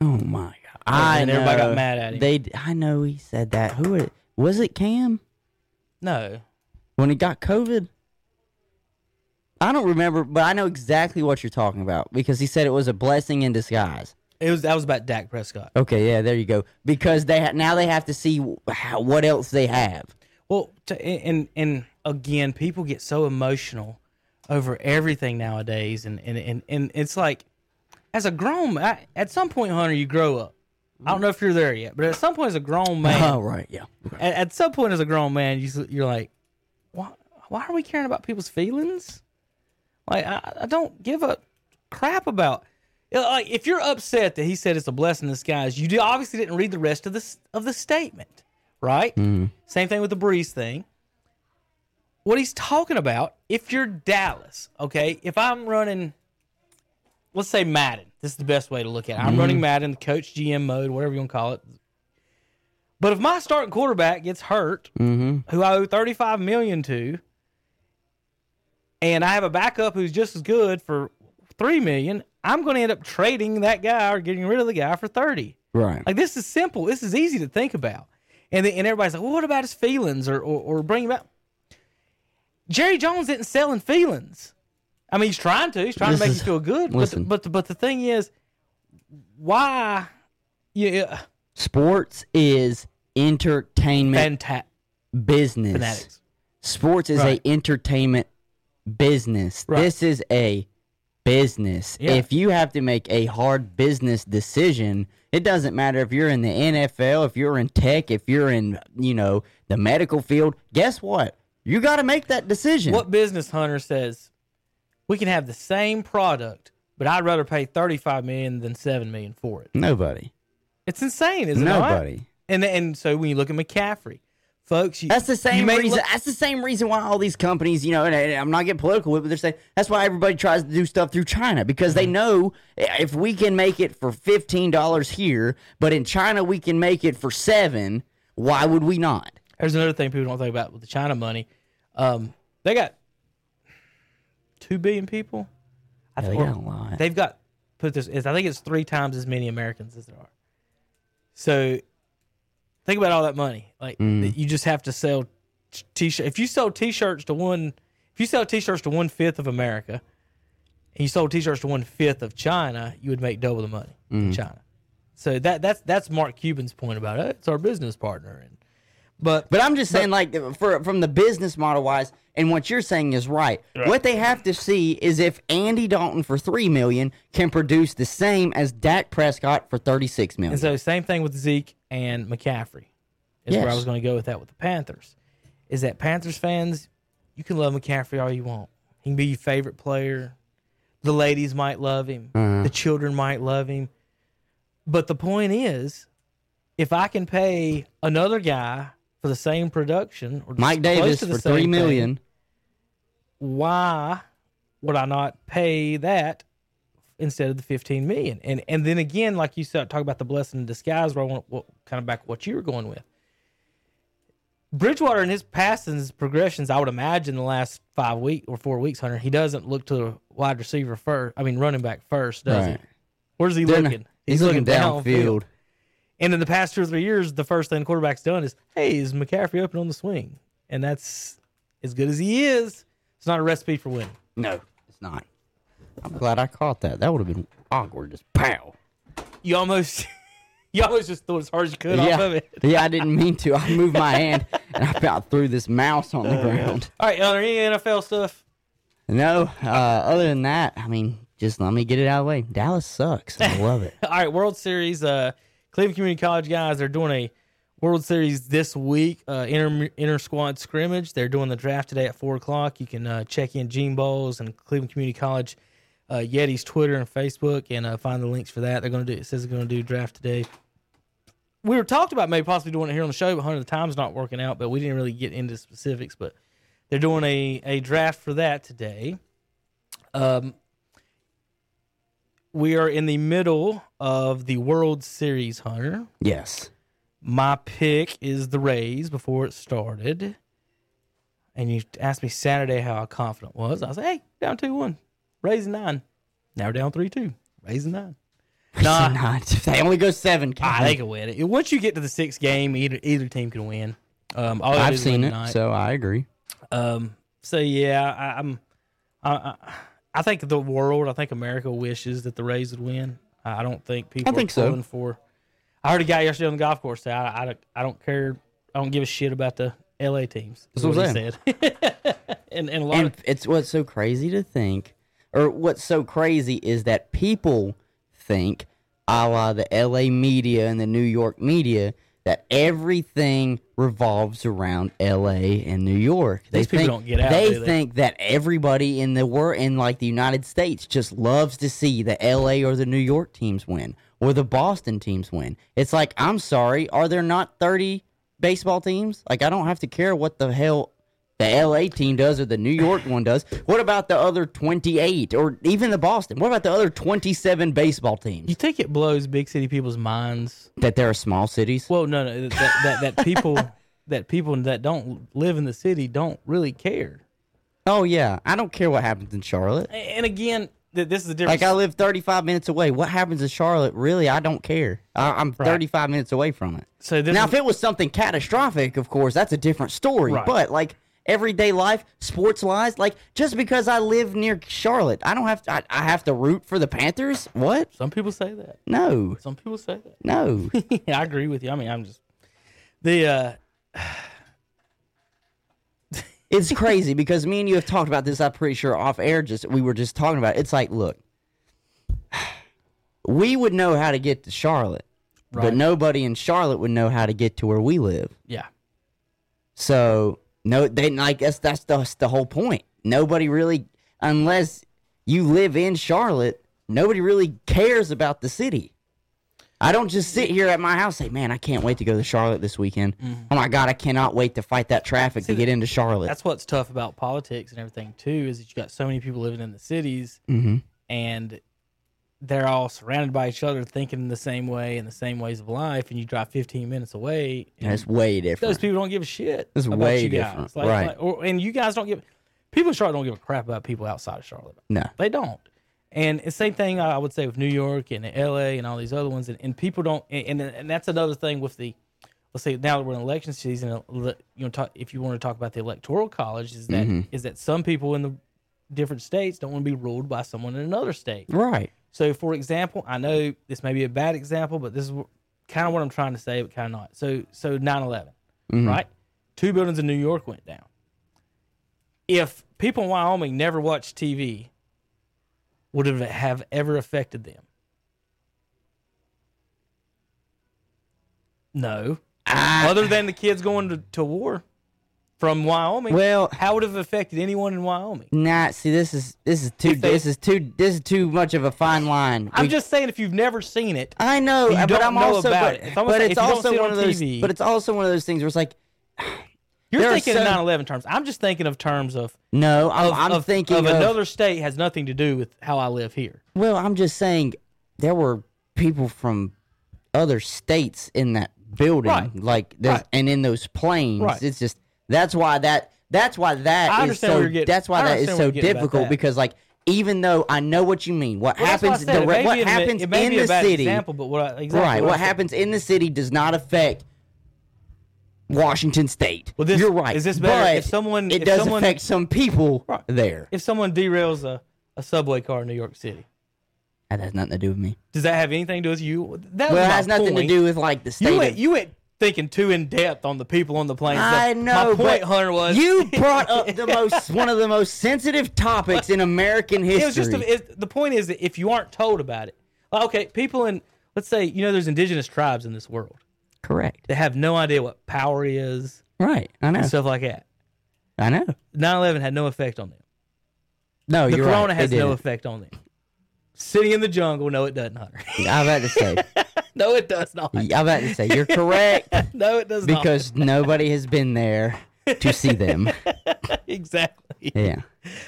[0.01, 0.82] Oh my god.
[0.86, 1.74] I and everybody got know.
[1.74, 2.20] mad at him.
[2.20, 3.72] They I know he said that.
[3.72, 5.20] Who was it, was it Cam
[6.01, 6.41] No.
[6.97, 7.88] when he got COVID?
[9.61, 12.71] I don't remember, but I know exactly what you're talking about because he said it
[12.71, 14.15] was a blessing in disguise.
[14.41, 15.71] It was that was about Dak Prescott.
[15.77, 16.65] Okay, yeah, there you go.
[16.87, 20.05] Because they ha- now they have to see how, what else they have.
[20.49, 24.01] Well, to, and and again, people get so emotional
[24.49, 27.45] over everything nowadays, and and and, and it's like,
[28.15, 30.55] as a grown, I, at some point, Hunter, you grow up.
[31.05, 33.35] I don't know if you're there yet, but at some point, as a grown man,
[33.35, 33.85] Oh right, yeah.
[34.19, 36.31] at, at some point, as a grown man, you you're like,
[36.93, 37.11] why
[37.49, 39.23] why are we caring about people's feelings?
[40.11, 41.39] Like I, I don't give a
[41.91, 42.65] crap about.
[43.15, 46.39] Uh, like if you're upset that he said it's a blessing in disguise, you obviously
[46.39, 48.43] didn't read the rest of this of the statement,
[48.81, 49.15] right?
[49.17, 49.47] Mm-hmm.
[49.67, 50.85] Same thing with the Brees thing.
[52.25, 56.13] What he's talking about, if you're Dallas, okay, if I'm running,
[57.33, 59.21] let's say Madden, this is the best way to look at it.
[59.21, 59.41] I'm mm-hmm.
[59.41, 61.63] running Madden, coach GM mode, whatever you want to call it.
[63.01, 65.51] But if my starting quarterback gets hurt, mm-hmm.
[65.51, 67.19] who I owe 35 million to,
[69.03, 71.11] and I have a backup who's just as good for
[71.59, 74.72] 3 million, I'm going to end up trading that guy or getting rid of the
[74.72, 75.57] guy for 30.
[75.72, 76.05] Right.
[76.07, 76.84] Like this is simple.
[76.84, 78.07] This is easy to think about.
[78.53, 81.12] And then, and everybody's like, well, what about his feelings or or, or bring him
[81.12, 81.28] out?
[82.68, 84.55] Jerry Jones isn't selling feelings.
[85.12, 85.84] I mean, he's trying to.
[85.84, 86.94] He's trying This to make is- you feel good.
[86.94, 87.24] listen.
[87.24, 88.30] But the, but the, but the thing is,
[89.36, 90.07] why?
[90.74, 91.20] Yeah,
[91.55, 92.86] Sports is
[93.16, 94.66] entertainment fantastic
[95.26, 95.72] business.
[95.72, 96.20] fanatics.
[96.62, 97.40] Sports is Right.
[97.44, 98.26] a entertainment
[98.97, 99.64] business.
[99.68, 99.83] Right.
[99.83, 100.66] This is a
[101.24, 101.97] business.
[102.01, 102.12] Yeah.
[102.12, 106.43] If you have to make a hard business decision, it doesn't matter if you're in
[106.43, 111.01] the NFL, if you're in tech, if you're in, you know, the medical field, guess
[111.01, 111.37] what?
[111.64, 112.93] You got to make that decision.
[112.93, 114.31] What business hunter says
[115.09, 119.12] we can have the same product, but I'd rather pay thirty five million than seven
[119.12, 119.70] million for it?
[119.74, 120.33] Nobody.
[120.87, 121.70] It's insane, isn't it?
[121.70, 122.22] Nobody.
[122.49, 124.20] And and so when you look at McCaffrey,
[124.71, 125.99] folks, you, That's the same may reason.
[125.99, 128.64] look- that's the same reason why all these companies, you know, and, and I'm not
[128.64, 131.25] getting political with, it, but they're saying that's why everybody tries to do stuff through
[131.27, 131.99] China because Mm-hmm.
[131.99, 136.59] they know if we can make it for fifteen dollars here, but in China we
[136.59, 138.03] can make it for seven.
[138.37, 139.33] Why would we not?
[139.59, 141.47] There's another thing people don't think about with the China money.
[141.95, 142.95] Um, they got
[144.61, 145.47] two billion people.
[146.16, 146.97] I think they got a lot.
[146.99, 147.39] They've got
[147.79, 148.09] put this.
[148.09, 150.29] I think it's three times as many Americans as there are.
[151.35, 151.79] So
[152.91, 153.72] think about all that money.
[153.80, 154.22] Like Mm.
[154.22, 155.24] that you just have to sell
[155.70, 156.26] t- t-shirt.
[156.26, 157.72] If you sell t-shirts to one,
[158.12, 160.03] if you sell t-shirts to one fifth of America,
[160.97, 163.97] and you sold t-shirts to one fifth of China, you would make double the money
[164.11, 164.18] Mm.
[164.26, 164.61] in China.
[165.14, 167.36] So that that's that's Mark Cuban's point about it.
[167.38, 168.57] It's our business partner, and
[169.22, 172.82] but But I'm just saying, like, for from the business model wise, and what you're
[172.82, 173.61] saying is right.
[173.74, 178.05] What they have to see is if Andy Dalton for three million can produce the
[178.05, 180.52] same as Dak Prescott for thirty six million.
[180.52, 182.86] And so same thing with Zeke and McCaffrey.
[183.47, 185.16] Is where I was going to go with that with the Panthers.
[185.69, 186.89] Is that Panthers fans,
[187.35, 188.69] you can love McCaffrey all you want.
[189.01, 190.35] He can be your favorite player.
[191.02, 192.31] The ladies might love him.
[192.35, 192.62] Uh-huh.
[192.62, 193.89] The children might love him.
[194.86, 196.07] But the point is,
[196.77, 198.90] if I can pay another guy
[199.22, 202.18] for the same production or Mike Davis for same thing,
[203.38, 204.20] why
[204.82, 206.44] would I not pay that
[207.18, 208.40] instead of the 15 million?
[208.44, 211.28] And and then again, like you said, talk about the blessing in disguise where I
[211.28, 213.02] want what, kind of back what you were going with.
[214.72, 219.01] Bridgewater and his passings progressions, I would imagine the last five week or four weeks,
[219.01, 221.34] Hunter, he doesn't look to the wide receiver first.
[221.36, 222.80] I mean, running back first, does Right.
[222.80, 222.86] he?
[223.36, 224.06] Where's he They're not- looking?
[224.26, 225.42] he's looking downfield.
[226.20, 228.98] And in the past two or three years, the first thing quarterback's done is, hey,
[228.98, 230.38] is McCaffrey open on the swing?
[230.68, 231.40] And that's
[231.82, 232.84] as good as he is,
[233.16, 234.10] it's not a recipe for winning.
[234.36, 235.24] No, it's not.
[236.05, 237.01] I'm glad I caught that.
[237.01, 238.10] That would have been awkward.
[238.10, 238.74] Just pow.
[239.42, 240.06] You almost,
[240.72, 242.48] you almost just threw as hard as you could yeah, off of it.
[242.62, 242.82] yeah.
[242.82, 243.55] I didn't mean to.
[243.55, 246.90] I moved my hand and I about threw this mouse on the ground.
[247.01, 248.44] All right, are there any NFL stuff?
[249.09, 252.28] No, uh, other than that, I mean, just let me get it out of the
[252.28, 252.42] way.
[252.42, 253.40] Dallas sucks.
[253.40, 253.94] I love it.
[254.02, 255.02] All right, World Series.
[255.02, 255.32] Uh,
[255.72, 257.30] Cleveland Community College guys, they're doing a
[257.80, 259.22] World Series this week.
[259.26, 261.12] Uh, inter inter squad scrimmage.
[261.14, 262.80] They're doing the draft today at four o'clock.
[262.80, 265.56] You can uh, check in Gene Bowles and Cleveland Community College
[266.10, 268.82] uh, Yeti's Twitter and Facebook and uh, find the links for that.
[268.82, 269.20] They're going to do.
[269.20, 270.44] It says they're going to do draft today.
[271.62, 273.64] We were talked about maybe possibly doing it here on the show, but Hunter the
[273.64, 274.59] time's not working out.
[274.59, 276.16] But we didn't really get into specifics.
[276.16, 276.34] But
[276.88, 279.18] they're doing a a draft for that today.
[280.12, 280.55] Um,
[282.52, 286.06] we are in the middle of the World Series, Hunter.
[286.20, 286.70] Yes.
[287.22, 290.36] My pick is the Rays before it started.
[291.55, 293.82] And you asked me Saturday how I confident was.
[293.82, 294.97] I was like, hey, down 2 1.
[295.43, 296.02] Rays nine.
[296.56, 297.32] Now we're down 3 2.
[297.66, 298.16] Rays nine.
[298.81, 300.55] Nah, Not, they only go seven.
[300.60, 301.43] ah, they can win it.
[301.44, 303.97] Once you get to the sixth game, either either team can win.
[304.35, 306.27] Um, I've seen it, so I agree.
[306.70, 308.60] Um, so yeah, I, I'm,
[309.24, 309.55] I, I,
[310.15, 313.19] I think the world, I think America wishes that the Rays would win.
[313.45, 314.82] I I don't think people I think are so.
[314.82, 315.19] for.
[315.82, 318.05] I heard a guy yesterday on the golf course say, I, I, don't, I don't
[318.05, 318.37] care,
[318.74, 320.69] I don't give a shit about the LA teams.
[320.74, 322.16] That's what I'm he said.
[322.53, 324.95] and and a lot And of it's what's so crazy to think,
[325.32, 327.77] or what's so crazy is that people
[328.15, 328.66] think,
[329.09, 335.62] a la the LA media and the New York media, that everything revolves around LA
[335.64, 336.42] and New York.
[336.51, 337.64] They These people think, don't get out, They they?
[337.64, 342.02] think that everybody in the world, in like the United States, just loves to see
[342.02, 345.56] the LA or the New York teams win or the Boston teams win.
[345.76, 348.05] It's like, I'm sorry, are there not 30
[348.38, 349.24] baseball teams?
[349.28, 350.92] Like, I don't have to care what the hell
[351.41, 353.45] the LA team does or the New York one does.
[353.67, 356.39] What about the other 28 or even the Boston?
[356.39, 358.49] What about the other 27 baseball teams?
[358.49, 360.71] you think it blows big city people's minds?
[360.77, 361.89] That there are small cities?
[361.89, 363.59] Well, no, no, that that, that people
[364.07, 367.21] that people that don't live in the city don't really care.
[367.87, 368.41] Oh, yeah.
[368.45, 369.91] I don't care what happens in Charlotte.
[369.91, 371.61] And again, th- this is a different.
[371.61, 372.91] Like, I live 35 minutes away.
[372.91, 373.95] What happens in Charlotte?
[373.95, 375.01] Really, I don't care.
[375.15, 376.87] I, I'm 35 minutes away from it.
[376.99, 380.33] so this Now, if it was something catastrophic, of course, that's a different story.
[380.33, 380.45] Right.
[380.45, 385.47] But, like, everyday life, sports wise, like, just because I live near Charlotte, I don't
[385.47, 387.48] have to, I, I have to root for the Panthers?
[387.52, 387.94] What?
[387.94, 388.78] some people say that.
[388.86, 389.36] No.
[389.40, 390.16] Some people say that.
[390.24, 390.70] No.
[391.09, 391.70] I agree with you.
[391.70, 392.20] I mean, I'm just
[393.02, 393.52] the uh
[396.51, 398.40] it's crazy because me and you have talked about this.
[398.40, 399.40] I'm pretty sure off air.
[399.42, 400.56] Just we were just talking about.
[400.56, 400.60] It.
[400.60, 401.16] It's like, look,
[403.26, 405.06] we would know how to get to Charlotte,
[405.52, 405.62] Right.
[405.64, 408.36] but nobody in Charlotte would know how to get to where we live.
[408.47, 408.66] yeah.
[409.76, 412.82] So no, they like that's that's the that's the whole point.
[413.05, 413.87] Nobody really,
[414.20, 414.85] unless
[415.27, 418.93] you live in Charlotte, nobody really cares about the city.
[419.82, 422.05] I don't just sit here at my house and say, "Man, I can't wait to
[422.05, 423.16] go to Charlotte this weekend."
[423.51, 426.27] Oh my god, I cannot wait to fight that traffic to get into Charlotte.
[426.27, 429.41] That's what's tough about politics and everything too is that you got so many people
[429.41, 430.78] living in the cities hmm
[431.09, 431.61] and
[432.43, 435.69] they're all surrounded by each other thinking the same way and the same ways of
[435.69, 438.61] life and you drive 15 minutes away and That's way different.
[438.71, 440.75] those people don't give a shit It's way different.
[440.75, 441.07] Like, right.
[441.09, 442.23] like- or, and you guys don't give
[442.71, 444.79] people in Charlotte don't give a crap about people outside of Charlotte.
[444.89, 445.03] No.
[445.19, 445.61] They don't.
[446.12, 449.12] And the same thing I would say with New York and LA and all these
[449.12, 449.49] other ones.
[449.49, 451.95] And, and people don't, and, and that's another thing with the,
[452.55, 455.41] let's say now that we're in election season, uh, you know, talk, if you want
[455.41, 457.37] to talk about the electoral college, is that is Mm-hmm.
[457.43, 458.33] that some people in the
[458.93, 461.47] different states don't want to be ruled by someone in another state.
[461.49, 461.91] Right.
[462.12, 465.12] So, for example, I know this may be a bad example, but this is
[465.69, 467.17] kind of what I'm trying to say, but kind of not.
[467.17, 467.83] So, so 9/11,
[468.73, 468.89] mm-hmm.
[468.89, 469.07] right?
[469.57, 470.85] Two buildings in New York went down.
[472.27, 474.71] If people in Wyoming never watched TV,
[475.93, 477.62] would it have ever affected them?
[481.75, 482.19] No.
[482.47, 482.89] Ah.
[482.89, 484.65] Other than the kids going to, to war
[485.41, 488.29] from Wyoming, Well- how would it have affected anyone in Wyoming?
[488.31, 491.55] Nah, see, this is this is too they- this is too this is too much
[491.55, 492.51] of a fine line.
[492.53, 495.62] I'm We- just saying, if you've never seen it, I know, but I'm also about
[495.62, 495.83] but, it.
[495.85, 497.21] It's almost but like it's if you don't also one on of those.
[497.21, 497.41] TV.
[497.41, 498.75] But it's also one of those things where it's like,
[499.93, 501.05] You're thinking in 9/11 terms.
[501.09, 504.25] I'm just thinking of terms of no, I'm, of, I'm of- thinking of of, another
[504.25, 506.43] state has nothing to do with how I live here.
[506.55, 507.55] Well, I'm just saying
[507.99, 508.45] there were
[508.77, 509.53] people from
[510.15, 512.31] other states in that building, Right.
[512.37, 513.03] like Right.
[513.12, 514.23] and in those planes.
[514.23, 514.41] Right.
[514.43, 514.77] It's just
[515.11, 518.45] that's why that that's why that is so getting- that's why that is so where
[518.47, 519.53] you're getting about difficult because like
[519.87, 522.24] even though I know what you mean, what Well, happens said.
[522.24, 525.03] Direct, what happens it in the city, example, but what I, exactly right?
[525.03, 527.05] what What happens in the city does not affect
[528.49, 529.53] Washington State.
[529.57, 530.16] Well, this- You're right.
[530.16, 533.03] is this better But if someone- It if does someone- affect some people Right.
[533.07, 533.49] there.
[533.53, 534.61] If someone derails a,
[534.97, 536.27] a subway car in New York City,
[537.11, 537.97] That has nothing to do with me.
[538.12, 539.41] does that have anything to do with you?
[539.55, 540.49] That Well, it has nothing point.
[540.49, 541.31] to do with like the state.
[541.32, 544.18] You went, of, you went thinking too in depth on the people on the plane.
[544.18, 544.72] I know.
[544.72, 548.55] My point, but Hunter, was you brought up the most one of the most sensitive
[548.55, 550.02] topics in American history.
[550.02, 552.56] It was just a, it, the point is that if you aren't told about it,
[552.92, 553.82] okay, people in
[554.14, 556.16] let's say you know there's indigenous tribes in this world
[556.62, 557.06] correct.
[557.09, 559.51] They have no idea what power is Right.
[559.60, 559.80] I know.
[559.80, 560.47] and stuff like that.
[561.18, 561.44] I know.
[561.76, 562.98] 9/11 had no effect on them.
[564.09, 564.76] No, The corona right.
[564.76, 565.70] has no effect on them.
[566.55, 568.18] Sitting in the jungle, no, it doesn't, Hunter.
[568.40, 569.16] I'm about to say.
[569.74, 570.51] no, it does not.
[570.55, 573.02] I'm about to say you're correct No, it does not.
[573.02, 575.89] because nobody has been there to see them.
[576.66, 577.52] exactly.
[577.55, 577.81] Yeah.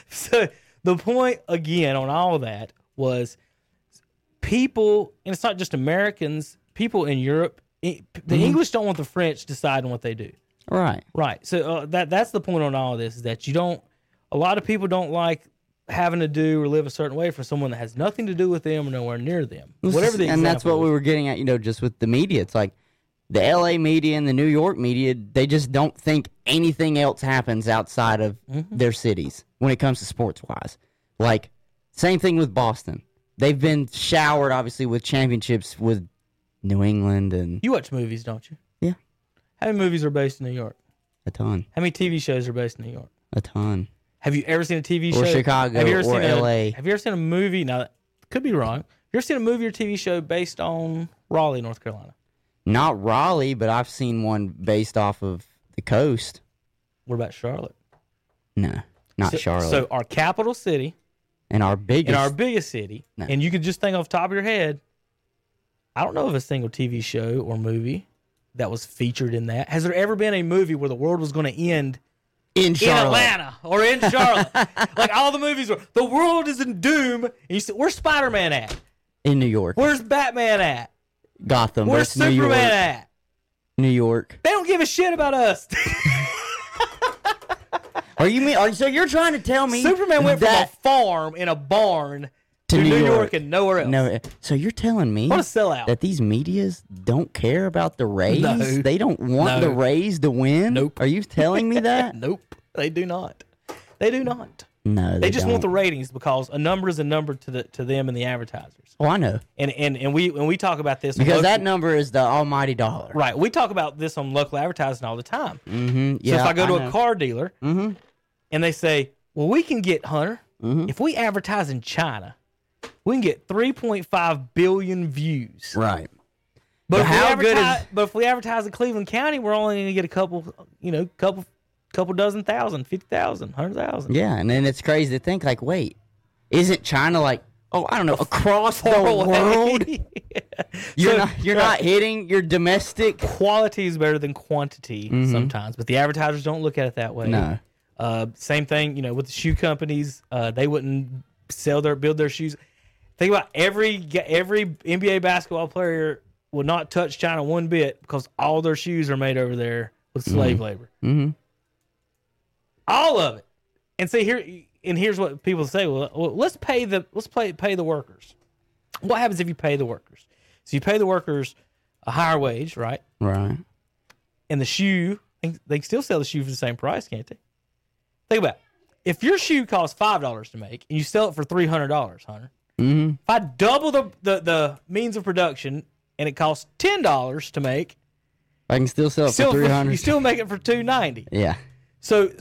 [0.08, 0.48] So
[0.84, 3.36] the point again on all of that was
[4.40, 6.56] people, and it's not just Americans.
[6.74, 8.34] People in Europe, the Mm-hmm.
[8.34, 10.30] English don't want the French deciding what they do.
[10.70, 11.04] Right.
[11.14, 11.44] Right.
[11.46, 13.82] So uh, that that's the point on all of this is that you don't.
[14.30, 15.42] A lot of people don't like
[15.88, 18.48] having to do or live a certain way for someone that has nothing to do
[18.48, 19.74] with them or nowhere near them.
[19.80, 22.40] Whatever the and that's what we were getting at, you know, just with the media.
[22.42, 22.74] It's like
[23.30, 27.66] the LA media and the New York media, they just don't think anything else happens
[27.68, 28.76] outside of Mm-hmm.
[28.76, 30.76] their cities when it comes to sports wise.
[31.18, 31.50] Like,
[31.92, 33.02] same thing with Boston.
[33.38, 36.06] They've been showered, obviously, with championships with
[36.62, 38.56] New England and You watch movies, don't you?
[38.80, 38.94] Yeah.
[39.56, 40.76] How many movies are based in New York?
[41.24, 43.08] a ton, How many TV shows are based in New York?
[43.32, 43.88] a ton.
[44.22, 45.22] Have you ever seen a TV show?
[45.22, 45.26] Or?
[45.26, 46.70] Chicago have you ever or seen a- LA.
[46.76, 47.64] have you ever seen a movie?
[47.64, 47.88] Now,
[48.30, 48.76] could be wrong.
[48.78, 52.14] Have you ever seen a movie or TV show based on Raleigh, North Carolina?
[52.64, 56.40] Not Raleigh, but I've seen one based off of the coast.
[57.06, 57.74] What about Charlotte?
[58.56, 58.72] No,
[59.18, 59.70] not So- Charlotte.
[59.70, 60.94] So our capital city
[61.50, 63.26] and our biggest, in our biggest city, No.
[63.28, 64.80] and you could just think off the top of your head.
[65.96, 68.06] I don't know of a single TV show or movie
[68.54, 69.68] that was featured in that.
[69.68, 71.98] Has there ever been a movie where the world was going to end
[72.54, 74.50] in in Atlanta or in Charlotte?
[74.96, 77.24] like all the movies were, the world is in doom.
[77.24, 78.76] And you said, "Where's Spider Man at?
[79.24, 80.92] in New York, Where's Batman at?
[81.46, 83.08] Gotham, Where's versus New Superman York, at?"
[83.78, 84.38] New York.
[84.42, 85.68] They don't give a shit about us.
[88.18, 88.56] Are you mean?
[88.56, 91.56] Are, so you're trying to tell me Superman went that from a farm in a
[91.56, 92.30] barn
[92.72, 93.16] to to New, New York.
[93.18, 93.88] York and nowhere else.
[93.88, 95.86] No, so you're telling me What a sellout.
[95.86, 98.40] that these medias don't care about the Rays?
[98.42, 98.56] No.
[98.58, 99.68] They don't want No.
[99.68, 100.74] the Rays to win?
[100.74, 101.00] Nope.
[101.00, 102.14] Are you telling me that?
[102.22, 103.44] Nope, they do not.
[103.98, 104.64] They do not.
[104.84, 107.62] No, they, They just want the ratings because a number is a number to the
[107.64, 108.72] to them and the advertisers.
[108.98, 111.60] Oh, I know And and and we when we talk about this because local- that
[111.62, 113.12] number is the almighty dollar.
[113.14, 115.60] right, we talk about this on local advertising all the time.
[115.68, 116.26] Mm-hmm.
[116.28, 116.88] So if I go to know.
[116.88, 117.94] a car dealer Mhm.
[118.50, 120.88] and they say, "Well, we can get Hunter Mm-hmm.
[120.88, 122.34] if we advertise in China,
[123.04, 126.08] we can get 3.5 billion views." right?
[126.88, 129.38] But But if, we how good advertise, is- but if we advertise in Cleveland County,
[129.38, 131.44] we're only going to get a couple, you know, couple,
[131.94, 134.14] couple dozen thousand, fifty thousand, hundred thousand.
[134.14, 135.96] Yeah, and then it's crazy to think like, wait,
[136.50, 137.42] isn't China like?
[137.74, 139.82] Oh, I don't know, across the world.
[140.96, 141.62] You're So, not you're right.
[141.62, 143.16] not hitting your domestic.
[143.16, 147.24] Quality is better than quantity sometimes, but the advertisers don't look at it that way.
[147.28, 147.32] Mm-hmm.
[147.32, 147.58] No.
[147.98, 151.08] Uh, same thing, you know, with the shoe companies, uh, they wouldn't
[151.48, 152.56] sell their build their shoes.
[153.18, 158.62] Think about every every NBA basketball player will not touch China one bit because all
[158.62, 160.90] their shoes are made over there with slave labor.
[161.02, 161.34] Mhm.
[162.88, 163.46] All of it.
[163.98, 164.44] And see here,
[164.82, 168.34] and here's what people say: Well, let's pay the let's pay pay the workers.
[169.00, 170.26] What happens if you pay the workers?
[170.64, 171.54] So you pay the workers
[172.06, 173.02] a higher wage, right?
[173.20, 173.58] Right.
[174.50, 177.26] and the shoe they they can still sell the shoe for the same price, can't
[177.26, 177.36] they?
[178.28, 178.60] Think about it.
[179.04, 181.88] if your shoe costs five dollars to make and you sell it for three hundred
[181.88, 182.50] dollars, Hunter.
[182.80, 183.10] Mm-hmm.
[183.10, 185.84] If I double the, the the means of production
[186.18, 187.96] and it costs ten dollars to make,
[188.68, 191.26] I can still sell it still for three you still make it for two ninety.
[191.30, 191.56] Yeah.
[192.00, 192.32] So,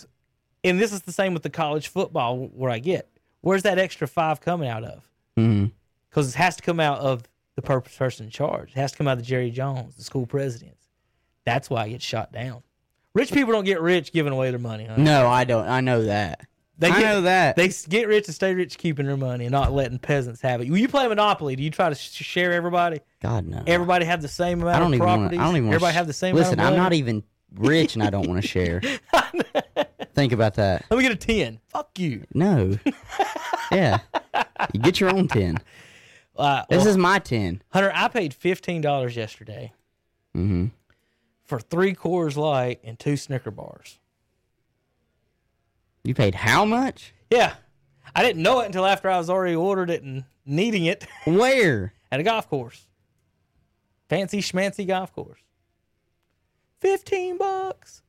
[0.63, 3.09] and this is the same with the college football where I get.
[3.41, 5.07] Where's that extra five coming out of?
[5.37, 5.67] Mm-hmm.
[6.09, 7.23] Because it has to come out of
[7.55, 8.71] the per- person in charge.
[8.71, 10.89] It has to come out of Jerry Jones, the school presidents.
[11.45, 12.63] That's why it gets shot down.
[13.13, 14.85] Rich people don't get rich giving away their money.
[14.85, 14.95] Huh?
[14.97, 15.67] No, I don't.
[15.67, 16.47] I know that.
[16.77, 17.56] They I get, know that.
[17.57, 20.69] They get rich and stay rich keeping their money and not letting peasants have it.
[20.69, 23.02] When you play Monopoly, do you try to sh- share everybody?
[23.22, 23.61] God no.
[23.68, 25.07] Everybody have the same amount I don't of even.
[25.07, 25.26] Wanna.
[25.27, 25.68] I don't even.
[25.68, 27.23] Everybody sh- have the same Listen, amount of I'm not even
[27.56, 28.81] rich, and I don't want to share.
[30.15, 30.85] Think about that.
[30.89, 31.60] Let me get a 10.
[31.68, 32.26] Fuck you.
[32.34, 32.77] No.
[33.72, 33.99] yeah.
[34.73, 35.57] You get your own ten.
[36.35, 37.61] Uh, This well, is my ten.
[37.69, 39.72] Hunter, I paid $15 yesterday
[40.35, 40.68] Mm-hmm.
[41.45, 43.99] for three Coors Light and two Snicker bars.
[46.03, 47.13] You paid how much?
[47.29, 47.53] Yeah.
[48.15, 51.93] I didn't know it until after I was already ordered it and needing it Where?
[52.11, 52.87] at a golf course.
[54.09, 55.39] Fancy schmancy golf course.
[56.79, 58.01] Fifteen bucks.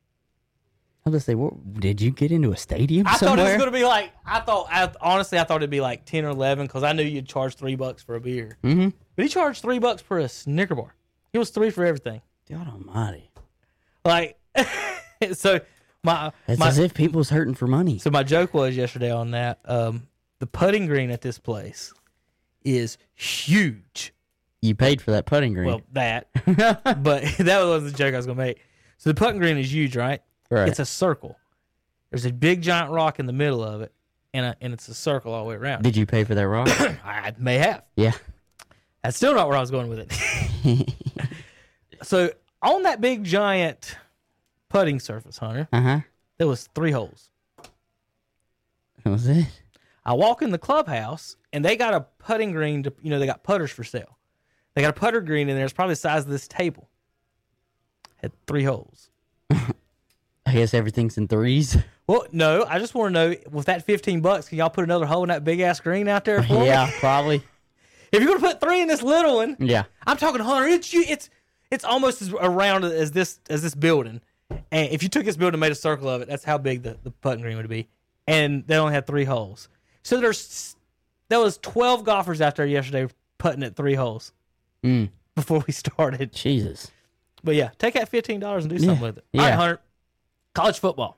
[1.05, 3.37] I was gonna say, what, did you get into a stadium I somewhere?
[3.37, 4.67] thought it was gonna be like I thought.
[4.71, 7.55] I, honestly, I thought it'd be like ten or eleven because I knew you'd charge
[7.55, 8.57] three bucks for a beer.
[8.63, 8.89] mm-hmm.
[9.15, 10.95] But he charged three bucks for a Snicker bar.
[11.31, 12.21] It was three for everything.
[12.49, 13.29] God Almighty!
[14.03, 14.37] Like,
[15.33, 15.59] so
[16.03, 17.97] my It's my as if people's hurting for money.
[17.99, 19.59] so my joke was yesterday on that.
[19.65, 20.07] Um,
[20.39, 21.93] the putting green at this place
[22.63, 24.13] is huge.
[24.61, 28.25] You paid for that putting green, Well, that, but that was the joke I was
[28.25, 28.61] gonna make.
[28.97, 30.21] So the putting green is huge, right?
[30.49, 30.67] right?
[30.69, 31.37] It's a circle.
[32.09, 33.91] There's a big giant rock in the middle of it,
[34.33, 35.83] and a, and it's a circle all the way around.
[35.83, 36.67] Did you pay for that rock?
[37.05, 37.83] I may have.
[37.95, 38.11] yeah.
[39.03, 39.99] That's still not where I was going with
[40.65, 40.93] it.
[42.03, 42.31] so
[42.61, 43.97] on that big giant
[44.73, 45.99] putting surface, Hunter, Uh huh.
[46.37, 47.29] there was three holes.
[49.03, 49.45] That was it.
[50.05, 53.25] I walk in the clubhouse and they got a putting green to you know, they
[53.25, 54.17] got putters for sale.
[54.73, 56.89] They got a putter green in there, it's probably the size of this table.
[58.17, 59.09] Had three holes.
[59.51, 61.77] I guess everything's in threes.
[62.05, 65.05] Well, no, I just want to know with that fifteen bucks, can y'all put another
[65.05, 66.65] hole in that big ass green out there for me?
[66.65, 67.41] yeah, probably.
[68.11, 69.83] If you're gonna put three in this little one, Yeah.
[70.05, 70.67] I'm talking Hunter.
[70.67, 71.05] It's you.
[71.07, 71.29] It's
[71.71, 74.19] it's almost as around as this as this building.
[74.71, 76.83] And if you took this building and made a circle of it, that's how big
[76.83, 77.87] the, the putting green would be.
[78.27, 79.69] And they only had three holes.
[80.03, 80.75] So there's
[81.29, 83.07] there was twelve golfers out there yesterday
[83.37, 84.31] putting at three holes
[84.83, 85.09] Mm.
[85.35, 86.33] before we started.
[86.33, 86.91] Jesus.
[87.43, 89.01] But yeah, take that fifteen dollars and do something Yeah.
[89.01, 89.25] with it.
[89.33, 89.55] All right, Yeah.
[89.55, 89.79] Hunter.
[90.53, 91.17] College football.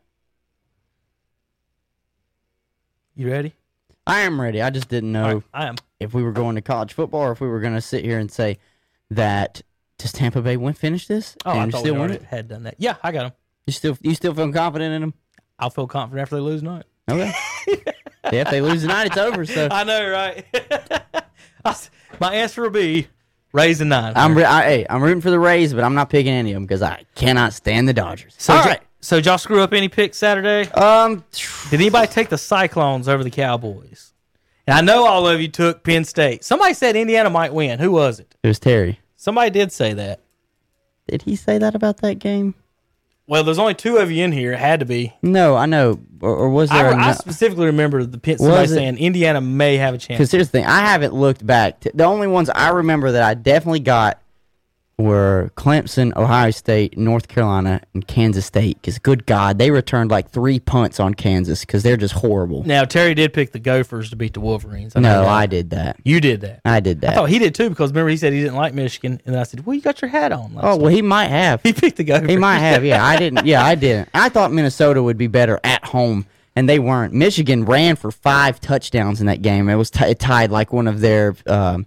[3.15, 3.53] You ready?
[4.07, 4.61] I am ready.
[4.61, 5.75] I just didn't know right, I am.
[5.99, 8.19] if we were going to college football or if we were going to sit here
[8.19, 8.57] and say
[9.09, 9.61] that
[9.97, 12.23] does Tampa Bay win finish this Oh, I and thought still we win it?
[12.23, 12.75] had done that.
[12.77, 13.31] Yeah, I got them.
[13.67, 15.13] You still you still feel confident in them?
[15.57, 16.83] I'll feel confident after they lose tonight.
[17.09, 17.31] Okay.
[17.67, 19.45] yeah, if they lose tonight, it's over.
[19.45, 20.45] So I know, right?
[22.19, 23.07] My answer will be
[23.53, 24.13] Rays and nine.
[24.15, 26.55] I'm re- I, hey, I'm rooting for the Rays, but I'm not picking any of
[26.55, 28.35] them because I cannot stand the Dodgers.
[28.37, 30.69] so, All j- so y'all screw up any picks Saturday?
[30.71, 31.23] Um,
[31.69, 34.13] Did anybody take the Cyclones over the Cowboys?
[34.67, 36.43] And I know all of you took Penn State.
[36.43, 37.79] Somebody said Indiana might win.
[37.79, 38.35] Who was it?
[38.43, 38.99] it was Terry.
[39.25, 40.19] Somebody did say that.
[41.07, 42.53] Did he say that about that game?
[43.25, 44.53] Well, there's only two of you in here.
[44.53, 45.13] It had to be.
[45.23, 45.99] No, I know.
[46.21, 46.93] Or, or was I, there?
[46.93, 50.19] I specifically remember the Penn, somebody Was it- saying Indiana may have a chance.
[50.19, 51.79] Because here's the thing: I haven't looked back.
[51.91, 54.21] The only ones I remember that I definitely got
[54.97, 58.77] were Clemson, Ohio State, North Carolina, and Kansas State.
[58.81, 62.63] Because good God, they returned like three punts on Kansas because they're just horrible.
[62.63, 64.95] Now Terry did pick the Gophers to beat the Wolverines.
[64.95, 65.27] I know No.
[65.29, 65.97] I did that.
[66.03, 66.61] You did that.
[66.63, 67.15] I did I that.
[67.15, 69.65] thought he did too because remember he said he didn't like Michigan, and I said,
[69.65, 71.61] "Well, you got your hat on." last Oh well, he might have.
[71.61, 72.29] He picked the Gophers.
[72.29, 72.85] He might have.
[72.85, 73.45] Yeah, I didn't.
[73.45, 74.09] Yeah, I didn't.
[74.13, 77.13] I thought Minnesota would be better at home, and they weren't.
[77.13, 79.67] Michigan ran for five touchdowns in that game.
[79.67, 81.85] It was t- it tied like one of their um,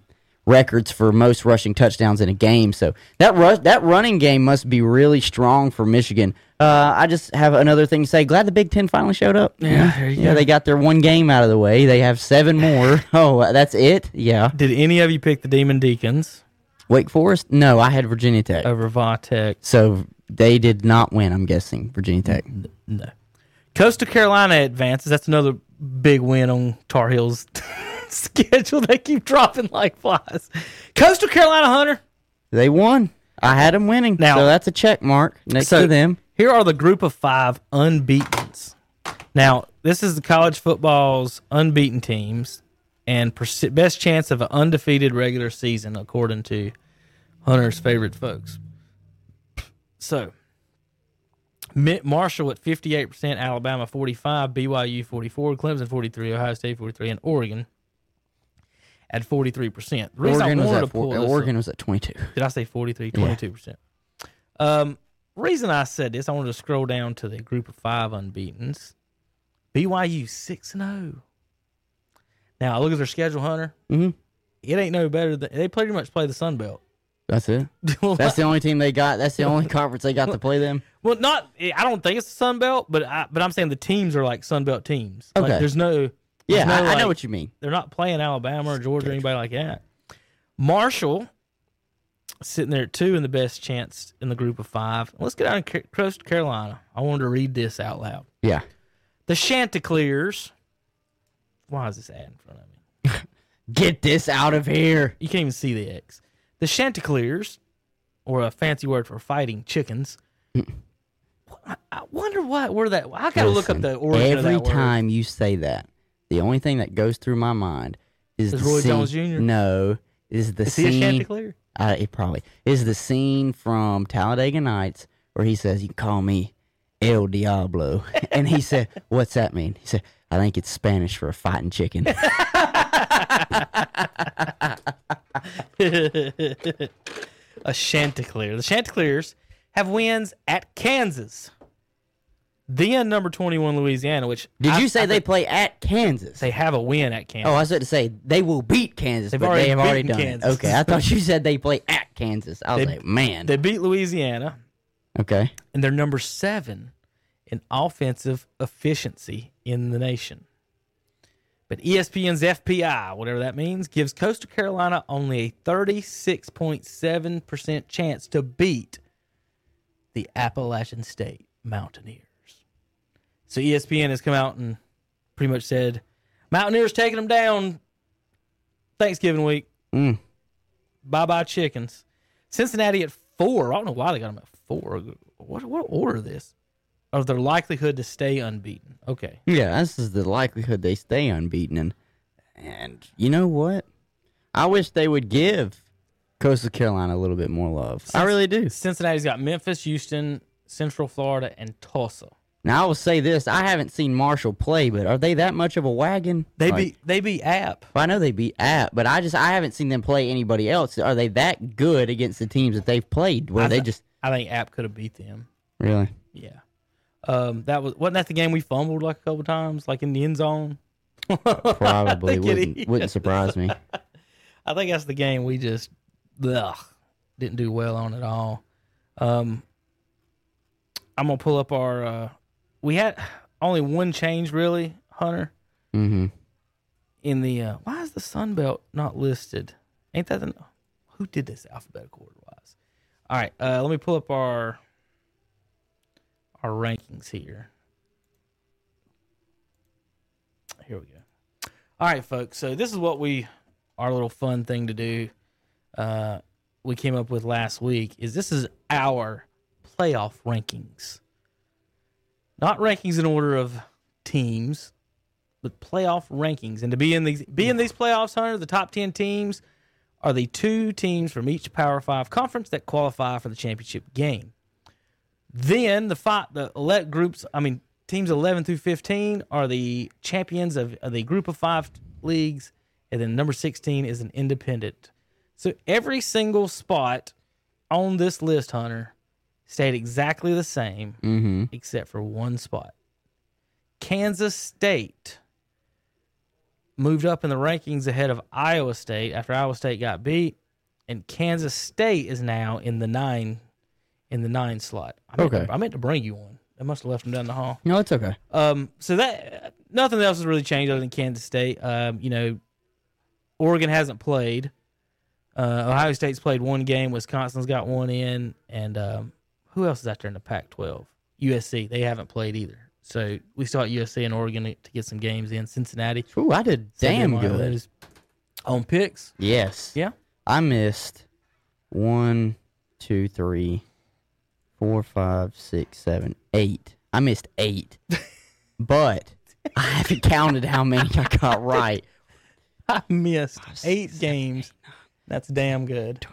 [0.49, 2.73] records for most rushing touchdowns in a game.
[2.73, 6.33] So that rush, that running game must be really strong for Michigan.
[6.59, 8.25] Uh, I just have another thing to say.
[8.25, 9.55] Glad the Big Ten finally showed up.
[9.59, 10.35] Yeah, there you yeah, go.
[10.35, 11.85] they got their one game out of the way.
[11.85, 13.03] They have seven more.
[13.13, 14.09] oh, that's it.
[14.13, 14.51] Yeah.
[14.55, 16.43] Did any of you pick the Demon Deacons
[16.89, 17.51] Wake Forest?
[17.51, 18.65] No, I had Virginia Tech.
[18.65, 19.57] over Va Tech.
[19.61, 21.31] So they did not win.
[21.31, 22.43] I'm guessing Virginia Tech.
[22.87, 23.05] No.
[23.75, 25.09] Coastal Carolina advances.
[25.09, 25.53] That's another
[26.01, 27.45] big win on Tar Heels
[28.15, 28.81] schedule.
[28.81, 30.49] They keep dropping like flies.
[30.95, 31.99] Coastal Carolina Hunter.
[32.51, 33.09] They won.
[33.41, 34.17] I had them winning.
[34.19, 36.17] Now- so that's a check mark next So to them.
[36.35, 38.75] here are the group of five unbeaten's.
[39.35, 42.61] Now this is the college football's unbeaten teams
[43.07, 43.33] and
[43.73, 46.71] best chance of an undefeated regular season according to
[47.45, 48.59] Hunter's favorite folks.
[49.99, 50.33] So
[51.75, 57.65] Marshall at 58%, Alabama 45, BYU 44, Clemson 43, Ohio State 43, and Oregon
[59.11, 60.09] at 43%.
[60.15, 62.13] The reason I Oregon was, at to pull four, this up- was at 22.
[62.35, 63.75] did I say 43, 22%?
[64.59, 64.97] Um,
[65.35, 68.95] reason I said this, I wanted to scroll down to the group of five unbeatens.
[69.73, 71.23] BYU 6 and 0.
[72.59, 73.73] Now, I look at their schedule, Hunter.
[73.89, 74.13] Mhm.
[74.61, 76.81] It ain't no better than they pretty much play the Sun Belt.
[77.27, 77.67] That's it.
[78.17, 79.17] That's the only team they got.
[79.19, 80.81] That's the only conference they got to play them.
[81.03, 83.75] well, not I don't think it's the Sun Belt, but I, but I'm saying the
[83.75, 85.31] teams are like Sun Belt teams.
[85.35, 85.59] Like, Okay.
[85.59, 86.09] there's no
[86.49, 87.51] Yeah, no, I, I know what you mean.
[87.59, 89.83] They're not playing Alabama or Georgia or anybody like that.
[90.57, 91.27] Marshall
[92.41, 95.13] sitting there at two in the best chance in the group of five.
[95.19, 96.79] Let's get down to Coastal Carolina.
[96.95, 98.25] I wanted to read this out loud.
[98.41, 98.61] Yeah.
[99.27, 100.51] The Chanticleers.
[101.67, 103.19] Why is this ad in front of me?
[103.73, 105.15] Get this out of here.
[105.19, 106.21] You can't even see the X.
[106.59, 107.59] The Chanticleers,
[108.25, 110.17] or a fancy word for fighting chickens.
[110.55, 110.67] Mm.
[111.65, 113.05] I- I wonder what where that.
[113.13, 114.71] I gotta look up the origin of Every that word.
[114.71, 115.87] time you say that,
[116.29, 117.97] the only thing that goes through my mind
[118.37, 118.89] is, Is the Roy scene.
[118.91, 119.39] Jones Jr.?
[119.39, 119.97] No,
[120.29, 121.01] is the Is he a scene.
[121.01, 121.55] Chanticleer?
[121.79, 126.21] Uh, it probably is the scene from Talladega Nights where he says, "You can call
[126.21, 126.53] me
[127.01, 131.29] El Diablo," and he said, "What's that mean?" He said, "I think it's Spanish for
[131.29, 132.05] a fighting chicken."
[135.79, 138.55] a Chanticleer.
[138.57, 139.35] The Chanticleers
[139.71, 141.51] have wins at Kansas.
[142.71, 146.39] Then number 21 Louisiana, which Did I- you say I they think play at Kansas?
[146.39, 147.49] they have a win at Kansas?
[147.49, 149.79] Oh, I was about to say they will beat Kansas, They've but already they have
[149.79, 150.51] already beaten done Kansas.
[150.51, 150.53] it.
[150.65, 152.61] Okay, I thought you said they play at Kansas.
[152.63, 153.47] I was They- like, man.
[153.47, 154.59] They beat Louisiana,
[155.19, 155.51] okay.
[155.73, 156.91] and they're number seven
[157.47, 160.45] in offensive efficiency in the nation.
[161.69, 168.99] But ESPN's FPI, whatever that means, gives Coastal Carolina only a 36.7% chance to beat
[170.13, 172.25] the Appalachian State Mountaineers.
[173.49, 174.77] So ESPN has come out and
[175.35, 176.01] pretty much said,
[176.51, 177.79] Mountaineers taking them down
[178.99, 179.67] Thanksgiving week.
[179.93, 180.19] Mm.
[181.03, 182.05] Bye bye chickens.
[182.49, 183.73] Cincinnati at four.
[183.73, 185.01] I don't know why they got them at four.
[185.37, 186.55] What what order this?
[187.11, 188.99] Of their likelihood to stay unbeaten.
[189.07, 189.39] Okay.
[189.47, 191.77] Yeah, this is the likelihood they stay unbeaten.
[191.77, 191.95] And,
[192.55, 193.85] and you know what?
[194.53, 195.81] I wish they would give
[196.39, 198.05] Coastal Carolina a little bit more love.
[198.13, 198.69] I really do.
[198.69, 202.29] Cincinnati's got Memphis, Houston, Central Florida, and Tulsa.
[202.63, 205.77] Now I will say this: I haven't seen Marshall play, but are they that much
[205.77, 206.45] of a wagon?
[206.57, 207.85] They Like, beat they beat App.
[207.95, 210.97] I know they beat App, but I just I haven't seen them play anybody else.
[210.97, 213.49] Are they that good against the teams that they've played?
[213.49, 215.47] Where I they th- just I think App could have beat them.
[215.79, 216.09] really?
[216.33, 216.59] Yeah.
[217.27, 220.13] Um, that was wasn't that the game we fumbled like a couple times, like in
[220.13, 220.77] the end zone.
[221.43, 223.69] Probably wouldn't wouldn't surprise me.
[224.65, 225.89] I think that's the game we just
[226.45, 226.77] ugh,
[227.37, 228.63] didn't do well on at all.
[229.17, 229.63] Um,
[231.17, 232.05] I'm gonna pull up our.
[232.05, 232.29] Uh,
[232.81, 233.17] we had
[233.61, 235.51] only one change really, Hunter,
[235.93, 236.27] hmm
[237.21, 237.61] in the.
[237.61, 239.73] Uh, why is the Sun Belt not listed?
[240.13, 240.53] Ain't that the?
[241.17, 242.75] Who did this alphabetical order wise?
[243.29, 244.79] All right, uh, let me pull up our
[246.63, 247.71] our rankings here.
[250.87, 251.69] Here we go.
[251.99, 252.57] All right, folks.
[252.57, 253.47] So this is what we
[253.97, 255.29] our little fun thing to do.
[255.97, 256.39] Uh,
[256.83, 259.45] we came up with last week is this is our
[259.97, 261.19] playoff rankings,
[262.61, 263.79] not rankings in order of
[264.23, 264.93] teams,
[265.61, 266.83] but playoff rankings.
[266.83, 269.61] And to be in these be in these playoffs, Hunter, the top ten teams
[270.21, 274.53] are the two teams from each Power Five conference that qualify for the championship game.
[275.53, 280.75] Then the five, the elect groups, I mean teams eleven through fifteen are the champions
[280.75, 281.89] of, of the group of five
[282.21, 282.71] leagues,
[283.11, 285.11] and then number sixteen is an independent.
[285.55, 287.33] So every single spot
[287.91, 289.13] on this list, Hunter,
[289.71, 292.93] stayed exactly the same, hmm except for one spot.
[293.99, 295.37] Kansas State
[296.97, 300.57] moved up in the rankings ahead of Iowa State after Iowa State got beat,
[301.07, 303.59] and Kansas State is now in the nine
[304.31, 305.15] in the nine slot.
[305.29, 305.65] I meant, Okay.
[305.65, 306.59] to, I meant to bring you one.
[306.79, 307.79] I must have left them down the hall.
[307.83, 308.35] No, it's okay.
[308.51, 311.77] Um, so that nothing else has really changed other than Kansas State.
[311.83, 312.59] Um, you know,
[313.57, 314.71] Oregon hasn't played.
[315.57, 317.11] Uh, Ohio State's played one game.
[317.11, 319.31] Wisconsin's got one in, and um,
[319.79, 321.05] who else is out there in the Pac-12?
[321.41, 321.89] USC.
[321.89, 322.77] They haven't played either.
[323.01, 325.65] So we still USC and Oregon to get some games in.
[325.65, 326.25] Cincinnati.
[326.37, 327.73] Ooh, I did damn good.
[327.73, 327.87] is
[328.65, 329.33] On picks.
[329.39, 329.93] Yes.
[329.95, 330.11] Yeah.
[330.45, 331.25] I missed
[331.89, 332.55] one,
[332.99, 333.83] two, three,
[334.77, 336.95] four, five, six, seven, eight.
[337.13, 337.97] I missed eight,
[338.79, 339.33] but
[339.75, 342.05] I haven't counted how many I got right.
[342.89, 344.73] I missed eight games.
[345.27, 346.25] That's damn good.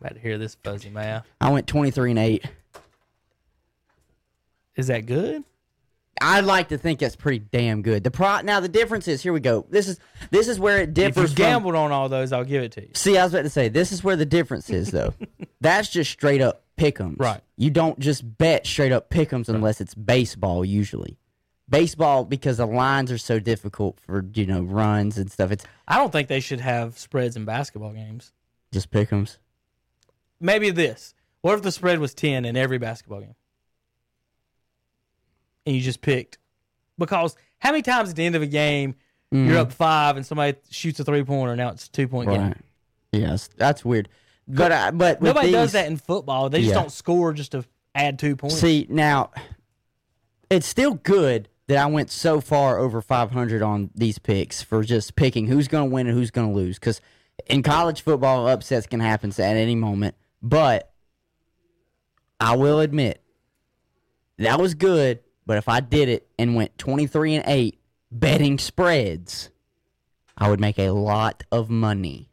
[0.00, 1.26] About to hear this fuzzy math.
[1.40, 2.44] I went twenty-three and eight.
[4.76, 5.44] Is that good?
[6.20, 8.02] I'd like to think that's pretty damn good.
[8.02, 9.66] The pro now the difference is here we go.
[9.70, 10.00] This is
[10.30, 11.32] this is where it If you differs.
[11.32, 12.90] from, gambled on all those, I'll give it to you.
[12.94, 15.14] See, I was about to say this is where the difference is though.
[15.60, 17.18] That's just straight up pick'ems.
[17.20, 17.40] Right.
[17.56, 21.18] You don't just bet straight up pick'ems unless it's baseball usually.
[21.68, 25.52] Baseball because the lines are so difficult for you know runs and stuff.
[25.52, 28.32] It's I don't think they should have spreads in basketball games.
[28.72, 29.38] just pick'ems.
[30.40, 31.14] Maybe this.
[31.40, 33.34] What if the spread was 10 in every basketball game?
[35.66, 36.38] And you just picked.
[36.98, 38.94] Because how many times at the end of a game
[39.30, 39.56] you're mm.
[39.56, 42.38] up five and somebody shoots a three pointer now it's a two point Right.
[42.38, 42.62] game?
[43.12, 44.08] Yes, that's weird.
[44.46, 46.48] But I, but with Nobody does that in football.
[46.48, 46.80] They just Yeah.
[46.80, 48.58] don't score just to add two points.
[48.58, 49.30] See now,
[50.50, 55.16] it's still good that I went so far over 500 on these picks for just
[55.16, 56.78] picking who's going to win and who's going to lose.
[56.78, 57.02] Because
[57.46, 60.14] in college football, upsets can happen at any moment.
[60.42, 60.90] But
[62.40, 63.22] I will admit
[64.38, 65.20] that was good.
[65.46, 67.78] But if I did it and went 23 and eight
[68.10, 69.50] betting spreads,
[70.36, 72.30] I would make a lot of money.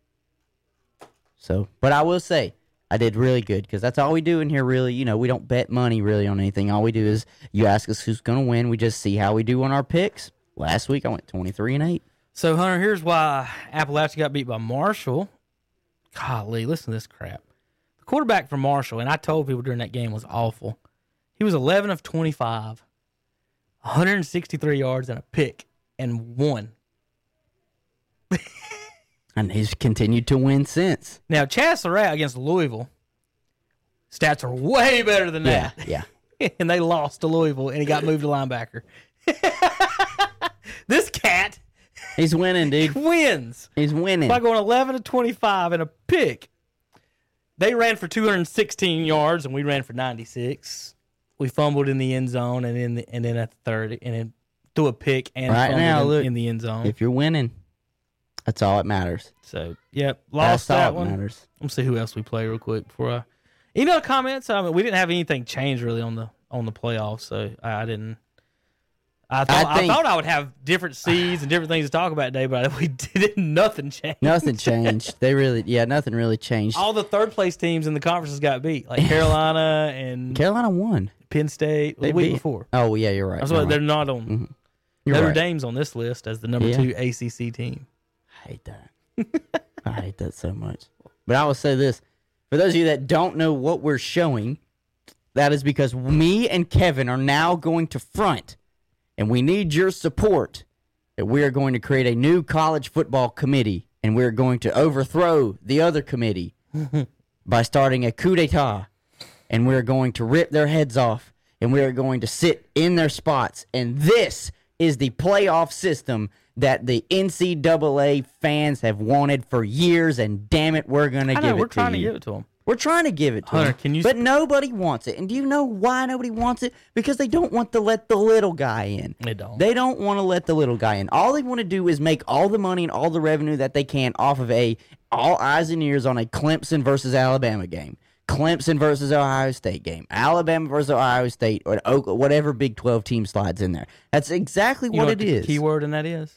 [1.37, 2.53] So, but I will say,
[2.91, 4.63] I did really good because that's all we do in here.
[4.63, 6.69] Really, you know, we don't bet money really on anything.
[6.69, 8.69] All we do is you ask us who's going to win.
[8.69, 10.31] We just see how we do on our picks.
[10.55, 12.03] Last week I went twenty three and eight.
[12.33, 15.29] So Hunter, here's why Appalachia got beat by Marshall.
[16.13, 17.41] Golly, listen to this crap.
[18.05, 20.77] Quarterback for Marshall, and I told people during that game was awful.
[21.35, 22.83] He was 11 of 25,
[23.81, 25.65] 163 yards and a pick,
[25.99, 26.71] and one.
[29.37, 31.19] And he's continued to win since.
[31.27, 32.89] Now Chazz Surratt against Louisville,
[34.09, 35.87] stats are way better than Yeah, that.
[35.89, 36.49] yeah.
[36.59, 38.83] and they lost to Louisville, and he got moved to linebacker.
[40.87, 41.59] this cat
[42.15, 42.95] He's winning, dude.
[42.95, 43.69] wins.
[43.75, 44.29] He's winning.
[44.29, 46.47] by going 11 to 25 and a pick.
[47.57, 50.95] They ran for 216 yards and we ran for 96.
[51.37, 54.13] We fumbled in the end zone and in the, and then at the 30 and
[54.15, 54.33] then
[54.75, 56.85] threw a pick and Right now, in, look, in the end zone.
[56.85, 57.51] If you're winning,
[58.43, 59.31] that's all that matters.
[59.41, 61.09] so, yep, lost That's all that one.
[61.11, 61.47] matters.
[61.61, 63.23] Let's see who else we play real quick before I.
[63.75, 64.49] Any other comments?
[64.49, 67.81] I mean, we didn't have anything change really on the on the playoffs, so I,
[67.81, 68.17] I didn't.
[69.29, 72.11] I thought I, think- thought I would have different seeds and different things to talk
[72.11, 73.53] about today, but we didn't.
[73.53, 74.21] Nothing changed.
[74.21, 75.19] Nothing changed.
[75.19, 76.77] they really, yeah, nothing really changed.
[76.77, 81.09] all the third place teams in the conferences got beat, like Carolina and Carolina won.
[81.29, 82.67] Penn State They the week beat- before.
[82.71, 83.39] Oh, yeah, you're right.
[83.39, 83.69] That's You're why right.
[83.69, 84.21] they're not on.
[84.21, 84.45] Mm-hmm.
[85.05, 85.35] You're Notre right.
[85.35, 86.77] Dame's on this list as the number Yeah.
[86.77, 87.87] two ACC team.
[88.45, 88.89] I hate that.
[89.85, 90.85] I hate that so much.
[91.27, 92.01] But I will say this
[92.51, 94.59] for those of you that don't know what we're showing,
[95.33, 98.55] that is because me and Kevin are now going to front,
[99.17, 100.63] and we need your support.
[101.17, 104.77] That we are going to create a new college football committee, and we're going to
[104.77, 106.55] overthrow the other committee
[107.45, 108.87] by starting a coup d'etat,
[109.49, 112.97] and we're going to rip their heads off, and we are going to sit in
[112.97, 113.65] their spots.
[113.73, 120.49] And this is the playoff system that the NCAA fans have wanted for years, and
[120.49, 122.31] damn it, we're going to give know it we're to trying to give it to
[122.31, 122.45] them.
[122.65, 125.19] We're trying to give it to Hunter, them, can you but sp- nobody wants it.
[125.19, 126.73] And do you know why nobody wants it?
[126.95, 129.13] Because they don't want to let the little guy in.
[129.19, 129.59] They don't.
[129.59, 131.07] They don't want to let the little guy in.
[131.09, 133.75] All they want to do is make all the money and all the revenue that
[133.75, 134.77] they can off of a
[135.11, 137.97] all eyes and ears on a Clemson versus Alabama game.
[138.27, 143.61] Clemson versus Ohio State game, Alabama versus Ohio State, or whatever Big Twelve team slides
[143.61, 143.85] in there.
[144.11, 145.45] That's exactly You know what it the is.
[145.45, 146.33] Keyword in that is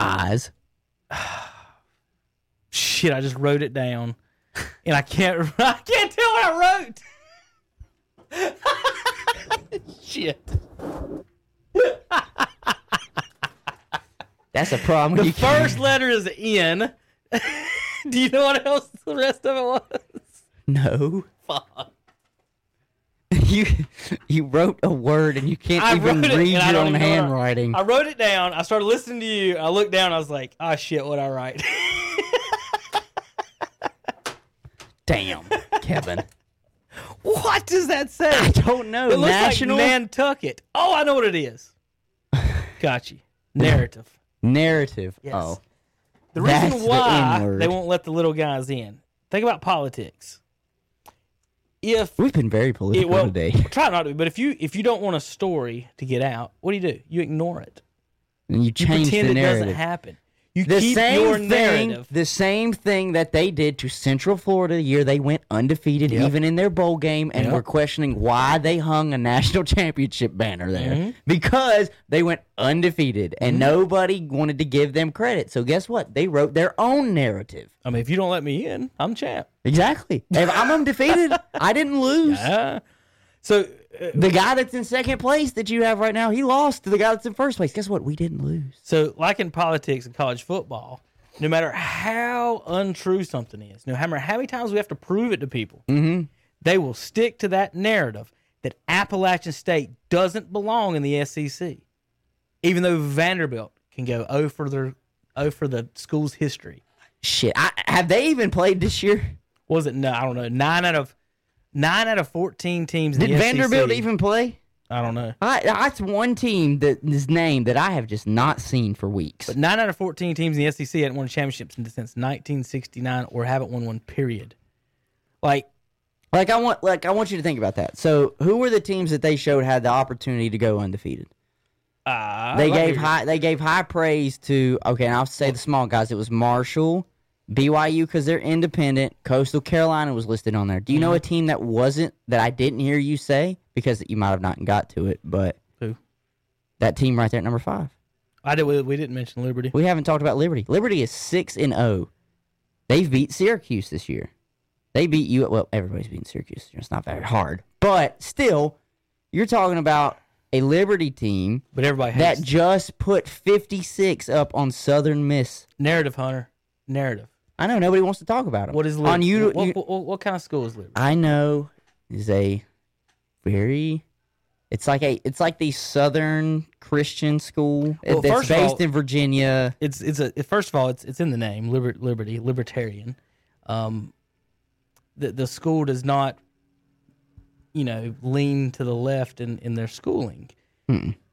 [0.00, 0.50] Eyes.
[2.78, 3.12] shit.
[3.12, 4.14] I just wrote it down,
[4.86, 5.40] and I can't.
[5.58, 6.88] I can't tell what I
[8.30, 9.80] wrote.
[10.02, 10.40] shit.
[14.52, 15.24] That's a problem.
[15.24, 16.92] The first letter is N.
[18.08, 20.00] Do you know what else the rest of it was?
[20.66, 21.24] no.
[21.46, 21.92] Fuck.
[23.44, 23.66] You
[24.28, 26.84] you wrote a word and you can't I even it, read your own even know
[26.84, 27.74] what I- handwriting.
[27.74, 28.52] I wrote it down.
[28.52, 29.56] I started listening to you.
[29.56, 30.12] I looked down.
[30.12, 31.62] I was like, "Oh shit, what I write?"
[35.08, 35.44] Damn,
[35.82, 36.22] Kevin.
[37.22, 38.30] what does that say?
[38.30, 39.10] I don't know.
[39.10, 40.62] It looks National like Nantucket.
[40.74, 41.72] Oh, I know what it is.
[42.80, 43.16] Gotcha.
[43.54, 44.06] Narrative.
[44.42, 45.18] narrative.
[45.22, 45.34] Yes.
[45.36, 45.60] Oh,
[46.34, 47.60] The That's reason the why N-word.
[47.62, 49.00] they won't let the little guys in.
[49.30, 50.40] Think about politics.
[51.82, 54.56] If we've been very it, political well, today, try not to, be, but if you
[54.58, 57.00] if you don't want a story to get out, what do you do?
[57.08, 57.82] You ignore it.
[58.48, 59.76] and you You change pretend the it doesn't narrative.
[59.76, 60.16] happen.
[60.58, 61.48] You the keep same your thing,
[61.90, 62.06] narrative.
[62.10, 66.26] the same thing that they did to Central Florida the year they went undefeated, Yep.
[66.26, 67.52] even in their bowl game, and Yep.
[67.52, 71.10] we're questioning why they hung a national championship banner there Mm-hmm.
[71.26, 75.50] because they went undefeated and nobody wanted to give them credit.
[75.50, 76.14] So guess what?
[76.14, 77.70] They wrote their own narrative.
[77.84, 79.48] I mean, if you don't let me in, I'm champ.
[79.64, 80.24] Exactly.
[80.30, 82.38] If I'm undefeated, I didn't lose.
[82.40, 82.80] Ah.
[83.42, 83.66] so
[84.14, 86.98] The guy that's in second place that you have right now, he lost to the
[86.98, 87.72] guy that's in first place.
[87.72, 88.02] Guess what?
[88.02, 88.74] We didn't lose.
[88.82, 91.02] So, like in politics and college football,
[91.40, 95.32] no matter how untrue something is, no matter how many times we have to prove
[95.32, 96.22] it to people, mm-hmm.
[96.62, 101.78] they will stick to that narrative that Appalachian State doesn't belong in the SEC,
[102.62, 104.94] even though Vanderbilt can go oh for their
[105.36, 106.82] oh for the school's history.
[107.22, 107.52] Shit.
[107.56, 109.38] I, have they even played this year?
[109.66, 110.12] Was it no?
[110.12, 110.48] I don't know.
[110.48, 111.14] Nine out of
[111.72, 113.16] nine out of fourteen teams.
[113.16, 114.60] In Did the Vanderbilt SEC, even play?
[114.90, 115.34] I don't know.
[115.42, 119.46] I, that's one team that is named that I have just not seen for weeks.
[119.46, 123.26] But nine out of fourteen teams in the SEC hadn't won a championship since 1969,
[123.28, 124.00] or haven't won one.
[124.00, 124.54] Period.
[125.42, 125.66] Like
[126.32, 127.96] like I want, like I want you to think about that.
[127.96, 131.26] So, who were the teams that they showed had the opportunity to go undefeated?
[132.04, 134.78] uh, They gave high, they gave high praise to.
[134.84, 136.10] Okay, and I'll say the small guys.
[136.10, 137.06] It was Marshall,
[137.52, 139.14] BYU because they're independent.
[139.24, 140.80] Coastal Carolina was listed on there.
[140.80, 141.16] Do you know Mm-hmm.
[141.16, 144.62] a team that wasn't that I didn't hear you say because you might have not
[144.64, 145.96] got to it, but Who?
[146.80, 147.88] that team right there at number five.
[148.44, 148.64] I did.
[148.64, 149.70] We, we didn't mention Liberty.
[149.72, 150.64] We haven't talked about Liberty.
[150.68, 152.10] Liberty is six and zero.
[152.88, 154.30] They've beat Syracuse this year.
[154.94, 155.46] They beat you.
[155.48, 156.70] Well, everybody's beating Syracuse.
[156.72, 158.78] It's not very hard, but still,
[159.32, 160.18] you're talking about
[160.52, 165.66] a Liberty team But everybody that just put 56 up on Southern Miss.
[165.78, 166.48] narrative, Hunter.
[166.86, 167.28] Narrative.
[167.58, 168.74] I know nobody wants to talk about them.
[168.76, 169.26] What is Lib- on Liberty?
[169.28, 169.50] you?
[169.50, 170.92] what, you- what, what, what kind of school is Liberty?
[170.96, 171.70] I know
[172.10, 172.64] is a
[173.44, 174.04] very.
[174.70, 175.20] It's like a.
[175.24, 177.96] It's like the Southern Christian school.
[178.04, 179.74] Well, It's based all- in Virginia.
[179.80, 183.16] It's it's a first of all it's it's in the name liber, liberty libertarian.
[183.66, 184.12] Um,
[185.16, 186.36] the the school does not,
[187.72, 190.50] you know, lean to the left in in their schooling.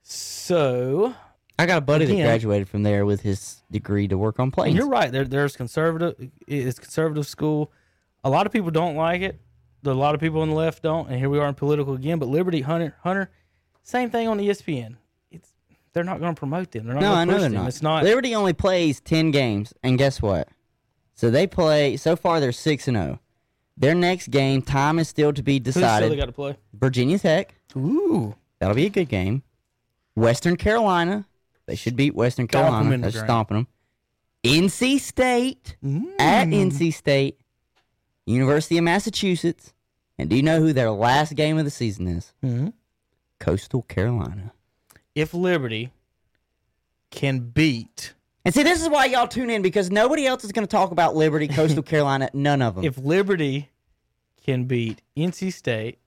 [0.02, 1.14] So
[1.58, 4.76] I got a buddy that graduated from there with his degree to work on planes.
[4.76, 5.12] you're right.
[5.12, 6.30] There there's conservative.
[6.48, 7.72] It's conservative school.
[8.24, 9.40] A lot of people don't like it.
[9.86, 11.08] A lot of people on the left don't.
[11.10, 12.20] And here we are in political again.
[12.20, 13.30] But Liberty Hunter Hunter,
[13.84, 14.96] same thing on ESPN.
[15.32, 15.50] It's
[15.94, 16.86] they're not going to promote them.
[16.88, 17.54] They're not No, I know they're them.
[17.54, 17.68] not.
[17.70, 18.04] It's not.
[18.04, 20.50] Liberty only plays ten games, and guess what?
[21.14, 21.96] So they play.
[21.98, 23.20] So far, they're six and zero.
[23.78, 26.12] Their next game, time is still to be Who's still decided.
[26.12, 26.58] they got to play?
[26.74, 27.54] Virginia Tech.
[27.78, 29.44] Ooh, That'll be a good game.
[30.16, 31.26] Western Carolina.
[31.68, 32.92] They should beat Western Stomp Carolina.
[32.92, 33.26] in They're ground.
[33.28, 33.68] stomping them.
[34.44, 35.76] NC State
[36.20, 37.40] at NC State.
[38.28, 39.74] University of Massachusetts.
[40.18, 42.34] And do you know who their last game of the season is?
[42.44, 42.74] Mhm.
[43.40, 44.52] Coastal Carolina.
[45.14, 45.92] if Liberty
[47.12, 48.14] can beat
[48.44, 50.92] And see, this is why y'all tune in because nobody else is going to talk
[50.92, 52.84] about Liberty, Coastal Carolina, none of them.
[52.84, 53.70] if Liberty
[54.46, 55.98] can beat NC State,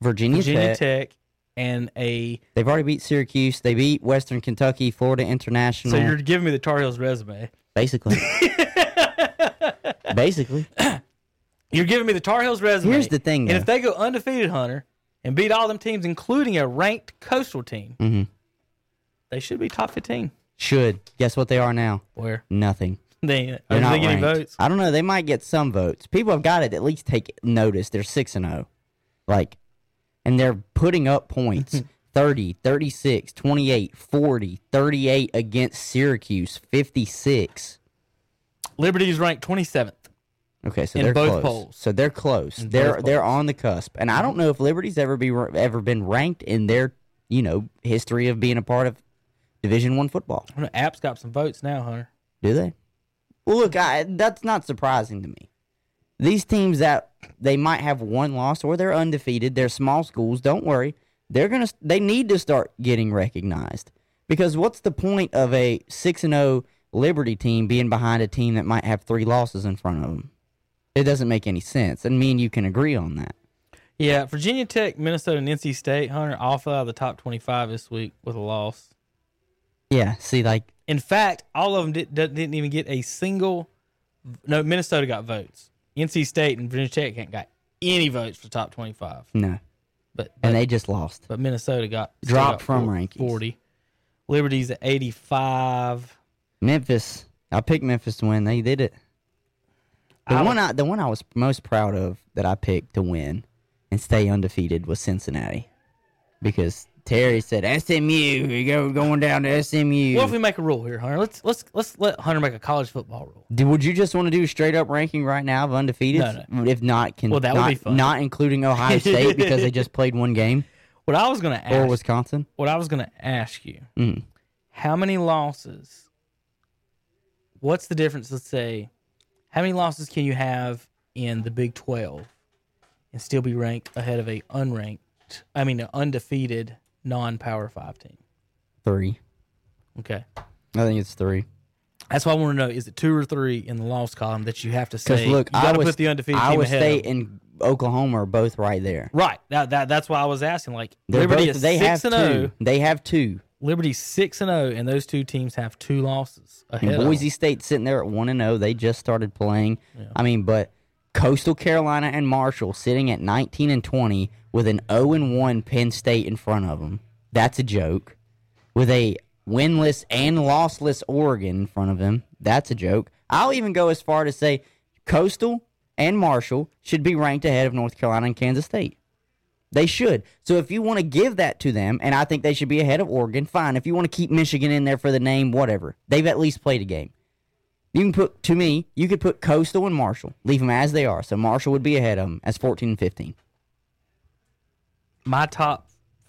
[0.00, 1.16] Virginia, Virginia Tech, Tech,
[1.58, 3.60] and a they've already beat Syracuse.
[3.60, 5.90] They beat Western Kentucky, Florida International.
[5.92, 7.50] so you're giving me the Tar Heels resume.
[7.74, 8.16] basically,
[10.14, 10.66] basically.
[11.70, 12.92] You're giving me the Tar Heels resume.
[12.92, 14.86] Here's the thing, and if they go undefeated, Hunter,
[15.22, 18.26] and beat all them teams, including a ranked Coastal team, Mhm.
[19.30, 20.30] they should be top 15.
[20.56, 22.00] Should guess what they are now?
[22.14, 22.96] Where Nothing.
[23.22, 24.56] they are They're not they getting votes?
[24.58, 24.90] I don't know.
[24.90, 26.06] They might get some votes.
[26.06, 27.90] People have got to at least take notice.
[27.90, 28.66] They're 6 and 0.
[29.26, 29.58] Like
[30.28, 31.82] and they're putting up points.
[32.14, 37.78] 30, 36, 28, 40, 38 against Syracuse, 56.
[38.76, 39.92] Liberty is ranked 27th.
[40.66, 41.42] Okay, so In they're both close.
[41.42, 41.76] polls.
[41.76, 42.58] So they're close.
[42.58, 43.96] In they're they're on the cusp.
[44.00, 46.94] And I don't know if Liberty's ever be ever been ranked in their,
[47.28, 49.00] you know, history of being a part of
[49.62, 50.46] Division 1 football.
[50.56, 52.10] I know App's got some votes now, Hunter.
[52.42, 52.74] Do they?
[53.46, 55.50] Well, look, I, that's not surprising to me.
[56.18, 57.07] These teams that
[57.40, 60.40] they might have one loss or they're undefeated, they're small schools.
[60.40, 60.94] Don't worry,
[61.30, 61.68] they're gonna.
[61.82, 63.90] They need to start getting recognized
[64.28, 68.54] because what's the point of a six and zero Liberty team being behind a team
[68.54, 70.30] that might have three losses in front of them?
[70.94, 73.34] It doesn't make any sense, and me and you can agree on that.
[73.98, 77.68] Yeah, Virginia Tech, Minnesota, and NC State, Hunter, all fell out of the top 25
[77.68, 78.90] this week with a loss.
[79.90, 80.14] Yeah.
[80.18, 83.68] See, like, In fact, all of them did, didn't even get a single.
[84.46, 85.67] No, Minnesota got votes.
[85.98, 87.48] NC State and Virginia Tech ain't got
[87.82, 89.24] any votes for top 25.
[89.34, 89.58] no,
[90.14, 91.26] But, and they just lost.
[91.28, 93.18] but Minnesota got Dropped got from rankings.
[93.18, 93.56] 40.
[94.28, 96.16] Liberty's at 85.
[96.60, 97.24] Memphis.
[97.50, 98.44] I picked Memphis to win.
[98.44, 98.92] They did it.
[100.28, 103.02] The I one I the one I was most proud of that I picked to
[103.02, 103.44] win
[103.90, 105.66] and stay undefeated was Cincinnati,
[106.42, 108.02] because Terry said SMU.
[108.12, 110.14] You go going down to SMU.
[110.16, 111.18] What if we make a rule here, Hunter?
[111.18, 113.70] Let's let's let's let Hunter make a college football rule.
[113.70, 116.20] Would you just want to do straight up ranking right now of undefeated?
[116.50, 117.96] No, If not, can Well, that would be fun.
[117.96, 120.64] not including Ohio State because they just played one game
[121.06, 122.44] What I was gonna ask, or Wisconsin.
[122.56, 124.24] what I was gonna ask you, Mm.
[124.70, 126.10] how many losses?
[127.60, 128.30] What's the difference?
[128.30, 128.90] Let's say,
[129.48, 132.26] how many losses can you have in the Big Twelve
[133.14, 134.98] and still be ranked ahead of a unranked?
[135.54, 138.16] I mean, an undefeated non-power five team.
[138.84, 139.18] Three.
[140.00, 141.44] Okay, I think it's three.
[142.10, 144.44] that's why I want to know: is it two or three in the loss column
[144.44, 145.16] that you have to say?
[145.16, 146.80] Because look, you got to put the undefeated team Iowa ahead.
[146.80, 149.10] State of and Oklahoma are both right there.
[149.12, 149.38] Right.
[149.48, 150.74] That, that that's why I was asking.
[150.74, 152.32] Like They're Liberty both, is they six have and two.
[152.32, 152.52] zero.
[152.60, 153.40] They have two.
[153.60, 156.94] Liberty's six and zero, and those two teams have two losses ahead.
[156.94, 157.28] And Boise.
[157.30, 158.56] State sitting there at one and zero.
[158.58, 159.78] They just started playing.
[160.14, 160.70] I mean, but
[161.14, 165.90] Coastal Carolina and Marshall sitting at nineteen and twenty with an zero and one Penn
[165.90, 167.00] State in front of them.
[167.32, 168.16] That's a joke.
[168.74, 169.16] With a
[169.48, 172.22] winless and lossless Oregon in front of them.
[172.40, 173.10] That's a joke.
[173.30, 174.62] I'll even go as far to say
[175.06, 175.64] Coastal
[175.96, 178.98] and Marshall should be ranked ahead of North Carolina and Kansas State.
[179.72, 180.22] They should.
[180.44, 182.80] So if you want to give that to them, and I think they should be
[182.80, 183.76] ahead of Oregon, fine.
[183.76, 185.96] If you want to keep Michigan in there for the name, whatever.
[186.08, 187.10] They've at least played a game.
[187.92, 191.06] You can put to me, you could put Coastal and Marshall, leave them as they
[191.06, 191.22] are.
[191.22, 193.34] So Marshall would be ahead of them as 14 and 15.
[195.24, 195.88] My top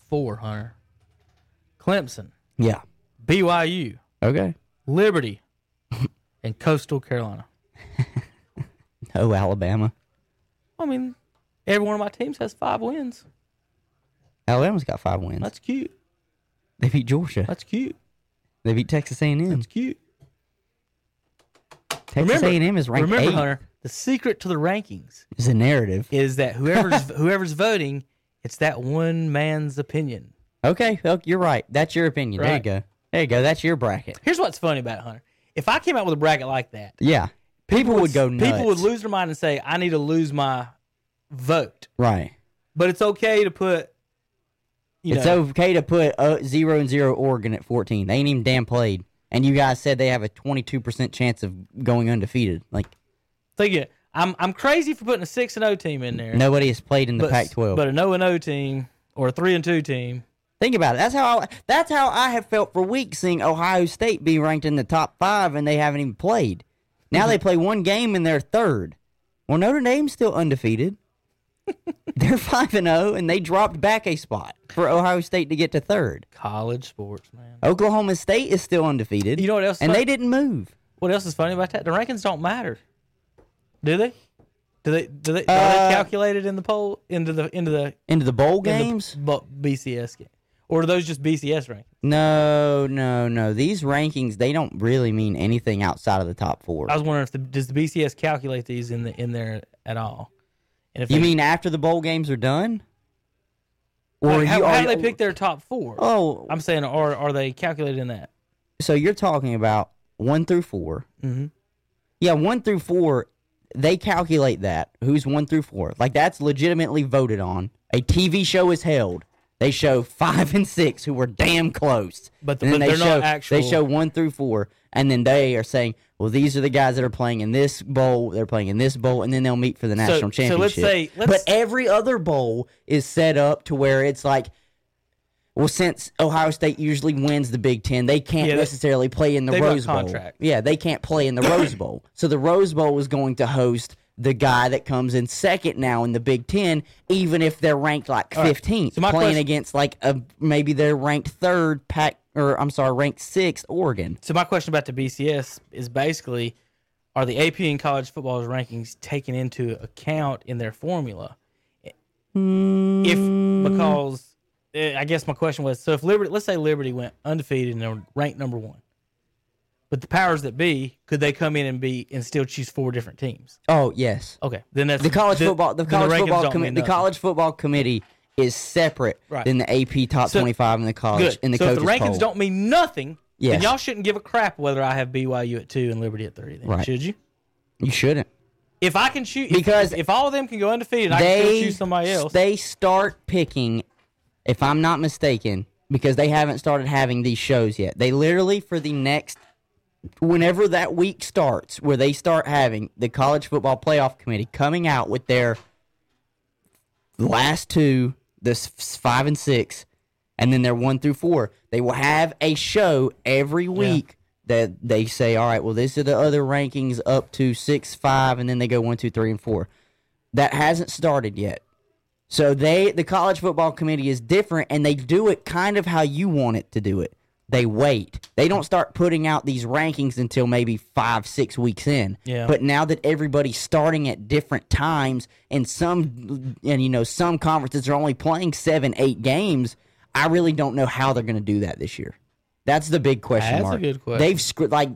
[0.10, 0.74] four, Hunter.
[1.80, 2.82] Clemson, Yeah.
[3.26, 4.56] BYU, Okay.
[4.88, 5.40] Liberty,
[6.44, 7.46] and Coastal Carolina.
[8.58, 8.64] no
[9.16, 9.94] oh, Alabama.
[10.80, 11.16] I mean,
[11.68, 13.24] every one of my teams has five wins.
[14.48, 15.42] Alabama's got five wins.
[15.42, 15.92] That's cute.
[16.80, 17.44] they beat Georgia.
[17.48, 17.96] That's cute.
[18.64, 19.48] They beat Texas A&M.
[19.50, 20.00] That's cute.
[22.10, 23.34] Texas A&M is ranked remember, eight.
[23.34, 26.08] Hunter, the secret to the rankings is a narrative.
[26.12, 28.04] is that whoever's whoever's voting,
[28.44, 30.34] it's that one man's opinion.
[30.64, 31.66] Okay, well, you're right.
[31.70, 32.42] That's your opinion.
[32.44, 32.84] There you go.
[33.12, 33.42] There you go.
[33.42, 34.20] That's your bracket.
[34.22, 35.24] Here's what's funny about it, Hunter.
[35.56, 37.28] If I came out with a bracket like that, Yeah.
[37.68, 38.52] People, would go nuts.
[38.52, 40.68] People would lose their mind and say, "I need to lose my
[41.30, 42.32] vote." Right.
[42.76, 43.92] But it's okay to put.
[45.04, 48.08] You it's know, okay to put uh, zero and zero Oregon at 14.
[48.08, 49.06] They ain't even damn played.
[49.32, 51.54] And you guys said they have a 22% chance of
[51.84, 52.64] going undefeated.
[52.72, 52.88] Like,
[53.58, 53.92] think it.
[54.14, 56.34] I'm I'm crazy for putting a six and O team in there.
[56.34, 57.76] nobody has played in the but, Pac 12.
[57.76, 60.24] But an O and O team or a three and two team.
[60.60, 60.98] Think about it.
[60.98, 64.66] That's how I, that's how I have felt for weeks seeing Ohio State be ranked
[64.66, 66.64] in the top five and they haven't even played.
[67.12, 67.30] Now mm-hmm.
[67.30, 68.96] they play one game and they're third.
[69.48, 70.98] Well, Notre Dame's still undefeated.
[72.16, 75.72] they're five and zero, and they dropped back a spot for Ohio State to get
[75.74, 76.26] to third.
[76.32, 77.58] College sports, man.
[77.64, 79.40] Oklahoma State is still undefeated.
[79.40, 79.82] You know what else?
[79.82, 80.76] And fun- they didn't move.
[81.00, 81.86] What else is funny about that?
[81.86, 82.78] The rankings don't matter.
[83.84, 84.14] Do they?
[84.84, 85.08] Do they?
[85.08, 85.46] Do they?
[85.46, 88.64] Uh, are they calculated in the poll into the into the Into the bowl in
[88.64, 89.16] the games?
[89.16, 90.28] BCS game,
[90.68, 91.84] or are those just BCS rankings?
[92.02, 93.54] No, no, no.
[93.54, 96.90] These rankings they don't really mean anything outside of the top four.
[96.90, 99.98] I was wondering if the, does the BCS calculate these in the in there at
[99.98, 100.32] all?
[100.96, 102.82] And if You they, mean after the bowl games are done?
[104.22, 105.96] Or how, you- how are do they pick their top four?
[105.98, 108.32] Oh, I'm saying, are are they calculated in that?
[108.82, 111.46] so you're talking about one through 4 Mm-hmm.
[112.22, 113.28] Yeah, one through four.
[113.76, 115.94] They calculate that who's one through four.
[116.00, 117.70] Like that's legitimately voted on.
[117.94, 119.24] A TV show is held.
[119.60, 122.32] They show five and six who were damn close.
[122.42, 125.24] But- then but they they're show not actual- they show one through four, and then
[125.26, 128.30] they are saying, well, these are the guys that are playing in this bowl.
[128.30, 130.26] They're playing in this bowl, and then they'll meet for the national so
[130.58, 130.84] let's championship.
[130.84, 134.48] say- let's- but every other bowl is set up to where it's like.
[135.56, 139.46] Well, since Ohio State usually wins the Big Ten, they can't Yeah, necessarily play in
[139.46, 139.96] the Rose Bowl.
[139.96, 140.38] contracts.
[140.40, 142.06] Yeah, they can't play in the Rose Bowl.
[142.14, 146.04] So the Rose Bowl was going to host the guy that comes in second now
[146.04, 148.46] in the Big Ten, even if they're ranked like right.
[148.48, 152.92] fifteenth, So playing question- against like a maybe they're ranked third pack or I'm sorry,
[152.94, 154.18] ranked sixth Oregon.
[154.22, 156.56] So my question about the BCS is basically,
[157.16, 161.38] are the AP and college football's rankings taken into account in their formula?
[162.36, 164.36] If because
[164.74, 167.82] eh, I guess my question was, so if Liberty, let's say Liberty went undefeated and
[167.82, 168.78] they're ranked number one,
[169.90, 172.92] but the powers that be, could they come in and be and still choose four
[172.92, 173.60] different teams?
[173.68, 176.88] Oh yes, Okay, then that's the college then- football the college rankings football committee the
[176.88, 178.04] college football committee
[178.38, 179.44] is separate Right.
[179.46, 181.40] than the AP top So- twenty five in the college Good.
[181.44, 182.18] in the so if the rankings poll.
[182.20, 183.54] don't mean nothing, Yes.
[183.54, 186.36] then y'all shouldn't give a crap whether I have BYU at two and Liberty at
[186.36, 186.58] three.
[186.58, 186.86] Then Right.
[186.86, 187.14] should you?
[187.80, 188.28] you shouldn't.
[188.82, 191.26] If I can choose, Because if, if all of them can go undefeated, I can
[191.26, 192.32] they still choose somebody else.
[192.32, 193.84] They start picking,
[194.46, 197.98] if I'm not mistaken, because they haven't started having these shows yet.
[197.98, 199.38] They literally for the next,
[200.20, 205.10] whenever that week starts, where they start having the college football playoff committee coming out
[205.10, 205.58] with their
[207.18, 209.86] last two, the s- five and six,
[210.38, 211.52] and then their one through four.
[211.70, 214.16] They will have a show every week.
[214.46, 218.40] That they say, all right, well, these are the other rankings up to six, five,
[218.40, 219.70] and then they go one, two, three, and four
[220.34, 221.62] that hasn't started yet.
[222.30, 226.02] So they the college football committee is different and they do it kind of how
[226.02, 227.14] you want it to do it.
[227.50, 228.30] They wait.
[228.36, 232.18] They don't start putting out these rankings until maybe 5 6 weeks in.
[232.24, 232.46] Yeah.
[232.46, 237.90] But now that everybody's starting at different times and some and you know some conferences
[237.90, 239.76] are only playing 7 8 games,
[240.14, 242.16] I really don't know how they're going to do that this year.
[242.66, 243.82] That's the big question mark.
[243.82, 244.20] That's a good question.
[244.20, 244.92] They've screwed like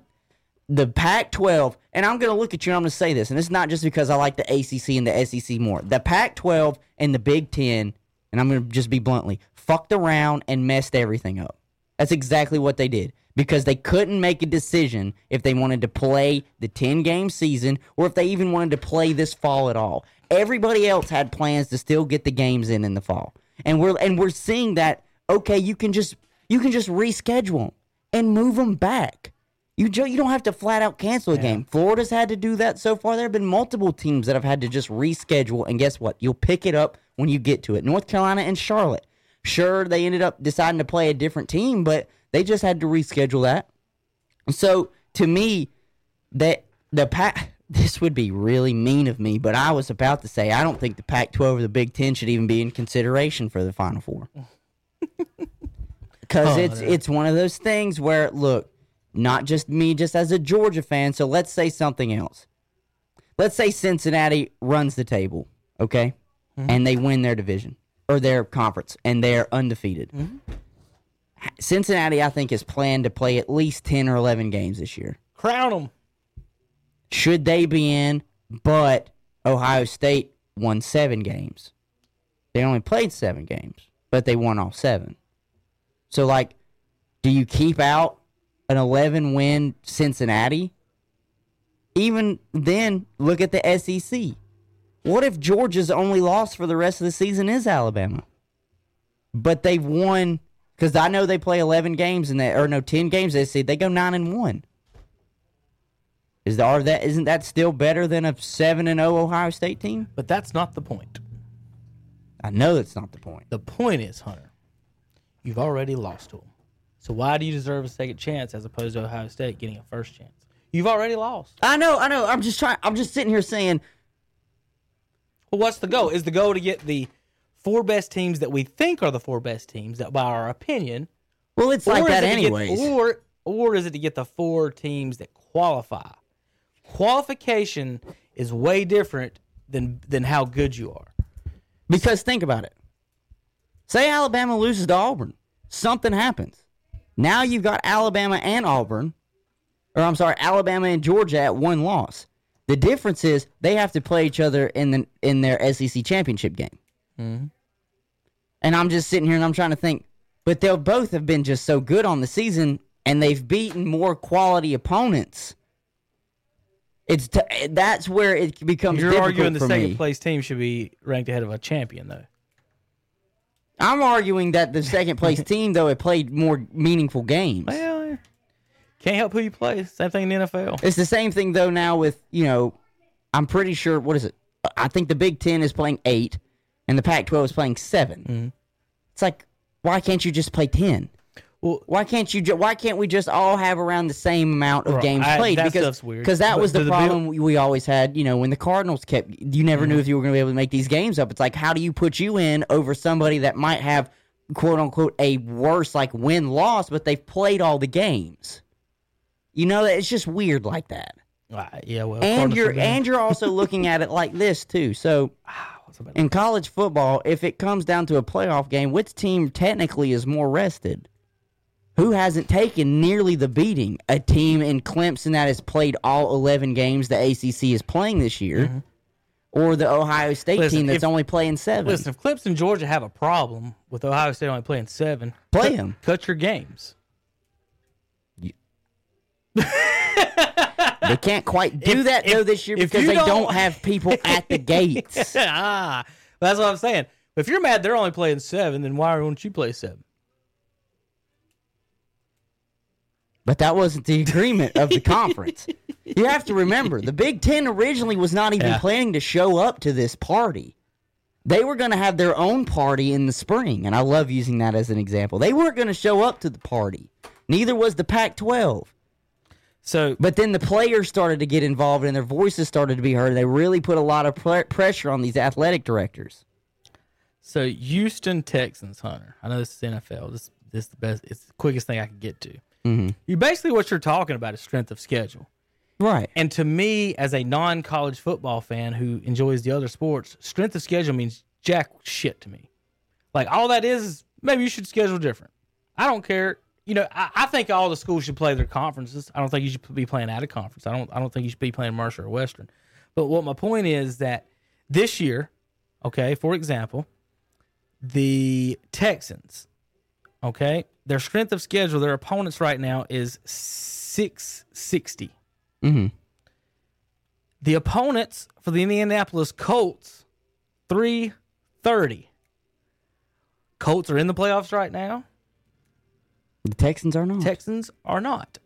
[0.70, 3.14] the Pac 12, and I'm going to look at you and I'm going to say
[3.14, 5.82] this, and it's not just because I like the ACC and the SEC more.
[5.82, 7.94] The Pac 12 and the Big Ten,
[8.32, 11.58] and I'm going to just be bluntly, fucked around and messed everything up.
[11.98, 15.88] That's exactly what they did because they couldn't make a decision if they wanted to
[15.88, 19.76] play the 10 game season or if they even wanted to play this fall at
[19.76, 20.06] all.
[20.30, 23.34] Everybody else had plans to still get the games in in the fall.
[23.66, 26.16] And we're and we're seeing that okay, you can just
[26.50, 27.72] you can just reschedule
[28.12, 29.32] and move them back.
[29.78, 31.66] You ju- you don't have to flat out cancel a game.
[31.66, 33.16] Florida's had to do that so far.
[33.16, 36.16] There have been multiple teams that have had to just reschedule, and guess what?
[36.20, 37.84] You'll pick it up when you get to it.
[37.84, 39.08] North Carolina and Charlotte.
[39.46, 42.86] Sure, they ended up deciding to play a different team, but they just had to
[42.86, 43.70] reschedule that.
[44.50, 45.70] So to me,
[46.32, 50.28] that the Pac this would be really mean of me, but I was about to
[50.28, 53.50] say I don't think the Pac-12 or the Big Ten should even be in consideration
[53.50, 54.30] for the Final Four
[56.22, 56.88] because Oh, it's yeah.
[56.90, 58.70] it's one of those things where look,
[59.14, 61.14] not just me, just as a Georgia fan.
[61.14, 62.48] So let's say something else.
[63.38, 65.48] let's say Cincinnati runs the table,
[65.80, 66.14] okay,
[66.58, 66.70] mm-hmm.
[66.70, 67.76] and they win their division
[68.10, 70.10] or their conference, and they're undefeated.
[70.12, 70.38] Mm-hmm.
[71.60, 75.18] Cincinnati, I think, is planned to play at least ten or eleven games this year.
[75.36, 75.90] Crown them.
[77.12, 78.24] Should they be in?
[78.64, 79.10] But
[79.46, 81.72] Ohio State won seven games.
[82.54, 83.78] They only played seven games,
[84.12, 85.16] but they won all seven.
[86.10, 86.54] So, like,
[87.24, 88.20] do you keep out
[88.70, 90.72] an 11 win Cincinnati?
[91.96, 94.36] Even then, look at the SEC.
[95.04, 98.24] What if Georgia's only loss for the rest of the season is Alabama?
[99.34, 100.40] But they've won
[100.76, 103.34] because I know they play 11 games and they or no 10 games.
[103.34, 104.64] They say they go nine and one.
[106.46, 109.80] Is the, are that isn't that still better than a seven and zero Ohio State
[109.80, 110.08] team?
[110.16, 111.20] But that's not the point.
[112.44, 113.46] I know that's not the point.
[113.50, 114.52] The point is, Hunter,
[115.44, 116.50] you've already lost to them.
[117.00, 119.84] So why do you deserve a second chance as opposed to Ohio State getting a
[119.90, 120.32] first chance?
[120.74, 121.60] You've already lost.
[121.62, 122.26] I know, I know.
[122.26, 122.78] I'm just trying.
[122.84, 123.80] I'm just sitting here saying,
[125.54, 126.10] Well, what's the goal?
[126.10, 127.08] Is the goal to get the
[127.64, 131.08] four best teams that we think are the four best teams, that by our opinion,
[131.56, 132.80] well, it's like that it to get- anyways.
[132.80, 136.10] or or is it to get the four teams that qualify?
[136.82, 138.02] Qualification
[138.34, 139.38] is way different
[139.70, 141.14] than than how good you are.
[141.88, 142.74] Because think about it.
[143.86, 145.36] Say Alabama loses to Auburn.
[145.70, 146.64] Something happens.
[147.16, 149.14] Now you've got Alabama and Auburn,
[149.94, 152.26] or I'm sorry, Alabama and Georgia at one loss.
[152.68, 156.56] The difference is they have to play each other in the in their SEC championship
[156.56, 156.78] game.
[157.20, 157.46] Mm-hmm.
[158.62, 160.06] And I'm just sitting here and I'm trying to think,
[160.46, 164.16] but they'll both have been just so good on the season, and they've beaten more
[164.16, 165.56] quality opponents.
[167.06, 169.02] It's t- that's where it becomes.
[169.02, 169.96] You're arguing the second me.
[169.96, 172.26] place team should be ranked ahead of a champion, though.
[173.78, 177.66] I'm arguing that the second place team, though, it played more meaningful games.
[177.68, 177.93] Well.
[179.04, 179.84] Can't help who you play.
[179.84, 180.84] Same thing in the NFL.
[180.84, 182.74] It's the same thing though now with you know,
[183.34, 184.36] I'm pretty sure what is it?
[184.78, 186.38] I think the Big Ten is playing eight,
[186.88, 188.48] and the Pac-12 is playing 7 Mm-hmm.
[189.12, 189.46] It's like,
[189.84, 191.10] why can't you just play ten?
[191.62, 192.42] Well, Why can't you?
[192.42, 195.38] Ju- why can't we just all have around the same amount of Right, games I-
[195.38, 195.58] played?
[195.60, 198.18] that because because that But was the the problem we, we always had.
[198.18, 199.92] You know, when the Cardinals kept, you never Mm-hmm.
[199.94, 201.30] knew if you were going to be able to make these games up.
[201.32, 204.10] It's like, how do you put you in over somebody that might have
[204.56, 208.63] quote unquote a worse like win loss, but they've played all the games.
[209.54, 211.16] You know, it's just weird like that.
[211.54, 214.94] uh, yeah, well, And you're and you're also looking at it like this too.
[214.94, 215.32] So
[216.16, 220.26] in college football, if it comes down to a playoff game, which team technically is
[220.26, 221.08] more rested?
[221.98, 224.00] Who hasn't taken nearly the beating?
[224.10, 228.42] A team in Clemson that has played all 11 games the ACC is playing this
[228.42, 228.82] year,
[229.52, 230.62] or the Ohio State Mm-hmm.
[230.64, 231.86] Listen, team that's if- only playing seven?
[231.86, 236.02] Listen, if Clemson Georgia have a problem with Ohio State only playing seven, Play cut-
[236.02, 236.96] Cut your games.
[239.56, 243.82] they can't quite do If- that if- though this year because they don't- don't have
[243.82, 245.36] people at the gates.
[245.40, 246.04] ah,
[246.40, 247.06] that's what I'm saying.
[247.36, 250.04] If you're mad they're only playing seven, then why won't you play seven?
[253.46, 255.68] But that wasn't the agreement of the conference.
[256.06, 258.78] You have to remember, the Big Ten originally was not even Yeah.
[258.80, 260.76] planning to show up to this party.
[261.46, 264.60] They were going to have their own party in the spring, and I love using
[264.60, 265.40] that as an example.
[265.40, 267.10] They weren't going to show up to the party.
[267.50, 268.93] Neither was the Pac 12.
[269.86, 273.14] So But then the players started to get involved and their voices started to be
[273.14, 273.36] heard.
[273.36, 276.46] They really put a lot of pre- pressure on these athletic directors.
[277.42, 279.36] So Houston Texans, Hunter.
[279.44, 280.32] I know this is NFL.
[280.32, 281.24] This this is the best.
[281.26, 282.50] It's the quickest thing I can get to.
[282.86, 283.10] Mm-hmm.
[283.28, 285.50] You basically what you're talking about is strength of schedule.
[286.00, 286.30] Right.
[286.36, 290.82] And to me, as a non-college football fan who enjoys the other sports, strength of
[290.82, 292.72] schedule means jack shit to me.
[293.34, 295.52] Like all that is, is maybe you should schedule different.
[295.98, 296.60] I don't care.
[296.86, 299.32] You know, I, I think all the schools should play their conferences.
[299.34, 300.86] I don't think you should be playing out of conference.
[300.86, 301.10] I don't.
[301.14, 302.70] I don't think you should be playing Mercer or Western.
[303.16, 304.48] But what my point is that
[304.90, 305.50] this year,
[306.04, 307.06] okay, for example,
[308.02, 309.68] the Texans,
[310.44, 315.36] okay, their strength of schedule, their opponents right now is six sixty.
[315.84, 316.08] Mm-hmm.
[317.62, 320.26] The opponents for the Indianapolis Colts,
[320.90, 322.30] 330.
[323.80, 325.24] Colts are in the playoffs right now.
[326.64, 327.42] The Texans are not.
[327.42, 328.60] Texans are not.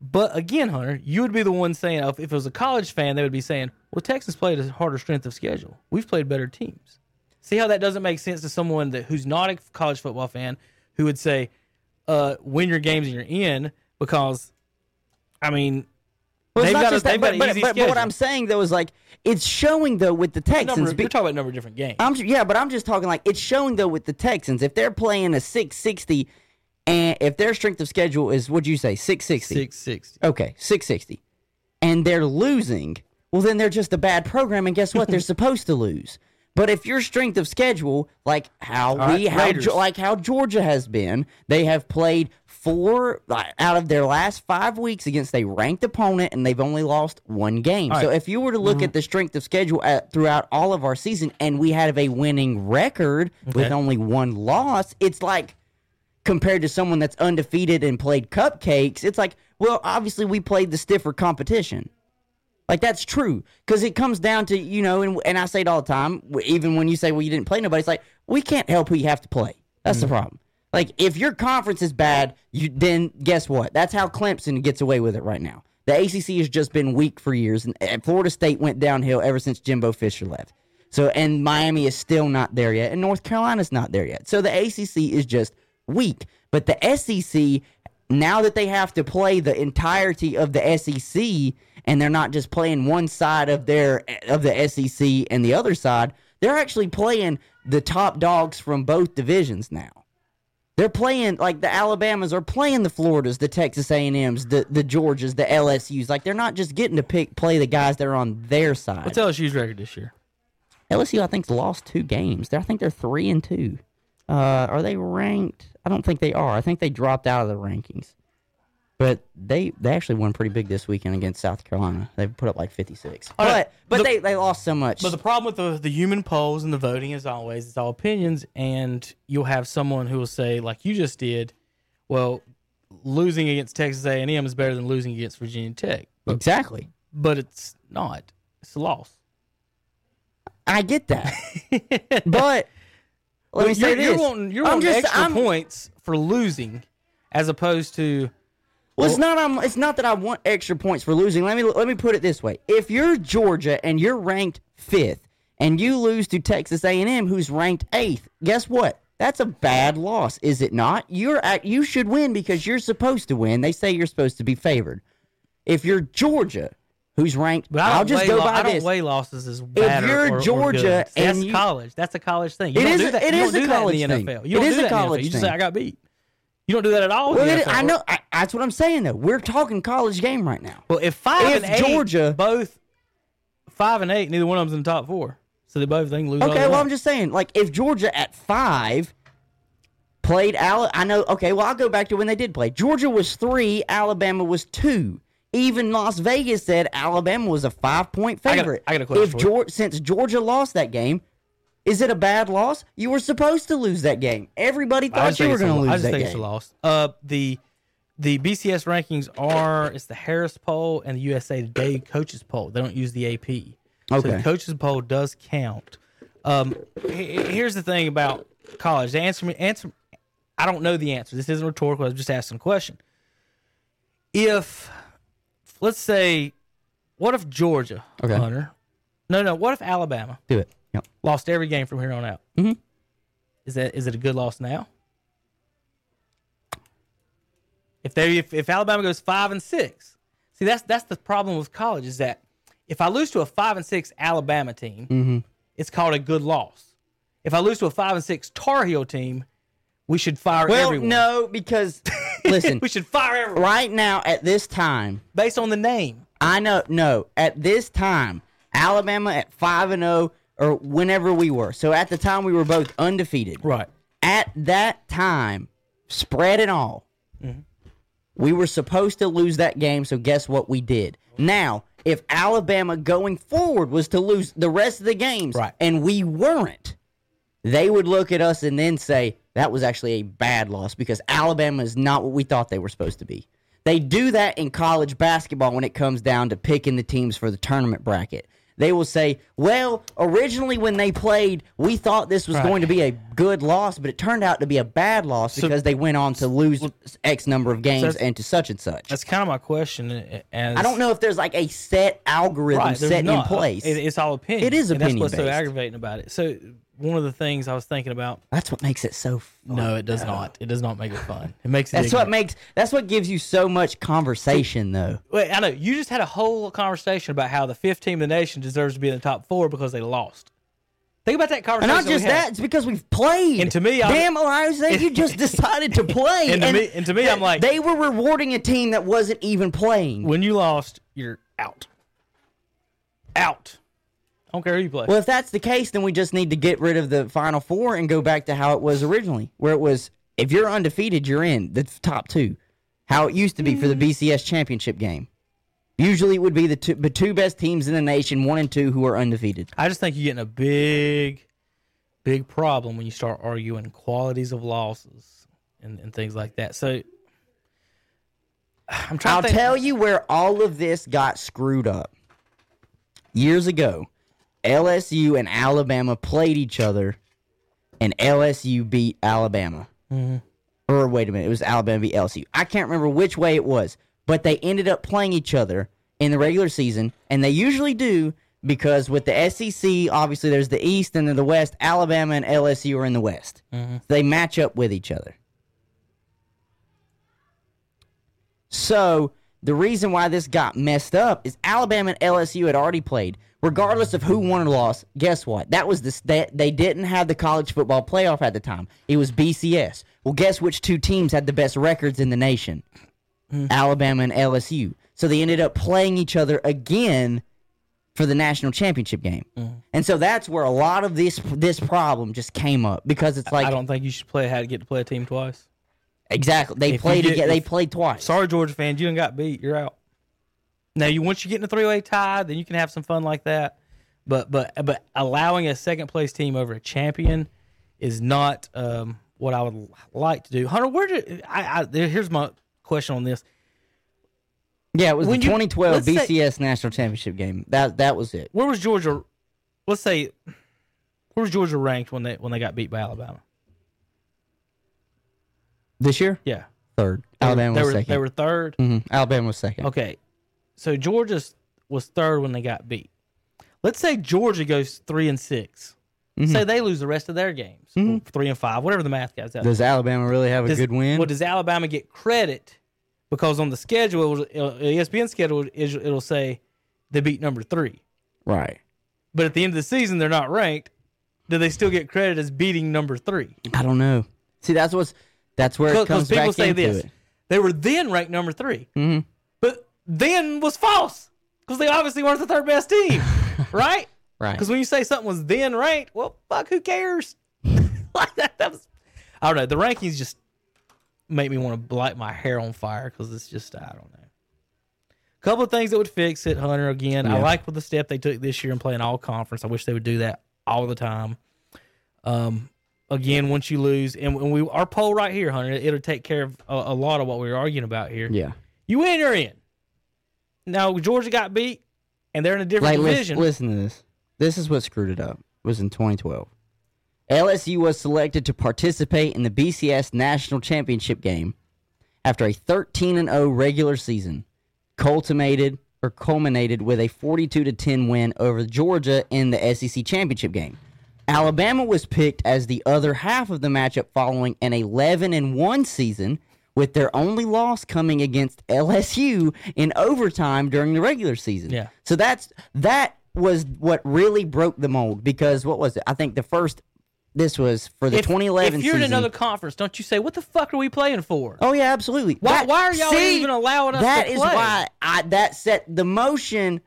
[0.00, 3.16] But again, Hunter, you would be the one saying, if it was a college fan,
[3.16, 5.76] they would be saying, well, Texas played a harder strength of schedule.
[5.90, 7.00] We've played better teams.
[7.40, 10.56] See how that doesn't make sense to someone that who's not a college football fan
[10.94, 11.50] who would say,
[12.06, 14.52] uh, win your games and you're in because,
[15.42, 15.86] I mean,
[16.54, 17.98] Well, they've got, a, that, they've got but, an but, easy but, but what.
[17.98, 18.92] I'm saying though is like
[19.24, 20.76] it's showing though with the Texans.
[20.76, 21.96] number, be- you're talking about a number of different games.
[21.98, 24.90] I'm yeah, but I'm just talking like it's showing though with the Texans if they're
[24.90, 26.28] playing a 660
[26.88, 29.54] and if their strength of schedule is what'd you say 660?
[29.54, 30.18] 660.
[30.26, 31.22] Okay, 660.
[31.82, 32.96] And they're losing.
[33.30, 35.08] well, then they're just a bad program, and guess what?
[35.08, 36.18] They're supposed to lose.
[36.56, 40.88] But if your strength of schedule, like how we, right, how, like how Georgia has
[40.88, 45.84] been, they have played four uh, out of their last five weeks against a ranked
[45.84, 47.92] opponent, and they've only lost one game.
[47.92, 48.16] All So right.
[48.16, 50.96] if you were to look at the strength of schedule at, throughout all of our
[50.96, 55.54] season, and we have a winning record with only one loss, it's like
[56.28, 60.76] compared to someone that's undefeated and played cupcakes, it's like, well, obviously we played the
[60.76, 61.88] stiffer competition.
[62.68, 65.68] Like that's true because it comes down to you know, and, and I say it
[65.68, 66.22] all the time.
[66.44, 68.94] Even when you say, "Well, you didn't play nobody," it's like we can't help who
[68.96, 69.54] you have to play.
[69.84, 70.16] That's the mm-hmm.
[70.16, 70.38] problem.
[70.74, 73.72] Like if your conference is bad, you then guess what?
[73.72, 75.64] That's how Clemson gets away with it right now.
[75.86, 79.38] The ACC has just been weak for years, and and Florida State went downhill ever
[79.38, 80.52] since Jimbo Fisher left.
[80.90, 84.28] So and Miami is still not there yet, and North Carolina's not there yet.
[84.28, 85.54] So the ACC is just
[85.88, 86.26] weak.
[86.50, 87.62] But the SEC,
[88.08, 91.54] now that they have to play the entirety of the SEC,
[91.84, 95.74] and they're not just playing one side of their of the SEC and the other
[95.74, 99.90] side, they're actually playing the top dogs from both divisions now.
[100.76, 105.34] They're playing like the Alabamas are playing the Floridas, the Texas A&Ms, the the Georgias,
[105.34, 106.08] the LSU's.
[106.08, 109.04] Like they're not just getting to pick play the guys that are on their side.
[109.04, 110.12] What's LSU's record this year?
[110.90, 112.52] LSU, I think, lost two games.
[112.52, 113.78] I think they're three and two.
[114.28, 115.68] Uh, are they ranked?
[115.88, 116.50] I don't think they are.
[116.50, 118.12] I think they dropped out of the rankings.
[118.98, 122.10] But they they actually won pretty big this weekend against South Carolina.
[122.16, 123.32] They put up like fifty six.
[123.38, 123.66] All right.
[123.88, 125.00] But but The- they, they lost so much.
[125.00, 127.88] But the problem with the, the human polls and the voting is always it's all
[127.88, 131.54] opinions, and you'll have someone who will say, like you just did,
[132.08, 132.42] well,
[133.02, 136.90] losing against Texas A and M is better than losing against Virginia Tech, exactly.
[137.14, 138.24] but it's not.
[138.60, 139.10] It's a loss.
[140.66, 141.32] I get that.
[142.26, 142.68] but
[143.58, 144.20] let me you're, say you're this.
[144.20, 146.82] wanting, you're I'm wanting just extra I'm, points for losing,
[147.32, 148.30] as opposed to
[148.96, 149.38] Well, it's not.
[149.38, 151.44] I'm, it's not that I want extra points for losing.
[151.44, 155.28] Let me let me put it this way: If you're Georgia and you're ranked fifth,
[155.58, 159.00] and you lose to Texas A&M, who's ranked eighth, guess what?
[159.18, 161.04] That's a bad loss, is it not?
[161.08, 163.60] You're at, you should win because you're supposed to win.
[163.60, 165.00] They say you're supposed to be favored.
[165.66, 166.70] If you're Georgia,
[167.18, 168.84] who's ranked, But I don't I'll just go lo- by I don't this.
[168.84, 170.04] weigh losses as bad.
[170.04, 171.06] or- you're or, or Georgia good.
[171.16, 171.94] and that's you- college.
[171.94, 172.74] That's a college thing.
[172.74, 173.22] You It don't is do that.
[173.24, 174.26] it you is don't a do that in college the thing.
[174.26, 174.46] NFL.
[174.48, 175.48] You don't is do a that college You just say.
[175.50, 175.98] I got beat.
[176.68, 177.34] You don't do that at all.
[177.34, 178.00] Well, it, I know.
[178.06, 179.02] I, that's what I'm saying.
[179.02, 180.84] Though we're talking college game right now.
[180.88, 182.78] Well, if five If and eight, Georgia- both
[183.70, 186.30] five and eight, neither one of them's in the top four, so they both can
[186.30, 186.42] lose.
[186.42, 186.80] Okay, well.
[186.80, 189.14] I'm just saying, like, if Georgia at five
[190.22, 191.24] played Al, I know.
[191.28, 192.70] Okay, well, I'll go back to when they did play.
[192.70, 195.20] Georgia was three, Alabama was two.
[195.52, 198.82] Even Las Vegas said Alabama was a five point I got favorite.
[198.86, 199.64] I got a question If you.
[199.68, 201.22] Since Georgia lost that game,
[201.86, 202.84] is it a bad loss?
[202.96, 204.48] You were supposed to lose that game.
[204.58, 206.74] Everybody thought you were going to lo- lose I just that think it's a loss.
[206.84, 207.58] Uh, the
[208.18, 212.68] the BCS rankings are it's the Harris poll and the USA Today coaches poll.
[212.70, 213.46] They don't use the AP.
[214.10, 214.36] So Okay.
[214.36, 215.96] the coaches poll does count.
[216.44, 216.74] Um,
[217.06, 218.46] here's the thing about
[218.78, 219.12] college.
[219.12, 219.90] The answer me answer.
[220.58, 221.36] I don't know the answer.
[221.36, 222.04] This isn't rhetorical.
[222.04, 222.98] I was just asking a question.
[224.34, 224.90] If
[225.80, 226.52] let's say,
[227.16, 228.34] what if Georgia, Okay.
[228.36, 228.70] Hunter?
[229.30, 229.54] No, no.
[229.54, 230.72] What if Alabama Do it.
[230.94, 231.06] Yep.
[231.22, 232.40] lost every game from here on out?
[232.56, 232.76] Mhm.
[233.66, 234.88] Is that is it a good loss now?
[238.04, 240.16] If they if, if Alabama goes five and six,
[240.54, 242.42] see that's that's the problem with college is that
[242.86, 245.38] if I lose to a five and six Alabama team, Mm-hmm.
[245.76, 246.94] it's called a good loss.
[247.44, 249.44] If I lose to a five and six Tar Heel team,
[250.06, 251.08] we should fire Well, everyone.
[251.08, 252.02] no, because
[252.50, 256.26] listen, we should fire everyone right now at this time, based on the name.
[256.40, 256.82] I know.
[256.88, 258.42] No, at this time,
[258.74, 261.72] Alabama at five and zero, or whenever we were.
[261.72, 263.64] So at the time, we were both undefeated.
[263.64, 263.88] Right.
[264.22, 265.68] At that time,
[266.08, 267.04] spread and all,
[267.42, 267.60] Mm-hmm.
[268.34, 270.04] we were supposed to lose that game.
[270.04, 271.16] So guess what we did?
[271.38, 275.72] Now, if Alabama going forward was to lose the rest of the games, Right.
[275.80, 276.96] and we weren't,
[277.62, 281.20] they would look at us and then say that was actually a bad loss because
[281.28, 283.46] Alabama is not what we thought they were supposed to be.
[283.84, 287.50] They do that in college basketball when it comes down to picking the teams for
[287.50, 288.46] the tournament bracket.
[288.76, 292.64] They will say, "Well, originally when they played, we thought this was Right.
[292.64, 295.54] going to be a good loss, but it turned out to be a bad loss
[295.54, 296.80] So- because they went on to lose
[297.24, 300.12] X number of games that's- and to such and such." That's kind of my question.
[300.12, 303.84] uh, As I don't know if there's like a set algorithm Right, set in place.
[303.84, 304.64] It, it's all opinion.
[304.68, 306.30] It is and That's what's so aggravating about it.
[306.30, 306.54] So
[306.98, 308.40] one of the things I was thinking about.
[308.50, 309.38] That's what makes it so.
[309.38, 309.76] Fun.
[309.76, 310.56] No, it does not.
[310.60, 311.54] It does not make it fun.
[311.64, 311.98] It makes it.
[312.02, 312.56] That's what makes.
[312.74, 315.18] That's what gives you so much conversation, though.
[315.30, 318.28] Wait, I know you just had a whole conversation about how the fifth team in
[318.28, 320.50] the nation deserves to be in the top four because they lost.
[321.24, 321.94] Think about that conversation.
[321.96, 322.32] And not just had.
[322.34, 323.60] that, it's because we've played.
[323.60, 326.48] And to me, I- damn Ohio State, you just decided to play.
[326.50, 329.38] And to me- and to me, I'm like- they were rewarding a team that wasn't
[329.42, 330.22] even playing.
[330.22, 331.86] When you lost, you're out.
[333.36, 333.76] out.
[334.48, 335.06] I don't care who you play.
[335.06, 337.60] Well, if that's the case, then we just need to get rid of the Final
[337.60, 341.26] Four and go back to how it was originally, where it was if you're undefeated,
[341.26, 342.56] you're in the top two.
[343.06, 345.28] How it used to be for the BCS championship game.
[345.96, 348.70] Usually, it would be the two, the two best teams in the nation, one and
[348.70, 349.70] two, who are undefeated.
[349.76, 351.44] I just think you're getting a big,
[352.22, 355.48] big problem when you start arguing qualities of losses
[355.82, 356.76] and, and things like that.
[356.76, 357.02] So
[358.88, 362.14] I'm trying I'll tell you where all of this got screwed up.
[363.32, 364.06] Years ago,
[364.64, 367.16] LSU and Alabama played each other,
[368.00, 369.88] and LSU beat Alabama.
[370.12, 370.36] Mm-hmm.
[370.92, 372.44] Or wait a minute, it was Alabama beat LSU.
[372.54, 376.30] I can't remember which way it was, but they ended up playing each other in
[376.30, 378.32] the regular season, and they usually do
[378.64, 381.76] because with the SEC, obviously there's the East and then the West.
[381.80, 383.62] Alabama and LSU are in the West.
[383.72, 383.98] Mm-hmm.
[384.08, 385.36] They match up with each other.
[388.68, 389.32] So
[389.62, 393.38] the reason why this got messed up is Alabama and LSU had already played.
[393.60, 395.70] Regardless of who won or lost, guess what?
[395.72, 398.86] That was the they, they didn't have the college football playoff at the time.
[399.08, 400.04] It was BCS.
[400.22, 402.84] Well, guess which two teams had the best records in the nation?
[403.52, 403.66] Mm-hmm.
[403.70, 404.94] Alabama and LSU.
[405.14, 407.42] So they ended up playing each other again
[408.14, 409.44] for the national championship game.
[409.56, 409.74] Mm-hmm.
[409.92, 413.50] And so that's where a lot of this this problem just came up because it's
[413.50, 415.66] like I don't think you should play how to get to play a team twice.
[416.30, 418.22] exactly they If played get- again, they played twice.
[418.24, 419.62] Sorry, Georgia fans, you done got beat.
[419.62, 419.96] You're out.
[420.98, 423.02] Now, you once you get in a three way tie, then you can have some
[423.02, 423.78] fun like that.
[424.26, 427.48] But but but allowing a second place team over a champion
[427.98, 430.66] is not um, what I would like to do.
[430.66, 431.96] Hunter, where did I, I?
[431.96, 432.50] Here's my
[432.82, 433.42] question on this.
[434.94, 437.64] Yeah, it was When the you- 2012 let's say- BCS national championship game.
[437.68, 438.48] That that was it.
[438.52, 439.22] Where was Georgia?
[439.86, 440.30] Let's say,
[441.34, 443.40] where was Georgia ranked when they when they got beat by Alabama?
[446.00, 446.64] This year, Yeah,
[446.96, 447.24] third.
[447.40, 448.12] They were- Alabama was second.
[448.12, 448.76] They were third.
[448.78, 449.02] Mhm.
[449.10, 449.86] Alabama was second.
[449.86, 450.16] Okay,
[450.78, 451.40] so Georgia
[451.88, 453.10] was third when they got beat.
[453.82, 455.94] Let's say Georgia goes three and 6
[456.38, 456.52] Mm-hmm.
[456.52, 457.90] Say they lose the rest of their games,
[458.30, 459.64] three and five, whatever the math guys out.
[459.64, 461.18] Does Alabama really have a Does- good win?
[461.18, 462.78] Well, does Alabama get credit
[463.28, 466.60] because on the schedule, it will- uh, ESPN schedule, it'll say
[467.10, 468.02] they beat number three,
[468.46, 468.78] right.
[469.34, 470.90] but at the end of the season they're not ranked.
[471.48, 473.56] Do they still get credit as beating number three?
[473.74, 474.24] I don't know.
[474.60, 475.14] See, that's what's
[475.56, 477.10] that's where it Because comes people back say into this, it.
[477.48, 479.24] they were then ranked number 3 Mhm.
[480.08, 481.30] Then was false
[481.60, 483.22] because they obviously weren't the third best team,
[483.72, 484.08] right?
[484.40, 484.52] Right.
[484.52, 487.36] Because when you say something was then ranked, well, fuck, who cares?
[488.14, 488.88] like that, that was,
[489.42, 489.66] I don't know.
[489.66, 490.38] The rankings just
[491.28, 494.18] make me want to light my hair on fire because it's just, I don't know.
[494.20, 496.88] A Couple of things that would fix it, Hunter.
[496.88, 499.64] Again, I like what the step they took this year in playing all conference.
[499.64, 501.36] I wish they would do that all the time.
[502.24, 502.70] Um,
[503.08, 506.42] again, once you lose, and when we our poll right here, Hunter, it'll take care
[506.42, 508.28] of a, a lot of what we were arguing about here.
[508.30, 508.52] Yeah.
[508.86, 509.52] You win, you're in.
[510.68, 511.82] Now Georgia got beat,
[512.34, 513.38] and they're in a different Like division.
[513.38, 514.02] listen, listen to this.
[514.38, 515.38] This is what screwed it up.
[515.64, 516.48] It was in 2012.
[517.30, 521.54] LSU was selected to participate in the BCS national championship game
[522.24, 524.44] after a 13 and 0 regular season,
[524.96, 530.52] culminated or culminated with a 42 to 10 win over Georgia in the SEC championship
[530.52, 530.78] game.
[531.26, 535.84] Alabama was picked as the other half of the matchup following an 11 and 1
[535.84, 536.38] season
[536.78, 541.70] with their only loss coming against LSU in overtime during the regular season.
[541.70, 541.88] Yeah.
[542.04, 546.04] So that's that was what really broke the mold because what was it?
[546.06, 546.80] I think the first
[547.34, 549.06] this was for the if, 2011 if you're season.
[549.06, 551.92] in another conference, don't you say, "What the fuck are we playing for?" Oh yeah,
[551.92, 552.36] absolutely.
[552.38, 556.04] Why- why are y'all even allowing us to That is why I that set the
[556.04, 556.80] motion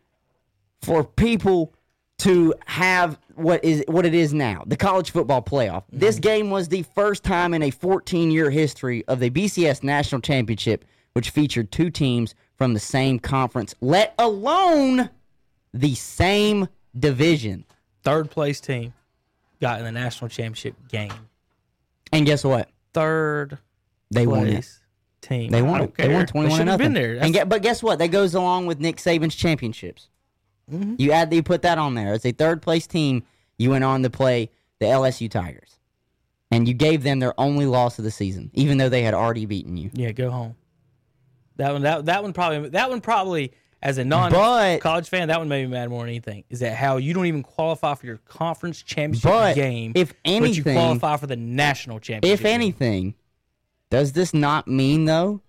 [0.82, 1.74] for people
[2.20, 5.84] to have what is what it is now, the college football playoff.
[5.92, 6.22] This Mm-hmm.
[6.22, 11.30] game was the first time in a 14-year history of the BCS National Championship which
[11.32, 15.10] featured two teams from the same conference, let alone
[15.74, 17.66] the same division.
[18.04, 18.94] Third place team
[19.60, 21.12] got in the national championship game.
[22.14, 22.70] And guess what?
[22.94, 23.58] Third
[24.10, 24.70] They won it.
[25.22, 25.52] team.
[25.52, 25.96] They won it.
[25.98, 26.86] They won twenty one should've nothing.
[26.86, 27.18] been there.
[27.22, 28.00] And get, but guess what?
[28.00, 30.08] That goes along with Nick Saban's championships.
[30.72, 30.96] Mm-hmm.
[30.98, 33.24] You add, you put that on there as a third place team.
[33.58, 34.50] You went on to play
[34.80, 35.78] the LSU Tigers,
[36.50, 39.46] and you gave them their only loss of the season, even though they had already
[39.46, 39.90] beaten you.
[39.94, 40.56] yeah, go home.
[41.58, 41.82] That one.
[41.84, 42.70] That that one probably.
[42.70, 43.54] That one probably.
[43.84, 44.32] As a non
[44.80, 46.44] college fan, that one made me mad more than anything.
[46.52, 49.94] Is that how you don't even qualify for your conference championship But game?
[49.96, 52.40] if but you qualify for the national championship.
[52.40, 53.16] If anything,
[53.90, 55.42] does this not mean though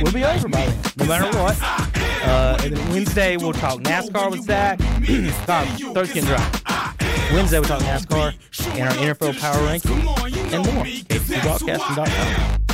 [0.03, 1.57] will be over by then, no matter what.
[1.63, 4.79] Uh, and then Wednesday we'll talk NASCAR with Zach.
[5.47, 6.95] God, throat's getting dry.
[7.33, 8.35] Wednesday we'll talk NASCAR
[8.79, 9.93] and our NFL power ranking
[10.53, 10.85] and more.
[10.85, 12.66] KCBroadcasting.com.